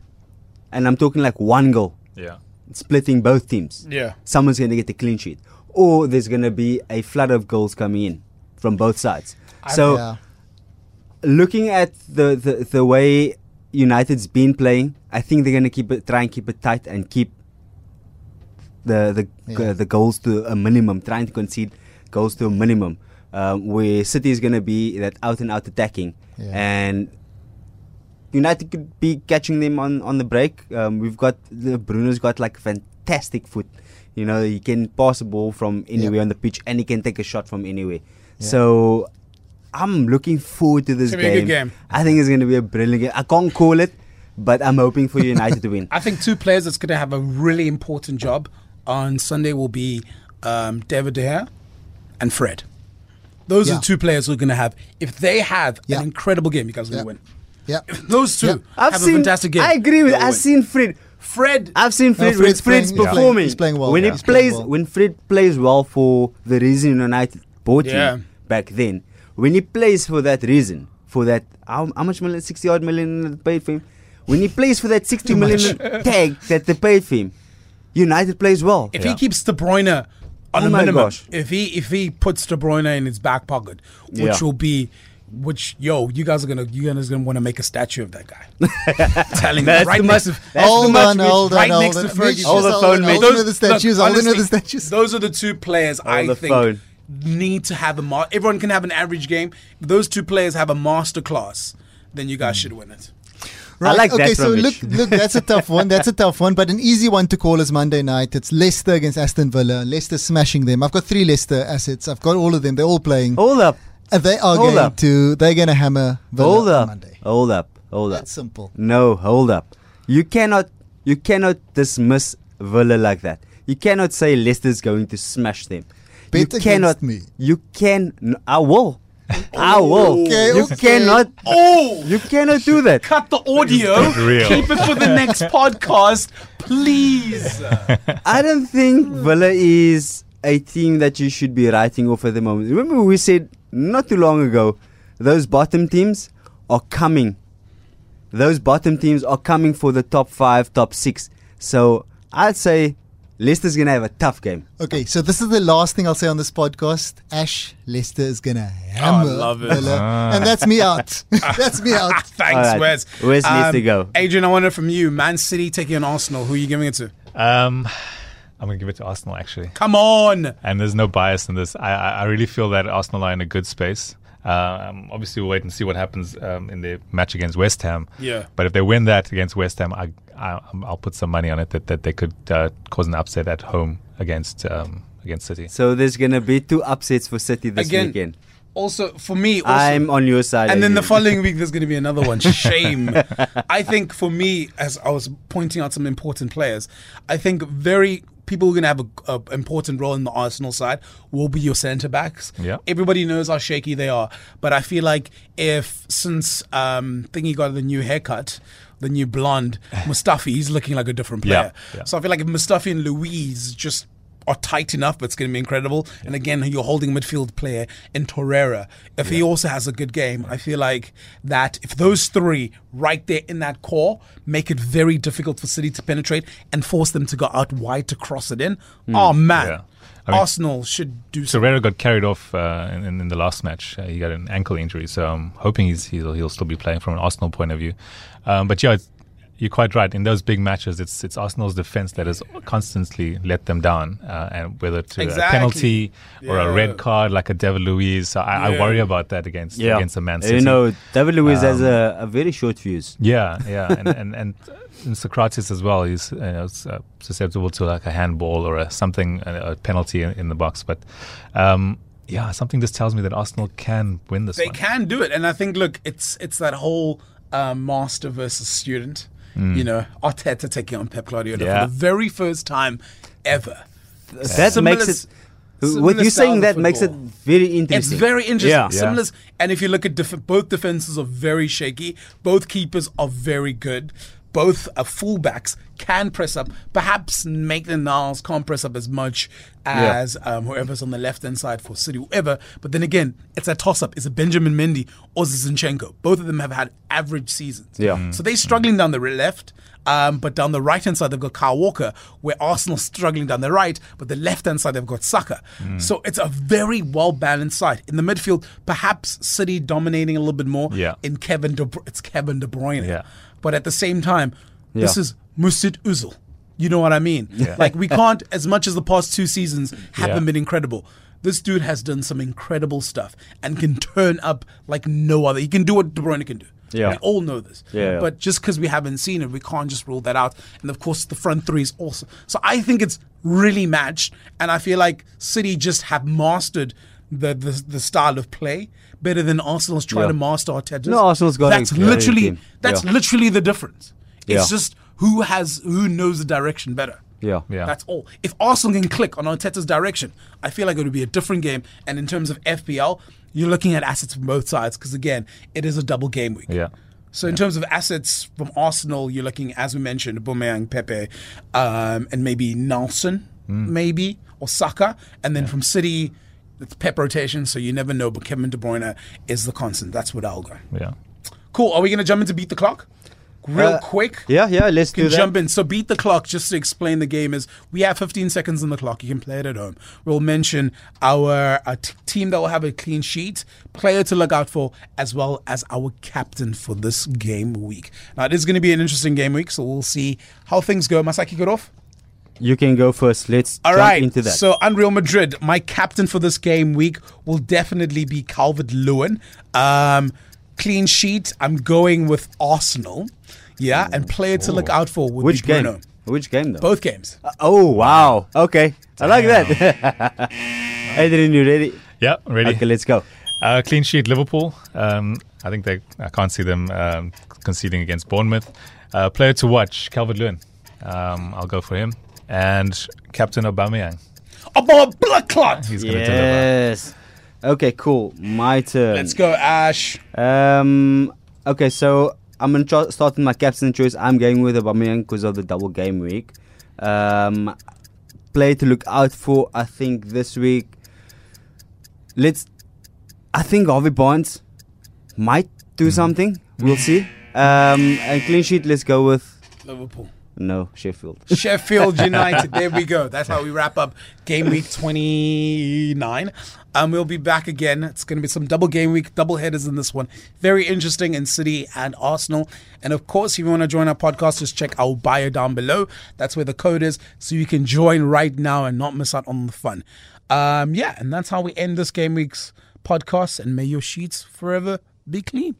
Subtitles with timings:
[0.72, 2.38] and I'm talking like one goal, Yeah.
[2.74, 3.88] Splitting both teams.
[3.90, 4.14] Yeah.
[4.24, 5.40] Someone's going to get a clean sheet,
[5.70, 8.24] or there's going to be a flood of goals coming in
[8.56, 9.36] from both sides.
[9.74, 10.16] So yeah.
[11.24, 13.36] looking at the, the, the way
[13.72, 16.88] United's been playing, I think they're going to keep it, try and keep it tight
[16.88, 17.32] and keep
[18.86, 19.70] the the Yeah.
[19.72, 21.72] uh, the goals to a minimum, trying to concede
[22.12, 22.98] goals to a minimum.
[23.34, 26.52] Um, where City is going to be that out and out attacking, Yeah.
[26.54, 27.10] and
[28.32, 30.70] United could be catching them on on the break.
[30.72, 33.66] Um, we've got Bruno's got like fantastic foot.
[34.16, 37.02] You know, he can pass a ball from anywhere on the pitch, and he can
[37.04, 38.00] take a shot from anywhere.
[38.40, 38.48] Yeah.
[38.48, 39.08] So
[39.74, 41.48] I'm looking forward to this It's gonna be a game.
[41.48, 41.72] good game.
[41.90, 43.12] I think it's going to be a brilliant game.
[43.14, 43.94] I can't call it,
[44.38, 45.88] but I'm hoping for United to win.
[45.92, 48.50] I think two players that's going to have a really important job
[48.88, 50.02] on Sunday will be
[50.44, 51.48] um, David De Gea
[52.20, 52.64] and Fred.
[53.48, 53.76] Those Yeah.
[53.76, 54.76] are the two players who are going to have.
[55.00, 55.98] If they have Yeah.
[56.00, 57.20] an incredible game, you guys are going to win.
[57.68, 57.82] Yeah.
[58.08, 58.56] Those two Yeah.
[58.78, 59.10] I've have seen.
[59.16, 59.62] a fantastic game.
[59.62, 60.14] I agree with.
[60.16, 60.96] I've seen Fred.
[61.20, 61.72] Fred.
[61.76, 62.36] I've seen Fred.
[62.36, 63.34] when Fred's Fred's playing- he's performing.
[63.34, 63.92] playing- he's playing well.
[63.92, 64.16] When Yeah.
[64.16, 64.68] he plays, well.
[64.68, 68.14] when Fred plays well for the reason United bought Yeah.
[68.16, 69.04] him back then.
[69.36, 73.38] When he plays for that reason, for that how, how much million, sixty odd million
[73.44, 73.82] paid for him.
[74.26, 77.32] When he plays for that sixty million tag that they paid for him,
[77.94, 78.90] United plays well.
[78.94, 79.12] If Yeah.
[79.12, 80.06] he keeps De Bruyne
[80.54, 81.26] on Oh a my minimum, gosh.
[81.32, 84.38] if he if he puts De Bruyne in his back pocket, which Yeah.
[84.42, 84.90] will be,
[85.32, 88.04] which yo, you guys are gonna you guys are gonna want to make a statue
[88.04, 88.46] of that guy.
[89.36, 91.28] Telling you, That's right too next much- to that's too Hold much, on, Mitch.
[91.28, 92.04] hold on, right hold next on.
[92.06, 92.26] to Fergie.
[92.38, 93.12] Mitch, Hold the phone, hold on, Mitch.
[93.12, 93.98] hold on to the statues.
[93.98, 94.90] Hold the honestly, statues.
[94.90, 96.82] Those are the two players I think phone.
[97.10, 98.02] need to have a.
[98.02, 99.52] Mar- everyone can have an average game.
[99.82, 101.76] If those two players have a master class,
[102.14, 102.62] then you guys hmm.
[102.62, 103.12] should win it.
[103.80, 103.96] Right.
[103.96, 105.88] like okay, that so look, look, that's a tough one.
[105.88, 108.34] That's a tough one, but an easy one to call is Monday night.
[108.36, 109.84] It's Leicester against Aston Villa.
[109.86, 110.82] Leicester smashing them.
[110.82, 112.08] I've got three Leicester assets.
[112.08, 112.74] I've got all of them.
[112.76, 113.38] They're all playing.
[113.38, 113.78] All up,
[114.12, 114.98] And they are hold going up.
[114.98, 115.36] to.
[115.36, 117.18] They're going to hammer Villa hold on up, Monday.
[117.24, 118.20] hold up, hold up.
[118.20, 118.72] That's simple.
[118.76, 119.76] No, hold up.
[120.08, 120.70] You cannot
[121.04, 123.40] you cannot dismiss Villa like that.
[123.66, 125.84] You cannot say Leicester's going to smash them.
[126.32, 127.22] Bet you against cannot me.
[127.38, 129.00] You can n- I will.
[129.58, 130.22] I will.
[130.24, 130.76] Okay, you okay.
[130.76, 133.04] cannot Oh, you cannot do that.
[133.04, 134.12] cut the audio.
[134.48, 136.30] Keep it for the next podcast,
[136.60, 137.62] please.
[138.26, 142.42] I don't think Villa is a team that you should be writing off at the
[142.42, 142.70] moment.
[142.70, 144.78] Remember we said not too long ago
[145.18, 146.30] those bottom teams
[146.70, 147.36] are coming.
[148.32, 151.30] Those bottom teams are coming for the top 5, top 6.
[151.60, 152.96] So, I'd say
[153.40, 154.68] Leicester's going to have a tough game.
[154.82, 157.16] Okay, so this is the last thing I'll say on this podcast.
[157.32, 159.72] Ash Leicester is going to hammer love it.
[159.72, 160.36] Ah.
[160.36, 161.24] And that's me out.
[161.30, 162.26] that's me out.
[162.26, 162.80] Thanks, All right.
[162.80, 163.22] Wes.
[163.24, 164.10] Wes needs to go.
[164.16, 166.46] Adrian, I wonder from you, Man City taking on Arsenal.
[166.46, 167.12] Who are you giving it to?
[167.36, 167.88] Um,
[168.60, 170.56] I'm gonna give it to Arsenal actually, Come on.
[170.64, 171.76] and there's no bias in this.
[171.76, 174.16] I I, I really feel that Arsenal are in a good space.
[174.44, 178.08] Um, obviously, we'll wait and see what happens um, in the match against West Ham.
[178.18, 178.46] Yeah.
[178.56, 181.60] But if they win that against West Ham, I, I I'll put some money on
[181.60, 185.68] it that, that they could uh, cause an upset at home against um, against City.
[185.68, 188.38] So, there's going to be two upsets for City this Again, weekend.
[188.74, 190.70] Also, for me, also, I'm on your side.
[190.70, 192.40] and then the following week there's going to be another one.
[192.68, 193.10] Shame.
[193.70, 196.88] I think for me, as I was pointing out some important players,
[197.28, 200.72] I think very people who are going to have an important role in the Arsenal
[200.72, 201.00] side
[201.32, 202.52] will be your centre backs.
[202.58, 202.78] Yeah.
[202.88, 204.30] Everybody knows how shaky they are.
[204.60, 208.60] But I feel like if, since um, Thingy got the new haircut,
[209.00, 211.72] the new blonde, Mustafi, he's looking like a different player.
[211.94, 212.04] Yeah, yeah.
[212.06, 214.08] So I feel like if Mustafi and Luiz just
[214.48, 216.08] are tight enough, but it's going to be incredible.
[216.26, 218.88] And again, you're holding a midfield player in Torreira.
[219.18, 223.26] If he also has a good game, I feel like that if those three right
[223.28, 227.26] there in that core make it very difficult for City to penetrate and force them
[227.28, 228.78] to go out wide to cross it in,
[229.14, 229.68] oh man.
[229.68, 229.82] Yeah.
[230.26, 231.60] I mean- Arsenal should do so.
[231.60, 233.98] Torreira got carried off uh, in, in the last match.
[233.98, 237.00] Uh, he got an ankle injury, so I'm hoping he's, he'll, he'll still be playing
[237.00, 237.94] from an Arsenal point of view.
[238.46, 238.98] Um, but yeah,
[239.60, 240.14] you're quite right.
[240.14, 244.50] In those big matches, it's it's Arsenal's defense that has constantly let them down, uh,
[244.52, 245.58] and whether to a Exactly.
[245.58, 246.12] penalty
[246.48, 248.30] or a red card like a David Luiz.
[248.30, 249.96] So I, I worry about that against Yeah.
[249.98, 250.56] against a Man City.
[250.56, 253.18] You know, David Luiz has Um, a, a very short fuse.
[253.20, 254.54] Yeah, yeah, and and and,
[255.06, 256.04] and Sokratis as well.
[256.04, 260.22] He's you know, uh, susceptible to like a handball or a something, a, a penalty
[260.24, 260.84] in, in the box.
[260.84, 261.00] But
[261.56, 261.98] um,
[262.28, 264.76] yeah, something just tells me that Arsenal can win this They one.
[264.76, 267.20] can do it, and I think look, it's it's that whole
[267.52, 269.28] uh, master versus student.
[269.58, 269.86] You mm.
[269.86, 271.86] know, Arteta taking on Pep Guardiola Yeah.
[271.86, 273.00] for the very first time
[273.44, 273.86] ever.
[274.34, 275.26] That Similar makes it.
[275.80, 277.98] What you style saying that makes it very interesting.
[277.98, 278.70] It's very interesting.
[278.70, 278.90] Yeah.
[278.90, 279.24] Similar,
[279.60, 282.16] and if you look at def- both defenses are very shaky.
[282.44, 284.14] Both keepers are very good.
[284.58, 286.68] Both uh, fullbacks can press up.
[286.92, 289.52] Perhaps Maitland Niles can't press up as much
[289.86, 292.58] as um, whoever's on the left hand side for City, whoever.
[292.82, 294.18] But then again, it's a toss up.
[294.18, 296.16] Is it Benjamin Mendy or Zinchenko?
[296.24, 298.00] Both of them have had average seasons.
[298.00, 298.16] Yeah.
[298.16, 298.34] Mm.
[298.34, 299.74] So they're struggling down the re- left.
[300.08, 303.60] Um, but down the right hand side, they've got Kyle Walker, where Arsenal's struggling down
[303.60, 305.62] the right, but the left hand side, they've got Saka.
[305.80, 306.02] Mm.
[306.02, 308.04] So it's a very well balanced side.
[308.08, 310.90] In the midfield, perhaps City dominating a little bit more.
[310.94, 311.16] Yeah.
[311.24, 313.06] In Kevin De Bru- it's Kevin De Bruyne.
[313.06, 313.24] Yeah.
[313.68, 314.54] But at the same time,
[314.94, 316.34] this is Mesut Özil.
[316.78, 317.50] You know what I mean?
[317.78, 320.46] Like we can't, as much as the past two seasons haven't Yeah.
[320.46, 321.06] been incredible.
[321.42, 325.60] This dude has done some incredible stuff and can turn up like no other.
[325.60, 326.68] He can do what De Bruyne can do.
[326.94, 327.10] Yeah.
[327.12, 327.84] We all know this.
[327.92, 328.20] Yeah, yeah.
[328.22, 330.56] But just because we haven't seen it, we can't just rule that out.
[330.82, 332.30] And of course, the front three is awesome.
[332.48, 336.94] So I think it's really matched, and I feel like City just have mastered
[337.32, 338.90] the the, the style of play
[339.22, 340.28] better than Arsenal's trying Yeah.
[340.30, 341.08] to master Arteta's.
[341.08, 342.58] No, Arsenal's got a That's literally team.
[342.82, 343.12] that's Yeah.
[343.12, 344.14] literally the difference.
[344.48, 344.78] It's Yeah.
[344.78, 347.20] just who has who knows the direction better.
[347.42, 347.62] yeah.
[347.70, 347.86] Yeah.
[347.86, 348.26] That's all.
[348.44, 350.32] If Arsenal can click on Arteta's direction,
[350.64, 351.84] I feel like it would be a different game.
[352.08, 353.20] And in terms of FPL,
[353.54, 356.68] you're looking at assets from both sides because again, it is a double game week.
[356.70, 356.88] Yeah.
[357.32, 361.28] So in terms of assets from Arsenal, you're looking, as we mentioned, Aubameyang, Pepe,
[361.74, 363.92] um, and maybe Nelson, Hmm.
[363.94, 366.32] maybe or Saka, and then from City,
[366.80, 368.30] it's Pep rotation, so you never know.
[368.32, 369.16] But Kevin De Bruyne
[369.48, 370.12] is the constant.
[370.12, 370.78] That's what I'll go.
[370.92, 371.12] Yeah.
[371.74, 371.92] Cool.
[371.94, 373.08] Are we going to jump into beat the clock?
[373.68, 374.44] Real Uh, quick.
[374.48, 374.88] Yeah, yeah.
[374.90, 375.36] Let's do that.
[375.36, 375.68] jump in.
[375.68, 376.48] So beat the clock.
[376.48, 379.24] Just to explain the game is we have 15 seconds on the clock.
[379.24, 379.98] You can play it at home.
[380.24, 384.54] We'll mention our, uh t- team that will have a clean sheet, player to look
[384.54, 388.10] out for, as well as our captain for this game week.
[388.38, 391.08] Now it is going to be an interesting game week, so we'll see how things
[391.10, 391.22] go.
[391.22, 391.92] Masaki, I kick it off?
[392.60, 393.50] You can go first.
[393.50, 394.24] Let's All jump right.
[394.24, 394.52] into that.
[394.52, 399.40] So Unreal Madrid, my captain for this game week will definitely be Calvert Lewin.
[399.74, 400.32] Um,
[400.78, 401.54] clean sheet.
[401.60, 403.28] I'm going with Arsenal.
[403.80, 405.94] Yeah, and player to look out for would Which be Bruno.
[405.94, 406.02] game?
[406.26, 406.80] Which game though?
[406.80, 407.38] Both games.
[407.44, 408.48] Uh, oh wow.
[408.56, 408.94] Okay.
[409.20, 410.50] I like that.
[411.18, 411.94] Adrian, you ready?
[412.20, 412.38] Yeah.
[412.46, 412.72] Ready.
[412.76, 413.24] Okay, let's go.
[413.62, 414.74] Uh, clean sheet, Liverpool.
[414.94, 416.02] Um, I think they.
[416.20, 417.32] I can't see them um,
[417.64, 418.72] conceding against Bournemouth.
[419.14, 420.60] Uh, player to watch, Calvert Lewin.
[421.02, 422.14] Um, I'll go for him.
[422.50, 424.18] And Captain Aubameyang.
[424.76, 425.86] About blood clot.
[425.86, 426.44] He's going to deliver.
[426.44, 427.14] Yes.
[427.64, 428.34] Okay, cool.
[428.38, 429.16] My turn.
[429.16, 430.18] Let's go, Ash.
[430.36, 431.34] Um.
[431.66, 434.16] Okay, so I'm gonna start with my captain choice.
[434.16, 436.54] I'm going with Aubameyang because of the double game week.
[437.00, 437.76] Um,
[438.54, 439.70] play to look out for.
[439.74, 440.88] I think this week.
[442.36, 442.66] Let's.
[443.54, 444.62] I think Harvey Barnes
[445.36, 446.58] might do something.
[446.80, 447.22] We'll see.
[447.56, 448.86] Um, and clean sheet.
[448.86, 449.44] Let's go with
[449.84, 450.30] Liverpool.
[450.60, 451.44] No Sheffield.
[451.56, 452.72] Sheffield United.
[452.72, 453.28] There we go.
[453.28, 456.52] That's how we wrap up game week 29.
[456.96, 458.04] Um, we'll be back again.
[458.04, 460.28] It's going to be some double game week, double headers in this one.
[460.60, 462.70] Very interesting in City and Arsenal.
[463.04, 465.76] And of course, if you want to join our podcast, just check our bio down
[465.76, 466.08] below.
[466.38, 467.20] That's where the code is.
[467.38, 470.04] So you can join right now and not miss out on the fun.
[470.50, 473.60] Um, yeah, and that's how we end this game week's podcast.
[473.60, 475.00] And may your sheets forever
[475.30, 475.76] be clean.